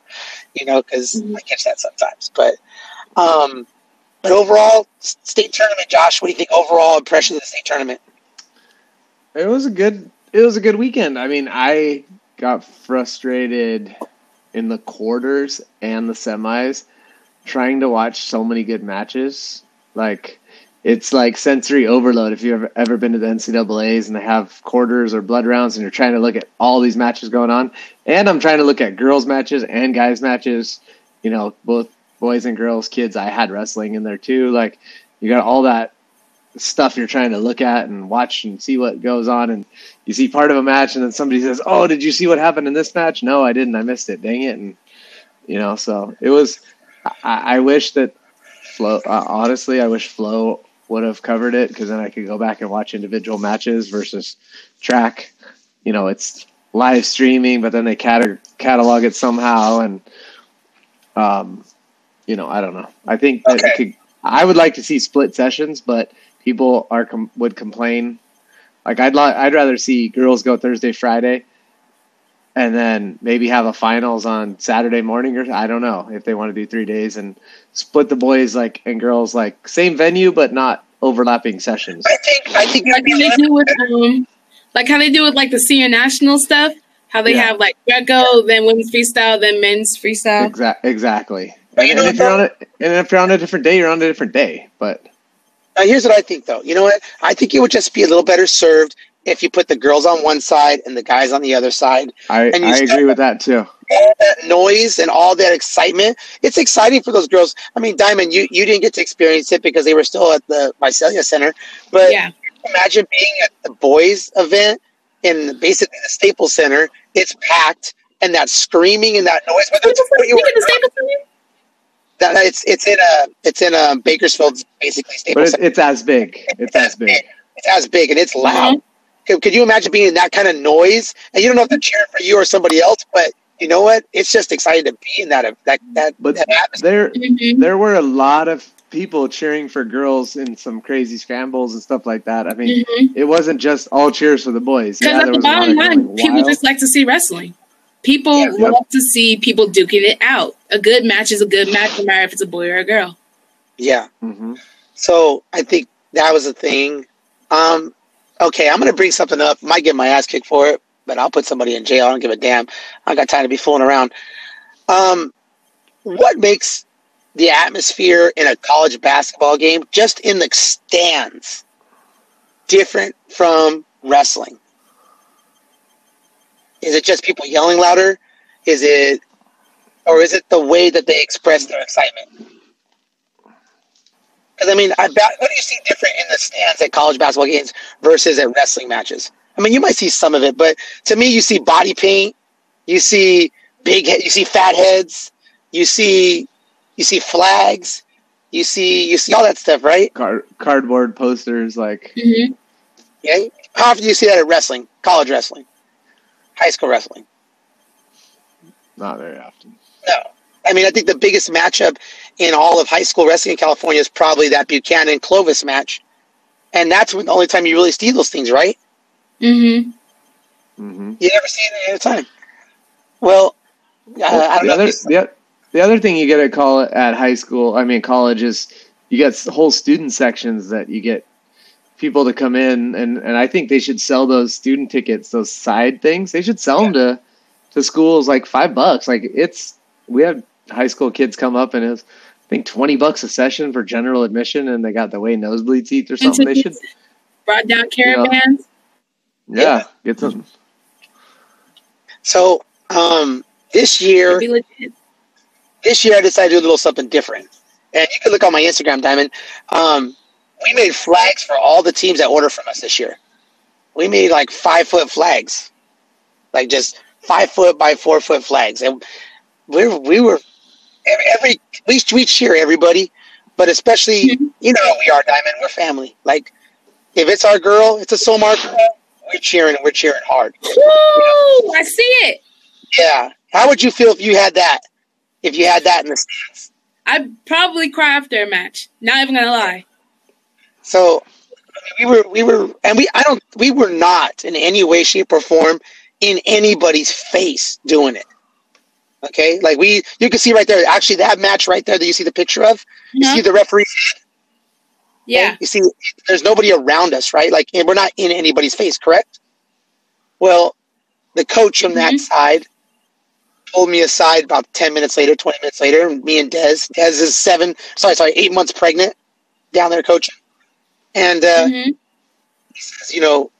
[0.55, 1.35] You know, because Mhm.
[1.37, 2.31] I catch that sometimes.
[2.35, 2.55] But
[3.15, 3.67] um,
[4.21, 6.21] but overall, state tournament, Josh.
[6.21, 6.51] What do you think?
[6.51, 8.01] Overall impression of the state tournament?
[9.35, 10.09] It was a good.
[10.33, 11.17] It was a good weekend.
[11.17, 12.03] I mean, I
[12.37, 13.95] got frustrated
[14.53, 16.85] in the quarters and the semis
[17.45, 19.63] trying to watch so many good matches.
[19.95, 20.39] Like
[20.83, 22.33] it's like sensory overload.
[22.33, 25.75] If you've ever, ever been to the NCAA's and they have quarters or blood rounds,
[25.75, 27.71] and you're trying to look at all these matches going on,
[28.05, 30.79] and I'm trying to look at girls matches and guys matches.
[31.21, 31.89] You know, both
[32.19, 33.15] boys and girls, kids.
[33.15, 34.51] I had wrestling in there too.
[34.51, 34.79] Like
[35.19, 35.93] you got all that
[36.57, 39.65] stuff you're trying to look at and watch and see what goes on and
[40.05, 42.39] you see part of a match and then somebody says oh did you see what
[42.39, 44.75] happened in this match no i didn't i missed it dang it and
[45.45, 46.59] you know so it was
[47.23, 48.15] I, I wish that
[48.79, 49.01] Flo.
[49.05, 52.61] Uh, honestly, I wish Flo would have covered it because then I could go back
[52.61, 54.37] and watch individual matches versus
[54.81, 55.31] track.
[55.85, 60.01] You know, it's live streaming, but then they cat- catalog it somehow, and
[61.15, 61.63] um,
[62.27, 62.89] you know, I don't know.
[63.07, 63.73] I think that Okay.
[63.75, 63.93] could,
[64.23, 66.11] I would like to see split sessions, but
[66.43, 68.19] people are com- would complain.
[68.85, 71.45] Like I'd li- I'd rather see girls go Thursday, Friday,
[72.55, 76.33] and then maybe have a finals on Saturday morning, or I don't know if they
[76.33, 77.35] want to do three days and
[77.73, 82.05] split the boys like and girls like same venue but not overlapping sessions.
[82.07, 84.27] I think I think like how they do with um,
[84.73, 86.73] like how they do with like the senior national stuff.
[87.09, 87.45] How they Yeah.
[87.47, 90.45] have like Greco, then women's freestyle, then men's freestyle.
[90.45, 90.91] Exactly.
[90.91, 91.55] Exactly.
[91.73, 93.65] But And, you know and if you're on a, and if you're on a different
[93.65, 94.67] day, you're on a different day.
[94.77, 95.07] But
[95.75, 96.61] Now, here's what I think, though.
[96.61, 97.01] You know what?
[97.23, 98.95] I think it would just be a little better served
[99.25, 102.11] if you put the girls on one side and the guys on the other side.
[102.29, 103.67] I, And you I agree with that too.
[103.91, 106.17] All that noise and all that excitement.
[106.41, 107.55] It's exciting for those girls.
[107.75, 110.45] I mean, Diamond, you, you didn't get to experience it because they were still at
[110.47, 111.53] the Visalia Center.
[111.91, 112.31] But Yeah,
[112.65, 114.81] imagine being at the boys' event
[115.23, 116.89] in basically the Staples Center.
[117.15, 119.69] It's packed, and that screaming and that noise.
[119.71, 121.25] Whether it's Speaking you of Staples Center?
[122.19, 125.65] that it's it's in a it's in a Bakersfield, basically But Staples it's, Center.
[125.67, 126.39] it's as big.
[126.59, 127.15] It's as big.
[127.55, 128.75] It's as big and it's loud.
[128.75, 128.81] Mhm.
[129.29, 131.13] Could, could you imagine being in that kind of noise?
[131.33, 133.81] And you don't know if they're cheering for you or somebody else, but you know
[133.81, 134.03] what?
[134.11, 136.89] It's just exciting to be in that that that, But that atmosphere.
[136.89, 137.59] there Mhm.
[137.59, 142.07] there were a lot of people cheering for girls in some crazy scrambles and stuff
[142.07, 142.47] like that.
[142.47, 143.11] I mean, Mhm.
[143.15, 144.97] it wasn't just all cheers for the boys.
[144.97, 147.53] Because Yeah, at there the was bottom line, people just like to see wrestling.
[148.01, 148.51] People Yeah.
[148.57, 148.71] Yep.
[148.71, 150.55] love to see people duking it out.
[150.71, 152.83] A good match is a good match, no matter if it's a boy or a
[152.83, 153.15] girl.
[153.77, 154.07] Yeah.
[154.23, 154.57] Mhm.
[154.95, 157.05] So I think that was a thing.
[157.51, 157.93] Um,
[158.41, 159.61] okay, I'm gonna bring something up.
[159.61, 162.05] Might get my ass kicked for it, but I'll put somebody in jail.
[162.07, 162.67] I don't give a damn.
[163.05, 164.13] I got time to be fooling around.
[164.87, 165.33] Um,
[166.03, 166.85] what makes
[167.35, 171.63] the atmosphere in a college basketball game, just in the stands,
[172.67, 174.57] different from wrestling?
[176.81, 178.19] Is it just people yelling louder?
[178.65, 179.21] Is it,
[180.05, 182.48] or is it the way that they express their excitement?
[184.59, 187.17] Because I mean, I bet, what do you see different in the stands at college
[187.17, 189.31] basketball games versus at wrestling matches?
[189.57, 190.75] I mean, you might see some of it, but
[191.05, 192.35] to me, you see body paint,
[192.87, 193.51] you see
[193.83, 195.31] big, he- you see fat heads,
[195.71, 196.47] you see,
[196.97, 198.03] you see flags,
[198.51, 200.13] you see, you see all that stuff, right?
[200.13, 202.53] Card, cardboard posters like hmm
[203.23, 203.45] Yeah.
[203.75, 205.65] How often do you see that at wrestling, college wrestling,
[206.55, 207.25] high school wrestling?
[208.97, 209.75] not very often.
[210.05, 210.28] No.
[210.69, 211.97] I mean, I think the biggest matchup
[212.37, 216.01] in all of high school wrestling in California is probably that Buchanan Clovis match.
[216.73, 218.77] And that's when the only time you really see those things, right?
[219.41, 219.89] Mm-hmm.
[220.81, 221.13] mm-hmm.
[221.19, 222.25] You never see it any other time.
[223.19, 223.55] Well,
[224.19, 224.73] uh, I don't the know.
[224.75, 225.31] other if you- the,
[225.71, 228.67] the other thing you get at call at high school, I mean college, is
[229.09, 231.25] you get whole student sections that you get
[231.97, 235.51] people to come in, and and I think they should sell those student tickets, those
[235.51, 236.31] side things.
[236.31, 237.19] They should sell them to
[237.71, 239.07] to schools like five bucks.
[239.07, 239.75] Like it's
[240.07, 243.29] we had high school kids come up and it was I think twenty bucks a
[243.29, 246.45] session for general admission, and they got the way nosebleed seats or And something.
[246.45, 246.75] They should
[247.45, 248.67] brought down caravans.
[249.47, 250.43] yeah get some.
[252.23, 253.43] So um,
[253.73, 254.93] this year, It'd be legit.
[255.83, 257.47] this year I decided to do a little something different.
[257.93, 259.31] And you can look on my Instagram, Diamond.
[259.69, 260.15] Um,
[260.65, 263.17] we made flags for all the teams that order from us this year.
[263.95, 265.71] We made like five foot flags,
[266.53, 269.03] like just five foot by four foot flags, and
[269.67, 270.39] we we were
[271.35, 273.11] every, we we cheer everybody,
[273.57, 274.51] but especially Mhm.
[274.59, 275.55] you know we are, Diamond.
[275.61, 276.15] We're family.
[276.23, 276.51] Like
[277.15, 278.77] if it's our girl, it's a Somar girl.
[279.33, 280.55] We're cheering we're cheering hard.
[280.63, 281.73] Woo!
[281.75, 282.41] I see it.
[282.97, 283.29] Yeah.
[283.51, 284.79] How would you feel if you had that?
[285.43, 286.71] If you had that in the stands?
[287.05, 288.89] I'd probably cry after a match.
[289.01, 289.85] Not even gonna lie.
[290.81, 291.23] So
[291.97, 295.31] we were we were and we I don't we were not in any way, shape,
[295.31, 295.79] or form
[296.19, 298.25] in anybody's face doing it.
[299.23, 299.59] Okay?
[299.61, 302.23] Like we you can see right there, actually that match right there that you see
[302.23, 303.35] the picture of, you Huh?
[303.35, 303.85] see the referee
[305.25, 305.57] Yeah.
[305.59, 305.81] you see
[306.27, 307.51] there's nobody around us, right?
[307.51, 309.39] Like and we're not in anybody's face, correct?
[310.39, 310.75] Well,
[311.35, 312.19] the coach on that Mhm.
[312.19, 312.67] side
[313.73, 316.89] pulled me aside about 10 minutes later, 20 minutes later, me and Dez.
[316.91, 319.13] Dez is seven, sorry, sorry, eight months pregnant
[319.73, 320.35] down there coaching.
[321.13, 321.95] And uh, Mhm.
[322.73, 323.51] he says, you know,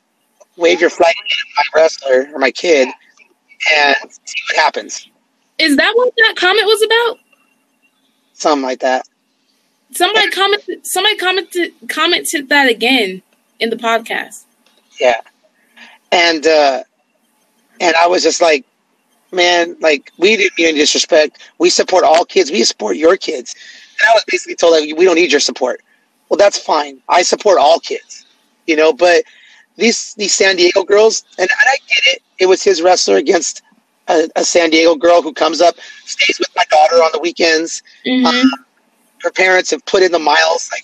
[0.57, 2.87] wave your flag at my wrestler or my kid
[3.75, 3.95] and
[4.25, 5.08] see what happens.
[5.59, 7.19] Is that what that comment was about?
[8.33, 9.07] Something like that.
[9.91, 10.85] Somebody commented.
[10.85, 13.21] Somebody commented commented that again
[13.59, 14.45] in the podcast.
[14.99, 15.21] Yeah.
[16.11, 16.83] And uh
[17.81, 18.65] and I was just like
[19.31, 21.39] man, like we didn't mean any disrespect.
[21.57, 22.51] We support all kids.
[22.51, 23.55] We support your kids.
[23.99, 25.81] And I was basically told like we don't need your support.
[26.29, 27.01] Well, that's fine.
[27.09, 28.25] I support all kids,
[28.67, 28.93] you know.
[28.93, 29.23] But
[29.75, 32.21] these these San Diego girls, and, and I get it.
[32.39, 33.63] It was his wrestler against
[34.09, 35.75] a, a San Diego girl who comes up,
[36.05, 37.81] stays with my daughter on the weekends.
[38.05, 38.25] Mhm.
[38.25, 38.57] Uh,
[39.23, 40.83] her parents have put in the miles, like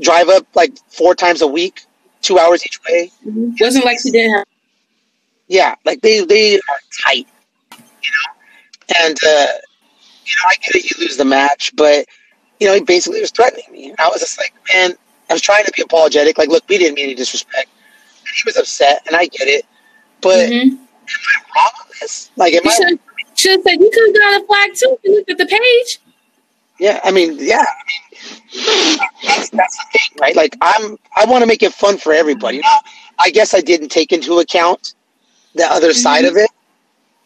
[0.00, 1.82] drive up like four times a week,
[2.22, 3.10] two hours each way.
[3.24, 4.46] It Wasn't like she didn't have.
[5.48, 7.26] Yeah, like they they are tight,
[8.02, 8.96] you know.
[9.04, 9.46] And uh,
[10.24, 12.06] you know, I get it, you lose the match, but
[12.60, 13.94] you know, he basically was threatening me.
[13.98, 14.92] I was just like, man,
[15.30, 16.38] I was trying to be apologetic.
[16.38, 17.68] Like, look, we didn't mean any disrespect.
[18.20, 19.64] And he was upset, and I get it.
[20.20, 20.78] But Mhm.
[21.08, 22.30] Am I wrong on this?
[22.36, 22.74] Like, am You I?
[22.74, 22.98] should
[23.34, 24.98] should have said you could have got a flag too.
[25.02, 26.00] If you looked at the page.
[26.78, 30.36] Yeah, I mean, yeah, I mean, that's, that's the thing, right?
[30.36, 32.58] Like, I'm, I want to make it fun for everybody.
[32.58, 32.80] Now,
[33.18, 34.92] I guess I didn't take into account
[35.54, 35.98] the other mm-hmm.
[35.98, 36.50] side of it,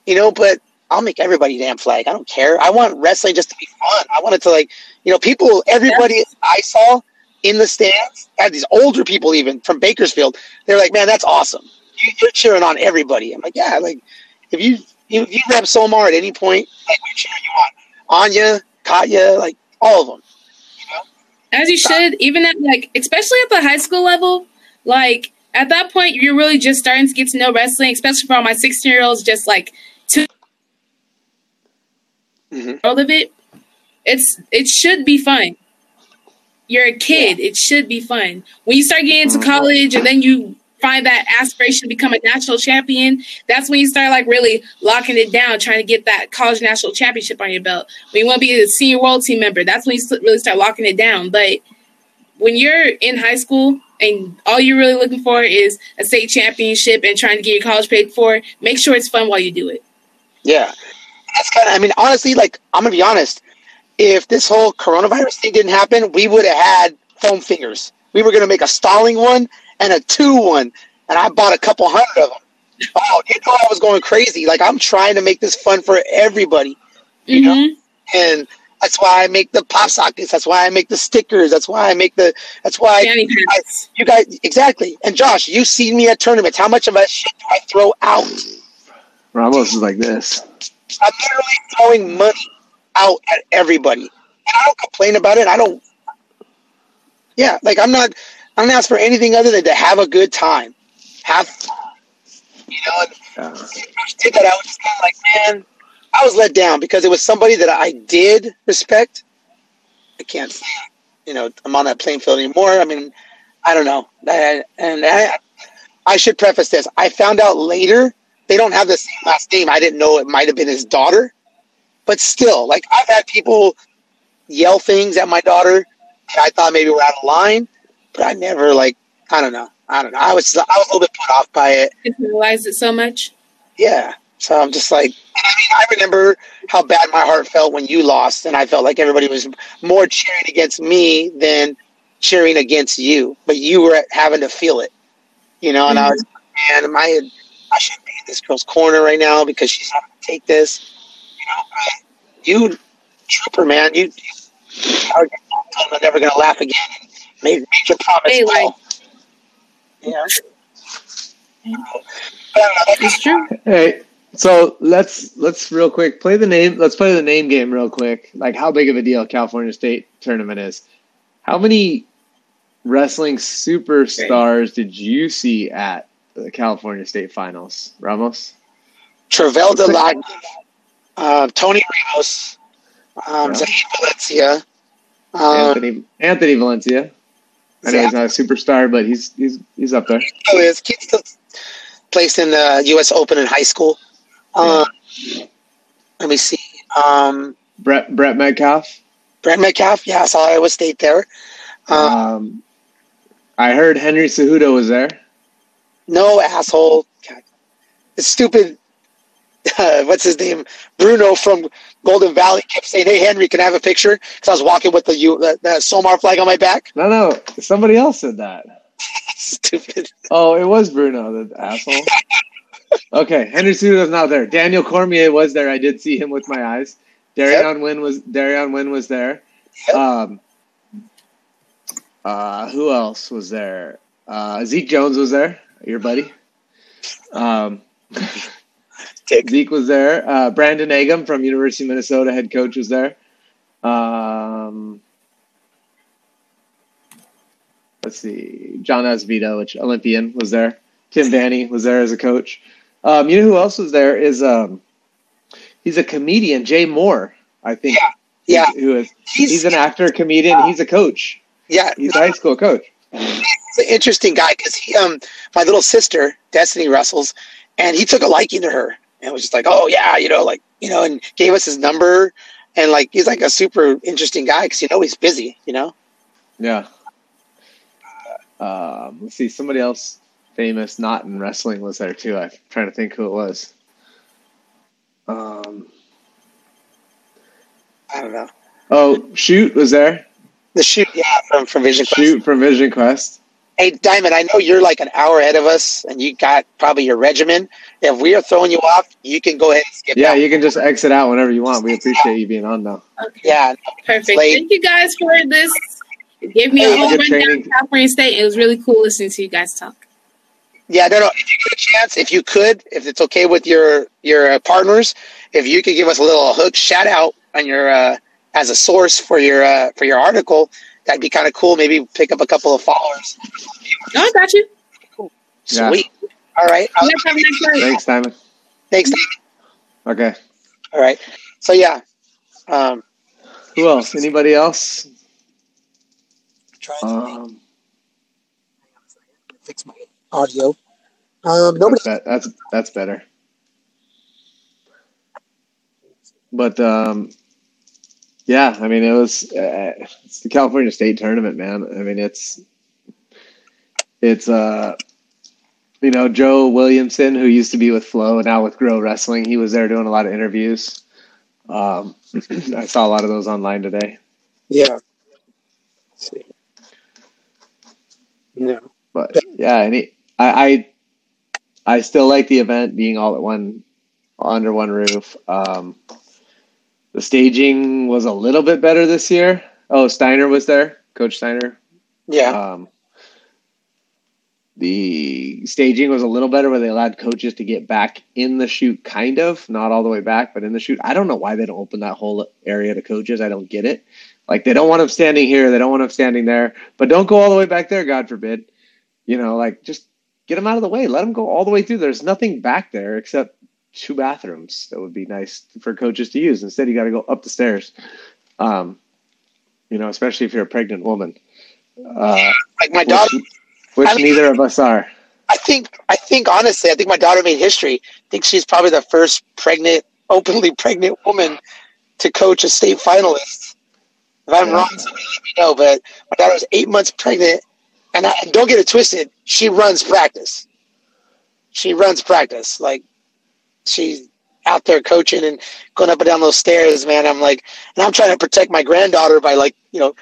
[0.07, 2.07] you know, but I'll make everybody damn flag.
[2.07, 2.61] I don't care.
[2.61, 4.07] I want wrestling just to be fun.
[4.15, 4.71] I want it to, like,
[5.03, 7.01] you know, people, everybody I saw
[7.43, 10.37] in the stands, had these older people even from Bakersfield,
[10.67, 11.65] they're like, man, that's awesome.
[12.05, 13.33] You, you're cheering on everybody.
[13.33, 14.01] I'm like, yeah, like,
[14.51, 14.79] if you,
[15.09, 18.25] if you rep Somar at any point, like, we're cheering you on.
[18.25, 20.23] Anya, Katya, like all of them.
[21.53, 24.47] As you should, even at like, especially at the high school level,
[24.85, 28.35] like at that point, you're really just starting to get to know wrestling, especially for
[28.37, 29.73] all my 16 year olds, just like
[30.09, 30.27] to
[32.53, 32.81] Mhm.
[32.85, 33.33] all of it.
[34.05, 35.57] It's it should be fun.
[36.69, 37.41] You're a kid.
[37.41, 38.45] It should be fun.
[38.65, 39.45] When you start getting into Mhm.
[39.45, 43.89] college and then you find that aspiration to become a national champion, that's when you
[43.89, 47.63] start like really locking it down, trying to get that college national championship on your
[47.63, 47.91] belt.
[48.13, 50.59] When you want to be a senior world team member, that's when you really start
[50.59, 51.31] locking it down.
[51.31, 51.59] But
[52.39, 57.05] when you're in high school and all you're really looking for is a state championship
[57.05, 59.69] and trying to get your college paid for, make sure it's fun while you do
[59.69, 59.83] it.
[60.43, 60.73] Yeah.
[61.37, 63.43] That's kind of, I mean, honestly, like, I'm going to be honest.
[63.99, 67.93] If this whole coronavirus thing didn't happen, we would have had foam fingers.
[68.15, 69.49] We were going to make a stalling one
[69.81, 70.73] and a two one.
[71.09, 72.39] And I bought a couple hundred of them.
[72.95, 74.47] Oh, you know, I was going crazy.
[74.47, 76.79] Like, I'm trying to make this fun for everybody.
[77.27, 77.55] You know?
[77.55, 77.77] Mhm.
[78.15, 78.49] And
[78.81, 80.31] that's why I make the pop sockets.
[80.31, 81.51] That's why I make the stickers.
[81.51, 82.33] That's why I make the,
[82.63, 83.91] that's why Fanny packs.
[83.97, 84.97] you guys, exactly.
[85.05, 86.57] And Josh, you see me at tournaments.
[86.57, 88.25] How much of that shit do I throw out?
[89.33, 90.43] Ramos is like this.
[91.03, 92.51] I'm literally throwing money
[92.97, 94.03] out at everybody.
[94.03, 94.11] And
[94.55, 95.47] I don't complain about it.
[95.47, 95.83] I don't.
[97.37, 98.15] Yeah, like I'm not.
[98.57, 100.75] I'm not ask for anything other than to have a good time,
[101.23, 101.77] have fun.
[102.69, 104.45] You know, and Uh, I did that.
[104.45, 105.17] I was just kind of like,
[105.55, 105.65] man,
[106.13, 109.25] I was let down because it was somebody that I did respect.
[110.19, 110.67] I can't, say,
[111.27, 112.71] you know, I'm on that playing field anymore.
[112.81, 113.13] I mean,
[113.65, 114.09] I don't know.
[114.29, 115.39] I, and I,
[116.07, 116.87] I should preface this.
[116.97, 118.15] I found out later
[118.49, 119.69] they don't have the same last name.
[119.71, 121.33] I didn't know it might have been his daughter,
[122.05, 123.77] but still, like I've had people
[124.49, 125.85] yell things at my daughter.
[126.35, 127.69] that I thought maybe were out of line,
[128.15, 128.97] but I never like.
[129.31, 129.69] I don't know.
[129.89, 130.19] I don't know.
[130.19, 131.93] I was I was a little bit put off by it.
[132.05, 133.35] Didn't realize it so much.
[133.79, 134.15] Yeah.
[134.39, 136.37] So I'm just like, I mean, I remember
[136.69, 139.47] how bad my heart felt when you lost, and I felt like everybody was
[139.83, 141.77] more cheering against me than
[142.21, 143.37] cheering against you.
[143.47, 144.93] But you were having to feel it,
[145.61, 145.89] you know.
[145.89, 146.13] And I mm-hmm.
[146.13, 146.25] was,
[146.71, 147.21] man, am I?
[147.73, 150.91] I should be in this girl's corner right now because she's having to take this.
[151.39, 152.79] You know, you
[153.29, 153.91] trooper, man.
[153.95, 154.11] You,
[155.17, 155.29] I'm
[156.01, 157.10] never gonna laugh again.
[157.43, 158.33] Made, made your promise.
[158.33, 158.67] Hey, well.
[158.67, 158.75] like-
[160.03, 160.25] yeah.
[161.65, 163.47] But I don't know, It's true.
[163.65, 164.03] Hey,
[164.35, 166.79] so let's let's real quick play the name.
[166.79, 168.31] Let's play the name game real quick.
[168.35, 170.83] Like how big of a deal California State tournament is.
[171.43, 172.07] How many
[172.85, 178.55] wrestling superstars did you see at the California State finals, Ramos?
[179.29, 180.13] Travel de la,
[181.17, 181.83] uh, Tony
[182.15, 182.59] Ramos,
[183.27, 183.67] um, Yeah.
[183.99, 184.65] Valencia.
[185.35, 187.11] Um, Anthony Anthony Valencia.
[187.85, 190.21] I know he's not a superstar, but he's he's he's up there.
[190.51, 191.21] who is kid still
[192.11, 193.11] placed in the U.S.
[193.13, 193.99] Open in high school.
[194.55, 194.85] Um,
[196.19, 196.59] Let me see.
[197.05, 199.01] Um, Brett Brett Metcalf.
[199.43, 201.27] Brent Metcalf, yeah, I saw Iowa State there.
[201.89, 202.63] Um, Um,
[203.57, 205.09] I heard Henry Cejudo was there.
[206.07, 207.07] no asshole.
[207.29, 207.43] God.
[208.19, 208.77] Stupid.
[209.79, 210.65] Uh, what's his name?
[210.99, 211.69] Bruno from
[212.05, 214.93] Golden Valley kept saying, "Hey Henry, can I have a picture?" Because I was walking
[214.93, 216.93] with the, U, the the Somar flag on my back.
[216.95, 218.87] No, no, somebody else said that.
[219.37, 220.11] Stupid.
[220.31, 221.95] Oh, it was Bruno, the asshole.
[223.13, 224.47] Okay, Henry Cejudo's not there.
[224.47, 225.71] Daniel Cormier was there.
[225.71, 226.97] I did see him with my eyes.
[227.37, 229.43] Darion Wynn was Darion Wynn was there.
[229.87, 229.97] Yep.
[229.97, 230.41] Um,
[232.25, 233.99] uh, who else was there?
[234.27, 235.61] Uh, Zeke Jones was there.
[235.85, 236.33] Your buddy.
[237.33, 237.83] Um,
[239.31, 239.49] Tick.
[239.49, 240.29] Zeke was there.
[240.29, 243.15] Uh, Brandon Eggum from University of Minnesota, head coach, was there.
[243.85, 245.01] Um,
[248.03, 250.79] let's see, John Osvito, which Olympian, was there.
[251.13, 252.61] Tim Vanny was there as a coach.
[253.05, 254.17] Um, you know who else was there?
[254.17, 254.81] Is um,
[255.85, 257.33] he's a comedian, Jay Moore,
[257.63, 257.99] I think.
[258.49, 258.67] Yeah.
[258.75, 258.81] yeah.
[258.81, 260.61] who is He's, he's an actor, comedian.
[260.65, 261.41] He's a coach.
[261.69, 262.83] yeah, He's a high school coach.
[263.13, 265.21] he's an interesting guy because he, um,
[265.55, 267.33] my little sister, Destiny Russells,
[267.79, 270.45] and he took a liking to her and was just like, oh yeah, you know,
[270.45, 272.33] like you know, and gave us his number,
[272.77, 275.95] and like he's like a super interesting guy because you know he's busy, you know.
[276.59, 276.87] Yeah.
[278.59, 280.19] Um, let's see, somebody else
[280.55, 282.37] famous, not in wrestling, was there too.
[282.37, 283.73] I'm trying to think who it was.
[285.27, 285.87] Um,
[288.15, 288.49] I don't know.
[288.91, 290.27] oh, shoot was there.
[290.75, 292.17] The Shute, yeah, from from Vision Quest.
[292.17, 293.41] Shute from Vision Quest.
[293.81, 297.05] Hey, Diamond, I know you're like an hour ahead of us, and you got probably
[297.05, 297.67] your regimen.
[298.03, 300.19] If we are throwing you off, you can go ahead and skip.
[300.19, 300.35] Yeah, out.
[300.35, 301.83] you can just exit out whenever you want.
[301.83, 303.03] We appreciate you being on though.
[303.27, 303.41] Okay.
[303.43, 303.75] yeah.
[304.05, 304.39] Perfect.
[304.39, 305.73] Thank you guys for this.
[306.43, 307.65] It gave me Hey, a whole good rundown training.
[307.65, 308.39] of California State.
[308.39, 309.97] It was really cool listening to you guys talk.
[310.89, 311.31] Yeah, no, no.
[311.35, 314.59] If you get a chance, if you could, if it's okay with your your uh,
[314.59, 315.15] partners,
[315.55, 318.19] if you could give us a little hook shout out on your uh,
[318.53, 320.71] as a source for your uh, for your article,
[321.07, 321.77] that'd be kind of cool.
[321.77, 323.39] Maybe pick up a couple of followers.
[324.15, 324.69] No, I got you.
[325.67, 325.89] Yeah.
[325.91, 326.11] Sweet.
[326.57, 326.89] All right.
[327.03, 327.81] You guys have a nice.
[327.81, 328.35] Thanks, Simon.
[328.91, 329.11] Thanks.
[330.07, 330.35] Okay.
[330.93, 331.19] All right.
[331.61, 332.01] So yeah.
[332.69, 333.03] Um,
[333.77, 334.15] Who else?
[334.15, 335.07] Anybody else?
[336.81, 337.61] trying to Um,
[339.63, 339.93] fix my
[340.33, 340.75] audio.
[341.45, 342.01] Um, nobody.
[342.05, 343.23] that's, that's that's better.
[346.53, 347.31] But um,
[348.51, 349.93] yeah, I mean, it was uh,
[350.25, 351.85] it's the California State tournament, man.
[351.85, 352.61] I mean, it's
[354.21, 354.97] it's uh,
[356.01, 359.45] you know, Joe Williamson, who used to be with Flo, now with Grow Wrestling.
[359.45, 361.05] He was there doing a lot of interviews.
[361.69, 362.17] Um,
[362.77, 364.19] I saw a lot of those online today.
[364.69, 364.99] Yeah.
[366.11, 366.45] Let's see.
[368.57, 368.81] No.
[369.13, 370.89] But yeah, and he, I,
[371.87, 373.85] I I still like the event being all at one
[374.41, 375.37] under one roof.
[375.47, 375.95] Um,
[377.13, 379.63] the staging was a little bit better this year.
[379.89, 381.79] Oh, Steiner was there, Coach Steiner.
[382.29, 382.51] Yeah.
[382.51, 382.89] Um,
[384.77, 388.67] the staging was a little better where they allowed coaches to get back in the
[388.67, 390.99] shoot, kind of, not all the way back, but in the shoot.
[391.05, 393.43] I don't know why they don't open that whole area to coaches.
[393.43, 394.07] I don't get it.
[394.49, 397.29] Like they don't want them standing here, they don't want them standing there, but don't
[397.29, 398.73] go all the way back there, God forbid.
[399.27, 400.09] You know, like just
[400.47, 401.07] get them out of the way.
[401.07, 401.99] Let them go all the way through.
[401.99, 403.57] There's nothing back there except
[403.93, 406.63] two bathrooms that would be nice for coaches to use.
[406.63, 407.93] Instead, you got to go up the stairs.
[408.59, 408.99] Um,
[409.89, 411.37] you know, especially if you're a pregnant woman.
[411.99, 413.37] Uh, like my daughter.
[413.37, 413.45] which,
[413.97, 415.07] which I mean- neither of us are.
[415.53, 415.89] I think.
[416.09, 417.95] I think honestly, I think my daughter made history.
[418.05, 421.59] I think she's probably the first pregnant, openly pregnant woman
[422.19, 423.75] to coach a state finalist.
[424.47, 424.75] If I'm Yeah.
[424.75, 425.75] wrong, somebody let me know.
[425.75, 427.63] But my daughter was eight months pregnant,
[428.15, 429.29] and I, don't get it twisted.
[429.43, 430.69] She runs practice.
[431.73, 432.79] She runs practice.
[432.79, 433.03] Like
[433.87, 434.29] she's
[434.67, 435.61] out there coaching and
[435.95, 437.27] going up and down those stairs, man.
[437.27, 437.65] I'm like,
[437.97, 440.15] and I'm trying to protect my granddaughter by like, you know,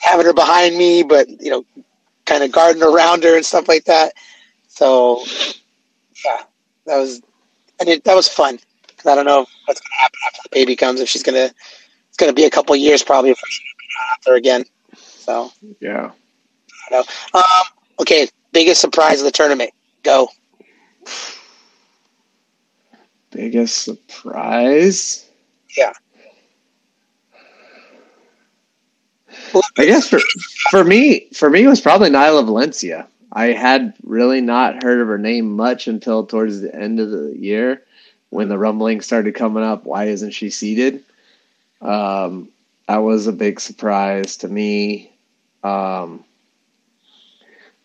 [0.00, 1.64] having her behind me, but you know,
[2.24, 4.12] kind of guarding around her and stuff like that.
[4.68, 5.22] So,
[6.24, 6.42] yeah,
[6.86, 7.20] that was,
[7.80, 8.58] and it, that was fun.
[8.96, 11.00] 'Cause I don't know what's going to happen after the baby comes.
[11.00, 11.50] If she's gonna,
[12.08, 14.64] it's gonna be a couple years probably before she's gonna be out there again.
[15.18, 16.10] So, Yeah.
[17.34, 17.42] um,
[18.00, 19.70] okay, biggest surprise of the tournament.
[20.02, 20.28] Go.
[23.36, 25.28] Biggest surprise?
[25.76, 25.92] Yeah.
[29.76, 30.20] I guess for
[30.70, 33.06] for me, for me, it was probably Nyla Valencia.
[33.32, 37.36] I had really not heard of her name much until towards the end of the
[37.36, 37.82] year
[38.30, 39.84] when the rumbling started coming up.
[39.84, 41.04] Why isn't she seated?
[41.82, 42.48] Um,
[42.88, 45.12] that was a big surprise to me.
[45.62, 46.24] Um,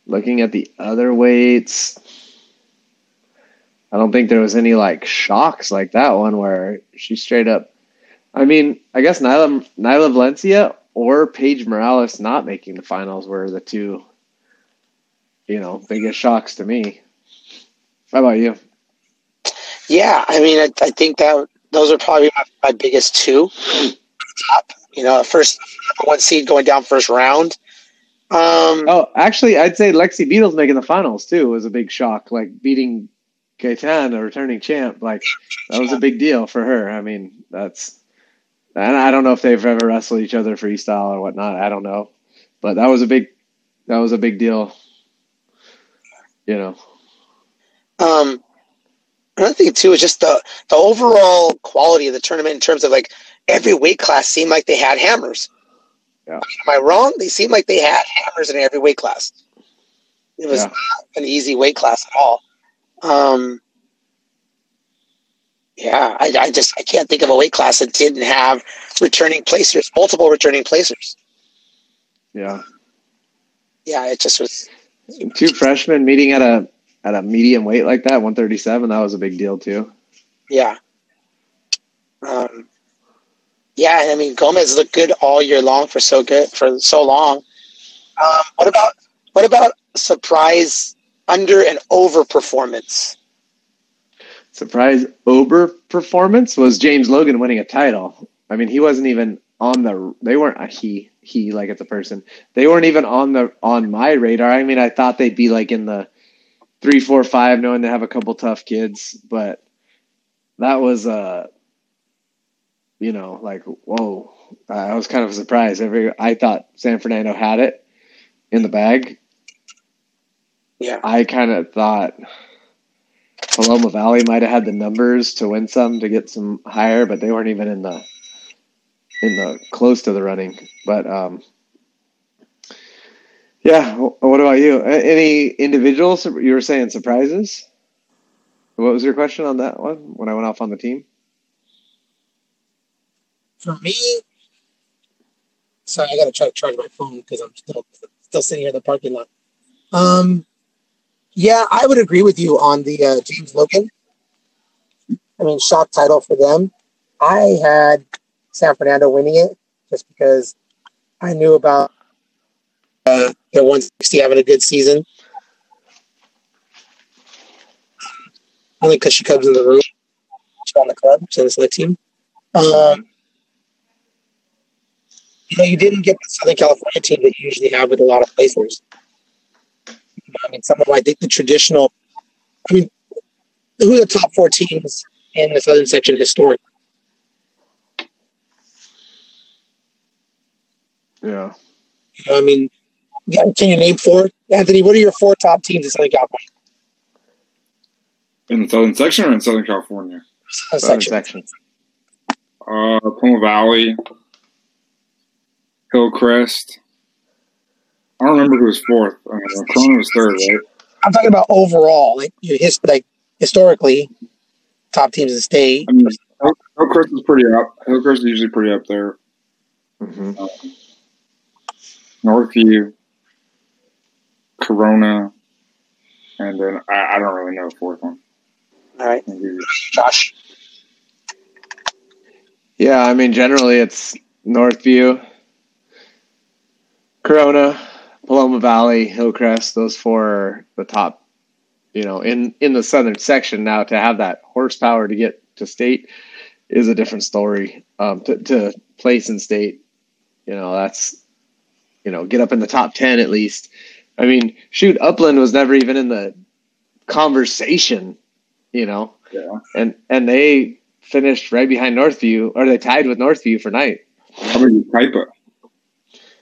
[0.07, 1.99] looking at the other weights,
[3.91, 7.73] I don't think there was any like shocks like that one where she straight up.
[8.33, 13.49] I mean, I guess Nyla Nyla Valencia or Paige Morales not making the finals were
[13.49, 14.05] the two,
[15.45, 17.01] you know, biggest shocks to me.
[18.11, 18.55] How about you?
[19.89, 23.49] Yeah, I mean, I, I think that those are probably my, my biggest two.
[24.49, 25.59] Top, you know, first
[26.05, 27.57] one seed going down first round.
[28.29, 32.31] Um, Oh, actually, I'd say Lexi Beatles making the finals too was a big shock.
[32.31, 33.09] Like beating
[33.63, 35.23] A returning champ, like
[35.69, 36.89] that was a big deal for her.
[36.89, 37.99] I mean, that's
[38.75, 41.55] and I don't know if they've ever wrestled each other freestyle or whatnot.
[41.57, 42.09] I don't know,
[42.61, 43.27] but that was a big
[43.87, 44.75] that was a big deal.
[46.47, 46.75] You know,
[47.99, 48.43] Um,
[49.37, 52.91] Another thing too is just the the overall quality of the tournament in terms of
[52.91, 53.11] like
[53.47, 55.49] every weight class seemed like they had hammers.
[56.27, 56.35] Yeah.
[56.35, 57.13] Am I wrong?
[57.17, 59.31] They seemed like they had hammers in every weight class.
[60.37, 60.67] It was Yeah.
[60.67, 62.41] not an easy weight class at all.
[63.01, 63.61] Um,
[65.77, 68.63] yeah, I, I just I can't think of a weight class that didn't have
[69.01, 71.15] returning placers, multiple returning placers.
[72.33, 72.61] Yeah.
[73.85, 74.69] Yeah, it just was.
[75.35, 76.69] Two freshmen meeting at a
[77.03, 79.91] at a medium weight like that, 137, that was a big deal too.
[80.49, 80.77] Yeah.
[82.21, 82.67] Um,
[83.75, 87.37] yeah, I mean Gomez looked good all year long for so good for so long.
[88.23, 88.93] Um, what about
[89.33, 90.95] what about surprise
[91.31, 93.17] under and over performance?
[94.51, 98.29] Surprise over performance was James Logan winning a title.
[98.49, 101.85] I mean, he wasn't even on the they weren't a he he like it's a
[101.85, 102.23] person.
[102.53, 104.51] They weren't even on the on my radar.
[104.51, 106.09] I mean, I thought they'd be like in the
[106.81, 109.63] three, four, five, knowing they have a couple tough kids, but
[110.59, 111.47] that was uh
[112.99, 114.33] you know, like whoa.
[114.69, 115.81] Uh, I was kind of surprised.
[115.81, 117.85] Every I thought San Fernando had it
[118.51, 119.17] in the bag.
[120.81, 120.99] Yeah.
[121.03, 122.15] I kind of thought
[123.53, 127.19] Paloma Valley might have had the numbers to win some to get some higher, but
[127.19, 128.03] they weren't even in the
[129.21, 130.57] in the close to the running.
[130.87, 131.43] But um,
[133.63, 134.81] yeah, what about you?
[134.81, 137.67] Any individuals you were saying surprises?
[138.75, 141.05] What was your question on that one when I went off on the team?
[143.59, 143.93] For me,
[145.85, 147.85] sorry, I gotta try to charge my phone because I'm still
[148.23, 149.27] still sitting here in the parking lot.
[149.93, 150.47] Um,
[151.33, 153.89] yeah, I would agree with you on the uh, James Logan.
[155.39, 156.71] I mean, shock title for them.
[157.19, 158.05] I had
[158.51, 159.57] San Fernando winning it
[159.89, 160.55] just because
[161.21, 161.91] I knew about
[163.05, 165.03] uh, their 160 having a good season.
[168.81, 169.81] Only because she comes in the room.
[170.65, 171.97] She's on the club, she's on the select team.
[172.53, 173.05] Um,
[175.47, 178.03] you know, you didn't get the Southern California team that you usually have with a
[178.03, 178.81] lot of placers.
[180.45, 181.93] I mean, some of I think the traditional.
[182.69, 182.89] I mean,
[183.79, 185.03] who are the top four teams
[185.35, 186.65] in the Southern section historically?
[191.23, 191.53] Yeah,
[192.15, 192.69] You know, I mean,
[193.27, 194.29] yeah, can you name four?
[194.51, 196.47] Anthony, what are your four top teams in Southern California?
[198.49, 200.21] In the southern section or in Southern California?
[200.49, 201.43] Southern Southern section.
[201.47, 202.37] section.
[202.61, 203.95] Uh, Paloma Valley,
[205.93, 206.80] Hillcrest.
[208.21, 209.15] I don't remember who was fourth.
[209.25, 209.37] Uh,
[209.73, 210.59] Corona was third, right?
[211.03, 213.05] I'm talking about overall, like you his, like
[213.39, 214.09] historically,
[214.91, 215.87] top teams in the state.
[215.89, 216.07] I mean,
[216.77, 217.75] Hillcrest is pretty up.
[217.87, 219.17] Hillcrest is usually pretty up there.
[219.99, 220.33] hmm
[222.23, 222.93] Northview,
[224.61, 225.33] Corona,
[226.37, 228.19] and then I, I don't really know the fourth one.
[228.99, 229.23] All right,
[229.93, 230.35] Josh.
[232.77, 234.15] Yeah, I mean, generally it's
[234.45, 235.25] Northview,
[237.23, 237.79] Corona,
[238.31, 239.75] Paloma Valley, Hillcrest.
[239.75, 241.27] Those four are the top,
[241.93, 243.65] you know, in in the southern section.
[243.65, 246.07] Now to have that horsepower to get to state
[246.69, 247.83] is a different story.
[247.99, 249.81] Um, to, to place in state,
[250.45, 251.13] you know, that's
[252.05, 253.67] you know, get up in the top ten at least.
[254.17, 256.33] I mean, shoot, Upland was never even in the
[257.07, 258.17] conversation,
[258.71, 259.59] you know, Yeah.
[259.75, 264.05] and and they finished right behind Northview, or they tied with Northview for night.
[264.37, 265.27] How about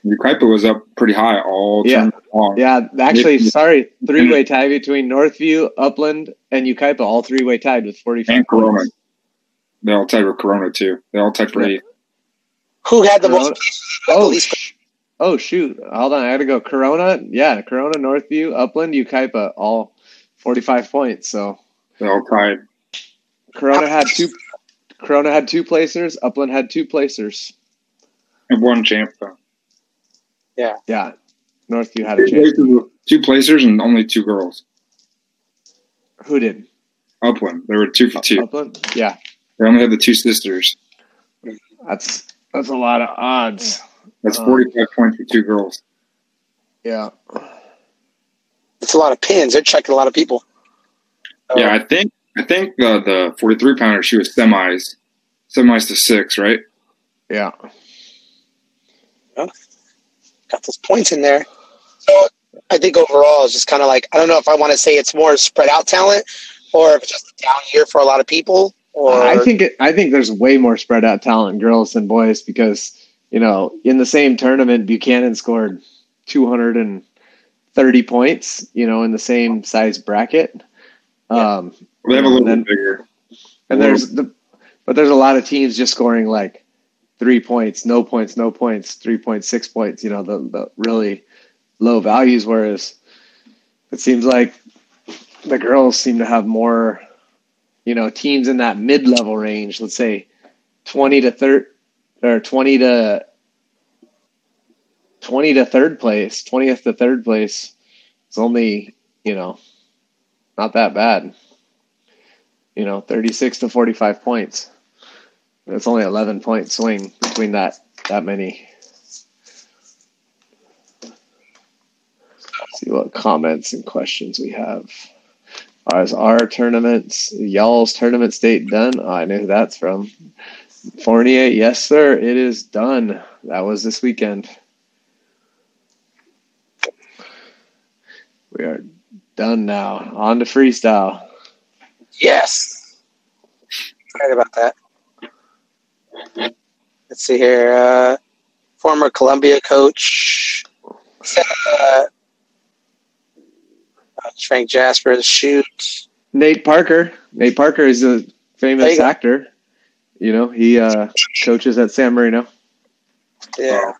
[0.04, 0.16] Yucaipa?
[0.40, 2.10] Yucaipa was up pretty high all Yeah.
[2.32, 2.56] long.
[2.58, 3.50] Yeah, actually, Yeah.
[3.50, 8.24] sorry, three way tie between Northview, Upland, and Yucaipa, all three way tied with forty
[8.24, 8.78] five And Corona.
[8.78, 8.92] points.
[9.82, 10.98] They all tied with Corona too.
[11.12, 11.82] They all tied for eight.
[12.88, 13.62] Who had the Corona- most?
[14.08, 14.72] Oh, sh-
[15.20, 15.78] oh shoot!
[15.92, 16.60] Hold on, I got to go.
[16.60, 19.92] Corona, yeah, Corona, Northview, Upland, Yucaipa, all
[20.36, 21.28] forty five points.
[21.28, 21.58] So
[21.98, 22.60] They all tied.
[23.54, 24.28] Corona had two.
[25.02, 26.16] Corona had two placers.
[26.22, 27.52] Upland had two placers.
[28.50, 29.36] And one champ though.
[30.56, 31.12] Yeah, Yeah.
[31.70, 32.52] Northview had a Two chance.
[32.56, 34.64] placers, two placers and only two girls.
[36.26, 36.66] Who did?
[37.22, 37.62] Upland.
[37.68, 38.42] There were two for two.
[38.42, 38.80] Upland.
[38.96, 39.16] Yeah,
[39.58, 40.76] They only had the two sisters.
[41.86, 43.80] that's that's a lot of odds.
[44.22, 45.82] That's Uh, 45 points for two girls.
[46.84, 47.10] Yeah.
[48.80, 49.52] It's a lot of pins.
[49.52, 50.44] They're checking a lot of people.
[51.56, 54.96] yeah, I think I think the the 43 pounder she was semis,
[55.54, 56.60] semis to six, right?
[57.30, 57.52] Yeah.
[60.50, 61.44] Got those points in there.
[61.98, 62.28] So
[62.70, 64.78] I think overall it's just kind of like I don't know if I want to
[64.78, 66.24] say it's more spread out talent
[66.72, 68.74] or if it's just down here for a lot of people.
[68.92, 72.06] Or I think it, I think there's way more spread out talent in girls than
[72.08, 72.92] boys because
[73.30, 75.80] you know in the same tournament Buchanan scored
[76.26, 78.66] 230 points.
[78.74, 80.62] You know in the same size bracket.
[81.30, 81.72] Um,
[82.06, 83.06] They have a little And bit bigger.
[83.68, 84.32] And there's the,
[84.84, 86.64] but there's a lot of teams just scoring like
[87.20, 90.02] three points, no points, no points, three points, six points.
[90.02, 91.22] You know the the really
[91.78, 92.44] low values.
[92.44, 92.96] Whereas
[93.92, 94.54] it seems like
[95.44, 97.00] the girls seem to have more,
[97.84, 99.80] you know, teams in that mid level range.
[99.80, 100.26] Let's say
[100.84, 101.66] twenty to third
[102.22, 103.24] or twenty to
[105.20, 107.74] twenty to third place, twentieth to third place.
[108.28, 109.60] It's only you know
[110.56, 111.34] not that bad
[112.80, 114.70] you know, 36 to 45 points.
[115.70, 117.78] It's only 11 point swing between that
[118.08, 118.66] that many.
[122.80, 124.90] see what comments and questions we have.
[125.94, 129.00] Is our tournaments, y'all's tournament state done?
[129.00, 130.10] Oh, I know who that's from.
[131.02, 132.12] Fournier, yes, sir.
[132.12, 133.20] It is done.
[133.44, 134.48] That was this weekend.
[138.52, 138.84] We are
[139.36, 140.12] done now.
[140.14, 141.26] On to freestyle.
[142.20, 142.98] Yes.
[144.06, 144.76] Excited about that.
[146.36, 147.72] Let's see here.
[147.72, 148.16] Uh,
[148.76, 150.64] former Columbia coach
[151.26, 152.04] uh,
[154.24, 156.08] uh, Frank Jasper the shoot.
[156.32, 157.12] Nate Parker.
[157.32, 158.24] Nate Parker is a
[158.56, 159.48] famous actor.
[160.18, 161.08] You know, he uh,
[161.44, 162.46] coaches at San Marino.
[163.58, 163.92] Yeah.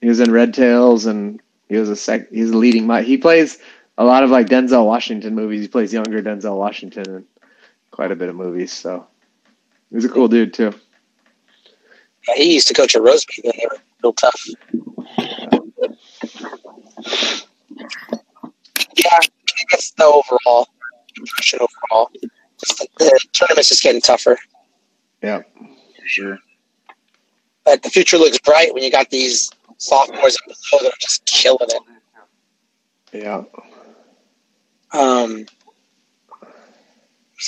[0.00, 2.30] He was in Red Tails, and he was a sec.
[2.30, 2.88] He's a leading.
[3.04, 3.58] He plays
[3.98, 5.62] a lot of like Denzel Washington movies.
[5.62, 7.24] He plays younger Denzel Washington in
[7.90, 8.72] quite a bit of movies.
[8.72, 9.06] So
[9.90, 10.72] he's a cool dude too.
[12.34, 14.40] He used to coach at Rosemead when they were real tough.
[18.96, 19.18] Yeah,
[19.70, 20.68] that's the overall
[21.16, 22.10] impression overall.
[22.12, 24.38] The, the tournament's just getting tougher.
[25.22, 25.42] Yeah.
[25.42, 26.38] For sure.
[27.64, 31.26] But the future looks bright when you got these sophomores and below that are just
[31.26, 31.82] killing it.
[33.12, 33.44] Yeah.
[34.92, 35.46] Um,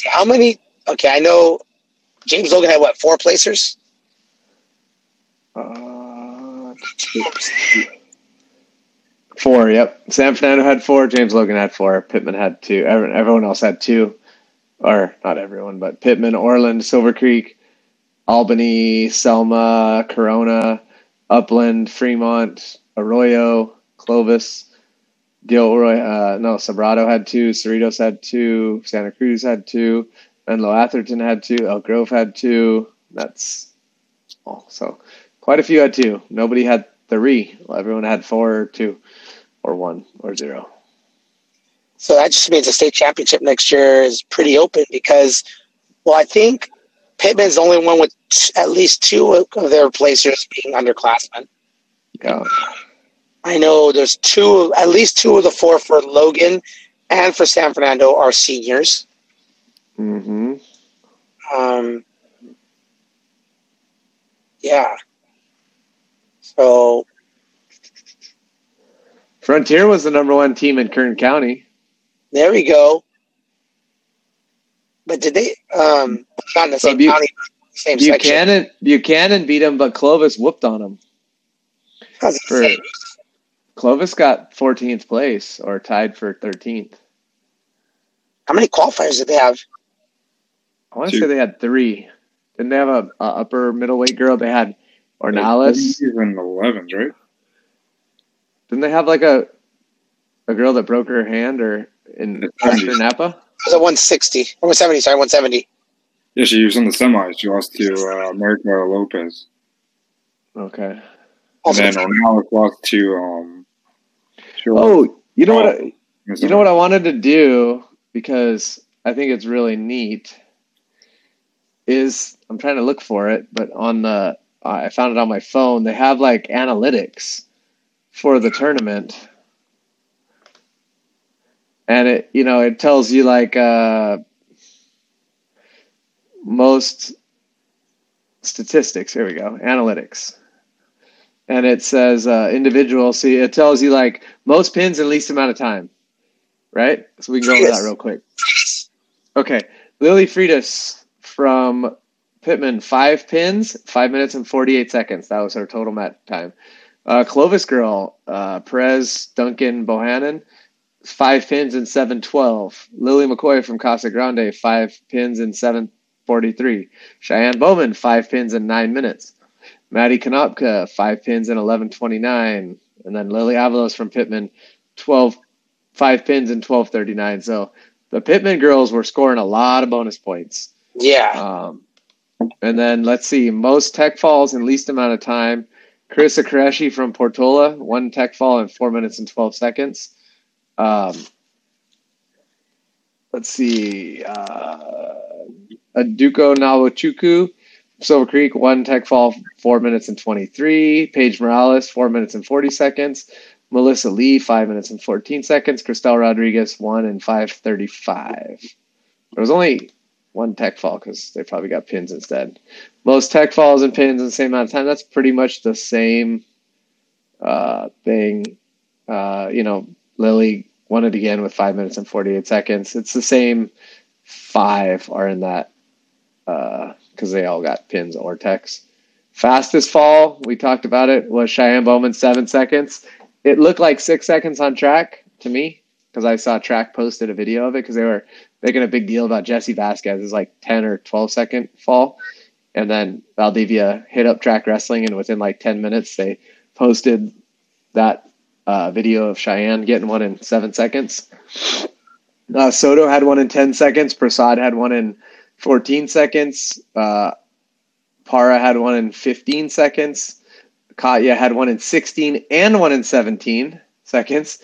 [0.04, 0.58] how many?
[0.86, 1.60] Okay, I know
[2.26, 3.76] James Logan had what four placers.
[5.58, 6.74] Uh,
[9.36, 9.70] four.
[9.70, 10.02] Yep.
[10.10, 11.06] San Fernando had four.
[11.06, 12.02] James Logan had four.
[12.02, 12.84] Pitman had two.
[12.84, 14.14] Everyone, else had two,
[14.78, 17.58] or not everyone, but Pitman, Orland, Silver Creek,
[18.26, 20.80] Albany, Selma, Corona,
[21.30, 24.64] Upland, Fremont, Arroyo, Clovis,
[25.46, 25.98] Gilroy.
[25.98, 27.50] Uh, no, Sobrato had two.
[27.50, 28.82] Cerritos had two.
[28.84, 30.08] Santa Cruz had two.
[30.46, 31.68] Menlo Atherton had two.
[31.68, 32.88] Elk Grove had two.
[33.10, 33.72] That's
[34.44, 34.66] all.
[34.68, 34.98] So
[35.48, 36.20] quite a few had two.
[36.28, 37.58] Nobody had three.
[37.74, 39.00] Everyone had four or two,
[39.62, 40.68] or one or zero.
[41.96, 45.42] So that just means the state championship next year is pretty open because,
[46.04, 46.68] well, I think
[47.16, 51.48] Pitman's the only one with t- at least two of their placers being underclassmen.
[52.22, 52.44] Yeah.
[53.42, 56.60] I know there's two, at least two of the four for Logan
[57.08, 59.06] and for San Fernando are seniors.
[59.96, 60.56] hmm
[61.56, 62.04] Um,
[64.60, 64.94] yeah.
[66.58, 67.06] So
[69.40, 71.64] Frontier was the number one team in Kern County.
[72.32, 73.04] there we go.
[75.06, 75.54] But did they?
[75.72, 76.26] Um,
[76.56, 77.28] not in the same Bu- county,
[77.72, 78.30] same section.
[78.30, 80.98] Buchanan Buchanan beat them, but Clovis whooped on them.
[82.20, 82.78] I was For say,
[83.76, 86.94] Clovis got 14th place or tied for 13th.
[88.46, 89.56] How many qualifiers did they have?
[90.92, 92.08] I want to say they had three.
[92.56, 94.36] Didn't they have a, a upper middleweight girl?
[94.36, 94.74] They had
[95.22, 95.74] Ornalis.
[95.76, 97.12] He's in the 11s, right?
[98.68, 99.48] Didn't they have like a
[100.46, 103.24] a girl that broke her hand or in The Western Napa?
[103.26, 105.00] It was a 160, 170.
[105.00, 105.68] Sorry, 170.
[106.34, 107.38] Yeah, she was in the semis.
[107.38, 109.46] She lost to uh, America Lopez.
[110.56, 110.90] Okay.
[110.92, 111.02] And
[111.64, 113.14] Also, then Ornalis lost to.
[113.16, 113.66] Um,
[114.62, 115.66] she lost- Oh, you know what?
[115.66, 115.78] I,
[116.26, 120.38] you You know what I wanted to do because I think it's really neat
[121.86, 125.40] is I'm trying to look for it, but on the I found it on my
[125.40, 125.84] phone.
[125.84, 127.44] They have like analytics
[128.10, 129.28] for the tournament.
[131.86, 134.18] And it you know, it tells you like uh
[136.44, 137.12] most
[138.42, 139.12] statistics.
[139.12, 139.58] Here we go.
[139.62, 140.36] Analytics.
[141.48, 143.12] And it says uh, individual.
[143.12, 145.88] See, it tells you like most pins in least amount of time,
[146.72, 147.06] right?
[147.20, 148.20] So we can go over that real quick.
[149.34, 149.62] Okay,
[150.00, 151.96] Lily Freitas from
[152.42, 155.28] Pitman, five pins, five minutes and forty-eight seconds.
[155.28, 156.52] That was her total mat time.
[157.04, 160.42] Uh, Clovis girl, uh, Perez Duncan Bohannon,
[161.04, 162.88] five pins and seven twelve.
[162.96, 165.90] Lily McCoy from Casa Grande, five pins and seven
[166.26, 166.88] forty-three.
[167.20, 169.32] Cheyenne Bowman, five pins in nine minutes.
[169.90, 174.50] Maddie Konopka, five pins in eleven twenty-nine, and then Lily Avalos from Pitman,
[174.96, 175.36] 12,
[175.94, 177.42] five pins in twelve thirty-nine.
[177.42, 177.72] So
[178.10, 180.72] the Pitman girls were scoring a lot of bonus points.
[180.94, 181.30] Yeah.
[181.30, 181.82] Um,
[182.62, 185.66] and then let's see, most tech falls in least amount of time.
[186.10, 190.14] Carissa Koreshi from Portola, one tech fall in four minutes and 12 seconds.
[190.78, 191.14] Um,
[193.32, 195.14] let's see, uh,
[195.96, 197.50] Adaugo Nwachukwu,
[198.00, 201.08] Silver Creek, one tech fall, four minutes and 23.
[201.08, 203.30] Paige Morales, four minutes and 40 seconds.
[203.70, 205.82] Melissa Lee, five minutes and 14 seconds.
[205.82, 208.60] Cristal Rodriguez, one and 535.
[209.34, 209.90] There was only
[210.32, 212.58] one tech fall because they probably got pins instead.
[213.04, 214.86] Most tech falls and pins in the same amount of time.
[214.86, 216.44] That's pretty much the same
[217.40, 218.56] uh, thing.
[219.08, 219.86] Uh, you know,
[220.16, 222.94] Lily won it again with five minutes and 48 seconds.
[222.94, 223.70] It's the same
[224.24, 225.72] five are in that
[226.44, 228.82] because uh, they all got pins or techs.
[229.32, 233.06] Fastest fall, we talked about it, was Cheyenne Bowman, seven seconds.
[233.44, 237.34] It looked like six seconds on track to me because I saw track posted a
[237.34, 238.26] video of it because they were
[238.62, 242.18] making a big deal about Jesse Vasquez's like 10 or 12 second fall.
[242.74, 246.38] And then Valdivia hit up track wrestling, and within like 10 minutes, they
[246.74, 247.32] posted
[247.94, 248.28] that
[248.66, 251.28] uh, video of Cheyenne getting one in seven seconds.
[252.54, 254.14] Uh, Soto had one in 10 seconds.
[254.14, 255.16] Prasad had one in
[255.56, 256.80] 14 seconds.
[256.94, 257.32] Uh,
[258.24, 260.40] Para had one in 15 seconds.
[260.96, 264.58] Katya had one in 16 and one in 17 seconds.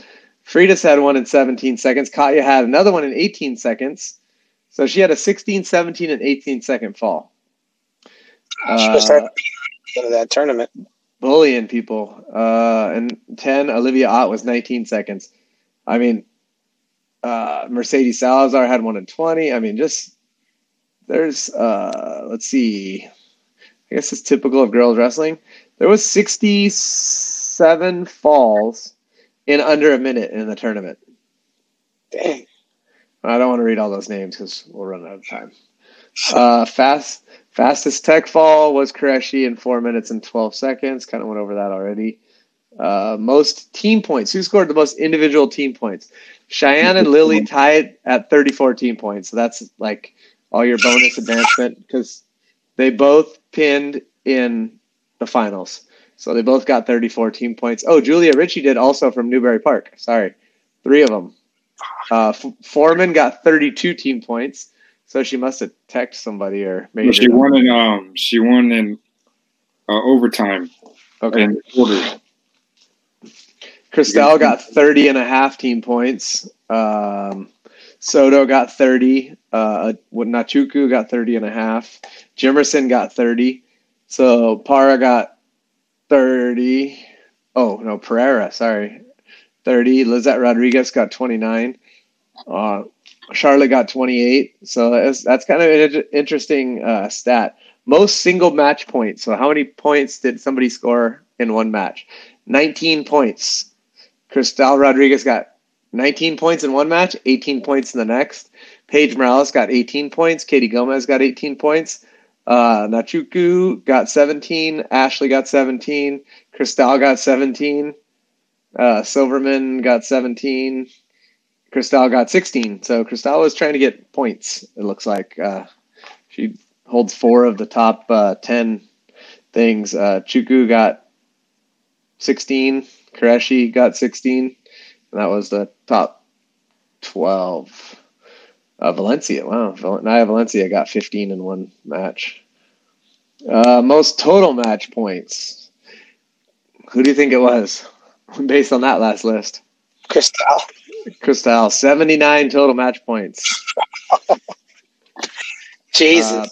[0.47, 2.11] Freitas had one in 17 seconds.
[2.11, 4.19] Katya had another one in 18 seconds.
[4.71, 7.33] So she had a 16, 17, and 18 second fall.
[8.79, 10.71] She was starting to go to that tournament.
[11.21, 12.25] Bullying people.
[12.33, 15.31] Uh, and 10, Olivia Ott was 19 seconds.
[15.87, 16.25] I mean,
[17.23, 19.53] uh, Mercedes Salazar had one in 20.
[19.53, 20.17] I mean, just
[21.07, 23.09] there's, uh, let's see,
[23.91, 25.39] I guess it's typical of girls wrestling.
[25.79, 28.94] There was 67 falls
[29.47, 30.99] in under a minute in the tournament.
[32.11, 32.47] Dang.
[33.23, 35.53] I don't want to read all those names because we'll run out of time.
[36.33, 41.07] Uh, fast fastest tech fall was Koreshi in four minutes and twelve seconds.
[41.07, 42.21] Kind of went over that already.
[42.79, 44.33] Uh, most team points.
[44.33, 46.11] Who scored the most individual team points?
[46.49, 49.31] Cheyenne and Lily tied at 34 team points.
[49.31, 50.15] So that's like
[50.51, 52.23] all your bonus advancement because
[52.77, 54.79] they both pinned in
[55.19, 55.83] the finals.
[56.17, 57.85] So they both got 34 team points.
[57.87, 59.93] Oh, Julia Ritchie did also from Newbury Park.
[59.97, 60.35] Sorry.
[60.83, 61.35] Three of them.
[62.11, 64.71] Uh, F- Foreman got 32 team points.
[65.07, 68.73] So she must have texted somebody or maybe Well, she won in um she won
[68.73, 68.99] in
[69.89, 70.71] uh, overtime
[71.23, 71.43] Okay.
[71.43, 72.17] in quarters.
[73.93, 76.49] Cristal got 30 and a half team points.
[76.69, 77.49] Um,
[78.01, 79.37] Soto got 30.
[79.53, 82.01] Uh, Nwachukwu got 30 and a half.
[82.37, 83.63] Jimerson got 30.
[84.09, 85.34] So Para got
[86.15, 86.97] 30.
[87.57, 89.03] Oh, no, Pereira, sorry.
[89.65, 90.05] 30.
[90.05, 91.77] Lizette Rodriguez got 29.
[92.47, 92.85] Uh,
[93.33, 94.55] Charlotte got 28.
[94.63, 97.59] So that's, that's kind of an interesting uh, stat.
[97.85, 99.25] Most single match points.
[99.25, 102.07] So how many points did somebody score in one match?
[102.47, 103.73] 19 points.
[104.31, 105.49] Cristal Rodriguez got
[105.91, 108.53] 19 points in one match, 18 points in the next.
[108.87, 110.45] Paige Morales got 18 points.
[110.45, 112.07] Katie Gomez got 18 points.
[112.47, 114.85] Uh, Nwachukwu got 17.
[114.91, 116.23] Ashley got 17.
[116.53, 117.95] Cristal got 17.
[118.79, 120.89] Uh, Silverman got 17.
[121.73, 122.83] Cristal got 16.
[122.83, 125.39] So Cristal was trying to get points, it looks like.
[125.39, 125.65] Uh,
[126.29, 126.57] she
[126.87, 128.83] holds four of the top uh, 10
[129.53, 129.95] things.
[129.95, 131.07] Uh, Chuku got
[132.19, 132.87] 16.
[133.15, 134.57] Koreshi got 16.
[135.13, 136.25] And that was the top
[137.01, 138.04] 12.
[138.85, 139.71] Uh, Valencia, wow.
[139.71, 142.45] Val- Naya Valencia got 15 in one match.
[143.49, 145.71] Uh, most total match points.
[146.91, 147.89] Who do you think it was
[148.47, 149.63] based on that last list?
[150.11, 150.45] Cristal.
[151.23, 153.65] Cristal, 79 total match points.
[155.95, 156.31] Jesus.
[156.31, 156.47] Uh,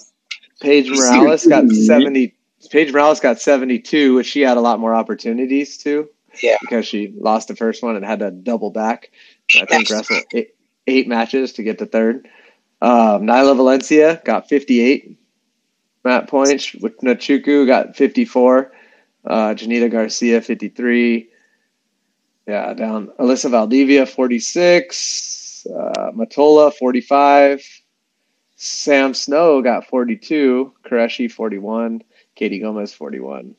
[0.62, 2.34] Paige Morales got 70.
[2.70, 6.08] Paige Morales got 72, which she had a lot more opportunities to
[6.42, 6.56] yeah.
[6.62, 9.10] because she lost the first one and had to double back.
[9.60, 10.22] I think wrestle
[10.86, 12.28] eight, matches to get to third.
[12.80, 15.18] Um, Nyla Valencia got 58
[16.04, 16.74] mat points.
[16.74, 18.72] With Nwachukwu got 54.
[19.24, 21.28] Uh, Janita Garcia 53.
[22.46, 23.08] Yeah, down.
[23.20, 25.66] Alyssa Valdivia 46.
[25.66, 27.64] Uh, Matola 45.
[28.56, 30.72] Sam Snow got 42.
[30.84, 32.02] Koreshi 41.
[32.34, 33.54] Katie Gomez 41.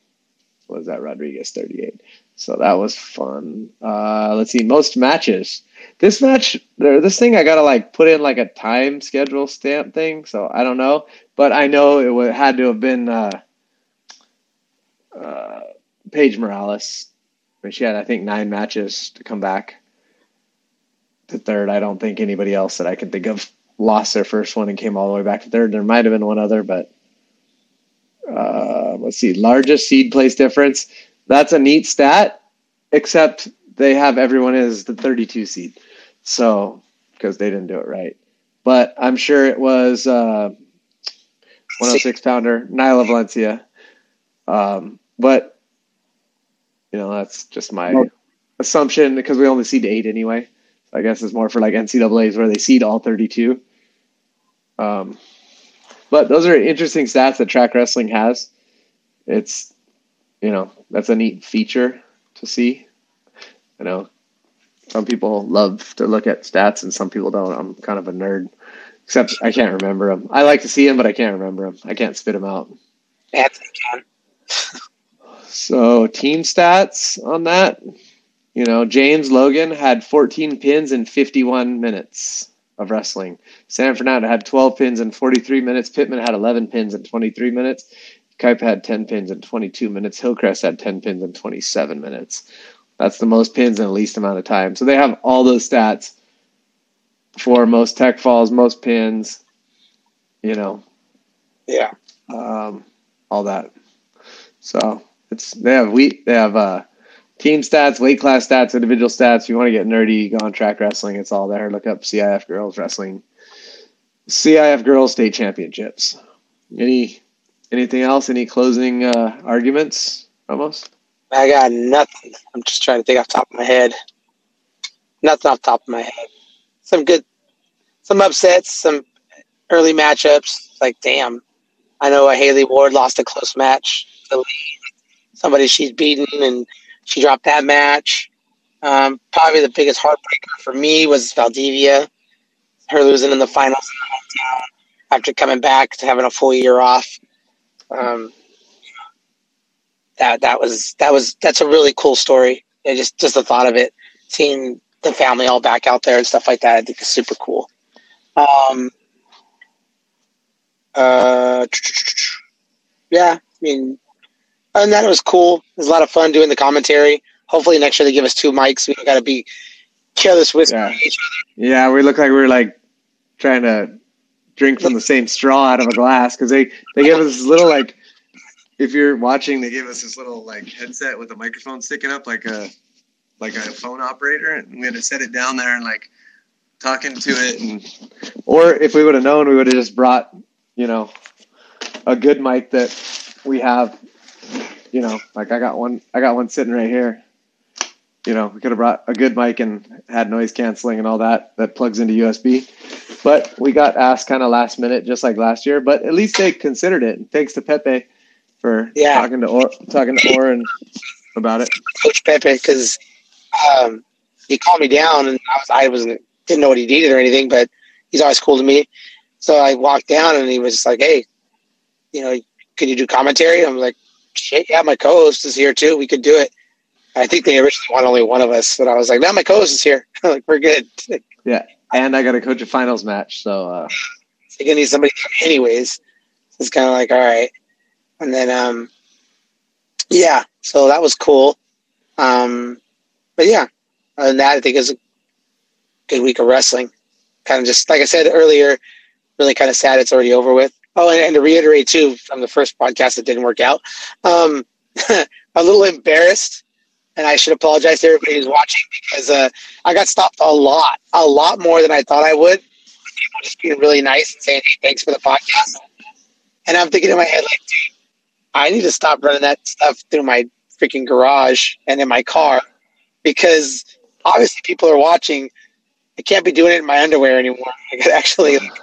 [0.68, 2.02] Was that Rodriguez 38?
[2.36, 3.70] So that was fun.
[3.82, 5.62] Uh, let's see, most matches.
[5.98, 10.24] This match, this thing, I gotta like put in like a time schedule stamp thing.
[10.24, 11.06] So I don't know,
[11.36, 13.40] but I know it had to have been uh,
[15.16, 15.60] uh,
[16.10, 17.06] Paige Morales.
[17.62, 19.76] I mean, she had, I think, nine matches to come back.
[21.28, 21.68] to third.
[21.70, 24.78] I don't think anybody else that I can think of lost their first one and
[24.78, 25.72] came all the way back to third.
[25.72, 26.92] There might have been one other, but
[28.30, 30.86] uh, let's see, largest seed place difference.
[31.26, 32.42] That's a neat stat,
[32.92, 35.78] except they have everyone as the 32 seed.
[36.22, 36.82] So,
[37.12, 38.16] because they didn't do it right.
[38.62, 40.50] But I'm sure it was uh,
[41.78, 43.66] 106 pounder, Nyla Valencia.
[44.48, 45.58] Um, but,
[46.92, 47.94] you know, that's just my
[48.58, 50.48] assumption because we only seed eight anyway.
[50.92, 53.60] I guess it's more for like NCAA's where they seed all 32.
[54.78, 55.18] Um,
[56.08, 58.48] but those are interesting stats that track wrestling has.
[59.26, 59.73] It's,
[60.44, 62.02] you know, that's a neat feature
[62.34, 62.86] to see.
[63.78, 64.10] You know,
[64.88, 67.58] some people love to look at stats and some people don't.
[67.58, 68.50] I'm kind of a nerd,
[69.04, 70.28] except I can't remember them.
[70.30, 71.78] I like to see them, but I can't remember them.
[71.84, 72.68] I can't spit them out.
[73.32, 74.04] Can.
[75.46, 77.82] So team stats on that,
[78.52, 83.38] you know, James Logan had 14 pins in 51 minutes of wrestling.
[83.68, 85.88] San Fernando had 12 pins in 43 minutes.
[85.88, 87.94] Pitman had 11 pins in 23 minutes.
[88.38, 90.20] Yucaipa had 10 pins in 22 minutes.
[90.20, 92.50] Hillcrest had 10 pins in 27 minutes.
[92.98, 94.76] That's the most pins in the least amount of time.
[94.76, 96.14] So they have all those stats
[97.38, 99.42] for most tech falls, most pins,
[100.42, 100.82] you know,
[101.66, 101.92] Yeah.
[102.32, 102.84] um,
[103.30, 103.70] all that.
[104.60, 106.84] So it's they have we they have uh,
[107.38, 109.42] team stats, weight class stats, individual stats.
[109.42, 111.16] If you want to get nerdy, go on track wrestling.
[111.16, 111.70] It's all there.
[111.70, 113.22] Look up CIF girls wrestling,
[114.28, 116.16] CIF girls state championships.
[116.78, 117.20] Any
[117.72, 118.28] anything else?
[118.28, 120.28] Any closing uh, arguments?
[120.48, 120.94] Almost.
[121.32, 122.32] I got nothing.
[122.54, 123.92] I'm just trying to think off the top of my head.
[125.22, 126.26] Nothing off the top of my head.
[126.82, 127.24] Some good,
[128.02, 129.04] some upsets, some
[129.70, 130.80] early matchups.
[130.80, 131.42] Like, damn.
[132.00, 134.06] I know a Haley Ward lost a close match.
[134.30, 134.44] to.
[135.32, 136.66] Somebody she's beaten, and
[137.04, 138.30] she dropped that match.
[138.82, 142.08] Um, probably the biggest heartbreaker for me was Valdivia.
[142.90, 144.62] Her losing in the finals in her hometown
[145.16, 147.18] after coming back to having a full year off.
[147.98, 148.32] Um,
[150.18, 152.64] that that was that was that's a really cool story.
[152.84, 153.94] And just just the thought of it,
[154.28, 157.34] seeing the family all back out there and stuff like that, I think is super
[157.34, 157.68] cool.
[158.36, 158.90] Um,
[160.94, 161.66] uh,
[163.10, 163.98] yeah, I mean,
[164.74, 165.58] and that, was cool.
[165.58, 167.22] It was a lot of fun doing the commentary.
[167.46, 168.88] Hopefully next year they give us two mics.
[168.88, 169.46] We don't got to be
[170.14, 170.90] careless with Yeah.
[171.04, 171.68] each other.
[171.68, 172.78] Yeah, we look like we are like
[173.38, 173.98] trying to
[174.56, 177.46] drink from the same straw out of a glass because they they give us this
[177.46, 177.96] little like
[178.78, 182.26] if you're watching they give us this little like headset with a microphone sticking up
[182.26, 182.68] like a
[183.40, 186.10] like a phone operator and we had to set it down there and like
[186.78, 188.10] talking to it and
[188.46, 190.34] or if we would have known we would have just brought
[190.76, 191.10] you know
[192.06, 192.94] a good mic that
[193.44, 193.98] we have
[194.92, 197.24] you know like I got one I got one sitting right here
[198.26, 201.18] you know, we could have brought a good mic and had noise canceling and all
[201.18, 202.68] that that plugs into USB.
[203.24, 205.80] But we got asked kind of last minute, just like last year.
[205.80, 207.18] But at least they considered it.
[207.18, 208.06] And thanks to Pepe
[208.60, 209.14] for Yeah.
[209.14, 210.64] talking to or, talking to Oren
[211.34, 211.70] about it.
[212.02, 212.98] Coach Pepe because
[213.80, 214.04] um,
[214.46, 217.18] he called me down and I was I wasn't didn't know what he needed or
[217.18, 217.70] anything, but
[218.10, 218.86] he's always cool to me.
[219.38, 221.24] So I walked down and he was just like, "Hey,
[222.12, 222.38] you know,
[222.76, 223.96] can you do commentary?" I'm like,
[224.34, 225.96] "Shit, yeah, my co-host is here too.
[225.96, 226.50] We could do it."
[227.16, 229.42] I think they originally wanted only one of us, but I was like, "No, my
[229.42, 230.06] co-host is here.
[230.22, 230.86] like, we're good."
[231.94, 233.88] And I got to coach a finals match, so uh,
[234.58, 235.12] gonna need somebody
[235.42, 236.00] anyways.
[236.58, 237.52] It's kind of like, all right.
[238.18, 238.90] And then, um,
[240.10, 241.56] yeah, so that was cool.
[242.18, 242.80] Um,
[243.36, 243.68] but yeah,
[244.18, 244.96] other than that, I think it was a
[246.08, 246.90] good week of wrestling.
[247.44, 248.76] Kind of just like I said earlier,
[249.38, 250.72] really kind of sad it's already over with.
[250.96, 253.80] Oh, and, and to reiterate too, from the first podcast that didn't work out,
[254.24, 254.66] um,
[255.08, 256.63] a little embarrassed,
[257.16, 259.48] and I should apologize to everybody who's watching because uh,
[259.84, 262.60] I got stopped a lot, a lot more than I thought I would
[263.14, 265.76] people just being really nice and saying, "Hey, thanks for the podcast."
[266.66, 267.96] And I'm thinking in my head, like, dude,
[268.54, 270.46] I need to stop running that stuff through my
[270.80, 272.62] freaking garage and in my car
[273.22, 273.84] because
[274.24, 275.50] obviously people are watching.
[276.18, 277.72] I can't be doing it in my underwear anymore.
[277.92, 278.78] I could actually like,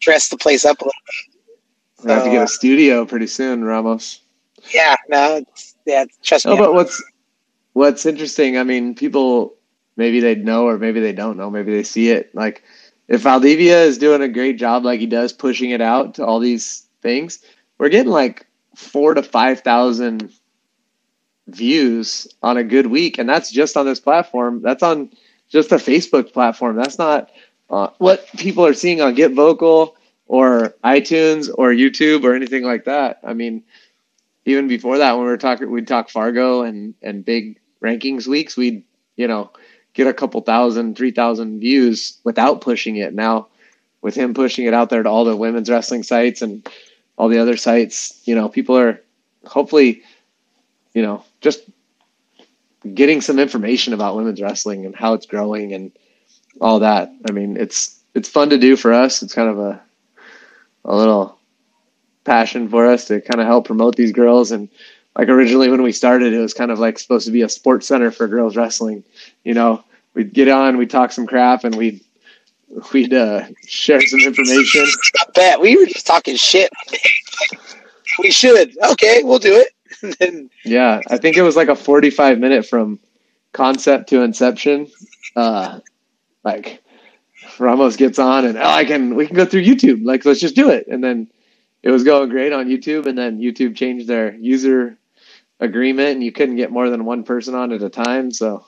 [0.00, 1.00] dress the place up a little.
[2.04, 4.20] we have to get a studio pretty soon, Ramos.
[4.72, 6.56] Yeah, no, it's, yeah, trust me.
[6.56, 7.02] No, but what's
[7.74, 8.56] what's interesting?
[8.56, 9.54] I mean, people
[9.96, 11.50] maybe they know or maybe they don't know.
[11.50, 12.34] Maybe they see it.
[12.34, 12.62] Like
[13.08, 16.40] if Valdivia is doing a great job, like he does, pushing it out to all
[16.40, 17.40] these things,
[17.78, 20.32] we're getting like four to five thousand
[21.48, 24.62] views on a good week, and that's just on this platform.
[24.62, 25.10] That's on
[25.48, 26.76] just the Facebook platform.
[26.76, 27.30] That's not
[27.68, 29.96] uh, what people are seeing on Get Vocal
[30.26, 33.20] or iTunes or YouTube or anything like that.
[33.22, 33.62] I mean,
[34.46, 38.56] even before that, when we were talking, we'd talk Fargo and and big rankings weeks.
[38.56, 38.82] We'd
[39.16, 39.50] you know
[39.92, 43.14] get a couple thousand, three thousand views without pushing it.
[43.14, 43.48] Now,
[44.02, 46.68] with him pushing it out there to all the women's wrestling sites and
[47.16, 49.00] all the other sites, you know, people are
[49.46, 50.02] hopefully,
[50.94, 51.62] you know, just
[52.92, 55.92] getting some information about women's wrestling and how it's growing and
[56.60, 57.10] all that.
[57.28, 59.22] I mean, it's it's fun to do for us.
[59.22, 59.80] It's kind of a
[60.84, 61.38] a little
[62.24, 64.68] passion for us to kind of help promote these girls and
[65.16, 67.86] like originally when we started it was kind of like supposed to be a sports
[67.86, 69.04] center for girls wrestling
[69.44, 69.82] you know
[70.14, 72.00] we'd get on we'd talk some crap and we'd
[72.92, 74.86] we'd uh, share some information
[75.34, 76.70] bet we were just talking shit.
[78.20, 78.76] we should.
[78.92, 79.68] Okay, we'll do it.
[80.18, 82.98] Then yeah i think it was like a 45 minute from
[83.52, 84.88] concept to inception
[85.34, 85.78] uh
[86.42, 86.82] like
[87.58, 90.56] ramos gets on and oh, i can we can go through youtube like let's just
[90.56, 91.28] do it and then
[91.82, 94.98] it was going great on youtube and then youtube changed their user
[95.60, 98.64] agreement and you couldn't get more than one person on at a time so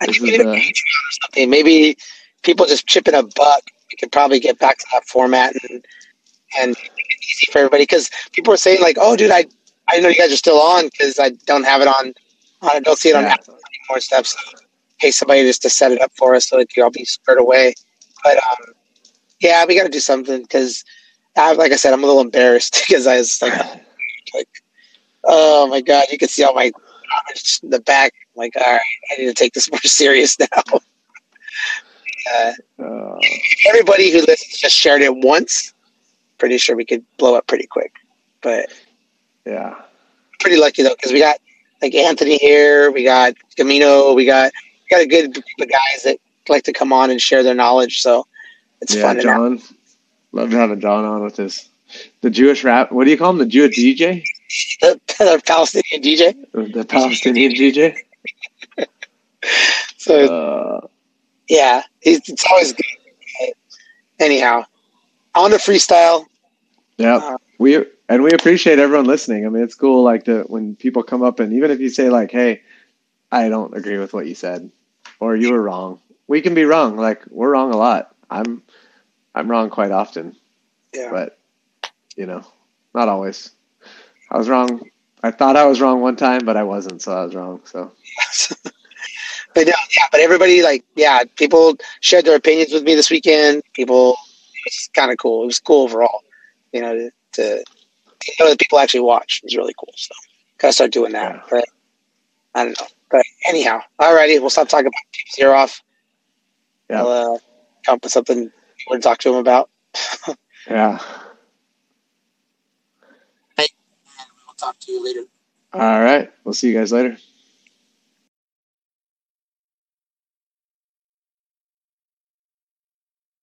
[0.00, 0.60] I This is, a uh, or
[1.22, 1.50] something.
[1.50, 1.96] Maybe
[2.42, 3.62] people just chipping a buck.
[3.92, 5.84] We could probably get back to that format and
[6.58, 7.82] and make it easy for everybody.
[7.82, 9.44] Because people are saying like, "Oh, dude, I
[9.88, 12.14] I know you guys are still on because I don't have it on.
[12.62, 13.32] I don't see it on Yeah.
[13.34, 14.26] Apple anymore stuff.
[14.26, 14.38] So
[14.98, 17.40] pay somebody just to set it up for us so that you all be squared
[17.40, 17.74] away.
[18.22, 18.74] But um,
[19.40, 20.84] yeah, we got to do something because,
[21.36, 23.52] like I said, I'm a little embarrassed because I was like,
[25.24, 26.72] oh my god, you can see all my
[27.62, 28.12] in the back.
[28.14, 28.80] I'm like, all right,
[29.12, 30.46] I need to take this more serious now.
[32.32, 32.52] uh,
[32.82, 33.18] uh,
[33.68, 35.72] everybody who listens just shared it once.
[36.38, 37.92] Pretty sure we could blow up pretty quick,
[38.42, 38.70] but
[39.46, 39.74] yeah
[40.40, 41.38] pretty lucky though because we got
[41.82, 46.02] like Anthony here, we got Camino, we got we got a good group of guys
[46.04, 46.18] that
[46.48, 48.00] like to come on and share their knowledge.
[48.00, 48.26] So
[48.80, 49.20] it's yeah fun.
[49.20, 49.62] john
[50.32, 51.68] loved having john on with his
[52.22, 54.24] the jewish rap what do you call him the jewish dj
[54.80, 56.34] The, the Palestinian DJ.
[56.72, 57.96] the palestinian dj
[59.96, 60.86] So uh,
[61.48, 63.54] yeah, it's, it's always good.
[64.18, 64.64] Anyhow,
[65.34, 66.26] on to freestyle.
[66.98, 69.46] Yeah, Uh, we and we appreciate everyone listening.
[69.46, 72.10] I mean, it's cool like to when people come up and even if you say
[72.10, 72.62] like, "Hey,
[73.32, 74.70] I don't agree with what you said,"
[75.20, 76.96] or "You were wrong," we can be wrong.
[76.96, 78.14] Like we're wrong a lot.
[78.30, 78.62] I'm
[79.34, 80.36] I'm wrong quite often,
[80.92, 81.10] Yeah.
[81.10, 81.38] but
[82.16, 82.42] you know,
[82.94, 83.50] not always.
[84.30, 84.88] I was wrong.
[85.22, 87.60] I thought I was wrong one time, but I wasn't, so I was wrong.
[87.64, 87.92] So
[89.54, 93.62] but yeah, yeah, but everybody like yeah, people shared their opinions with me this weekend.
[93.74, 94.16] People,
[94.66, 95.42] it's kind of cool.
[95.42, 96.20] It was cool overall.
[96.72, 97.64] You know, to, to
[98.20, 99.92] to know that people actually watch is really cool.
[99.96, 100.14] So
[100.58, 101.34] gotta start doing that.
[101.34, 101.42] Yeah.
[101.50, 101.64] But
[102.54, 102.86] I don't know.
[103.10, 105.82] But anyhow, alrighty, we'll stop talking about people's ear off.
[106.88, 107.00] Yeah.
[107.00, 107.38] I'll uh,
[107.84, 108.50] come up with something
[108.90, 109.70] to talk to them about.
[110.68, 110.98] yeah.
[113.58, 115.24] We'll talk to you later.
[115.72, 116.30] All right.
[116.44, 117.16] We'll see you guys later.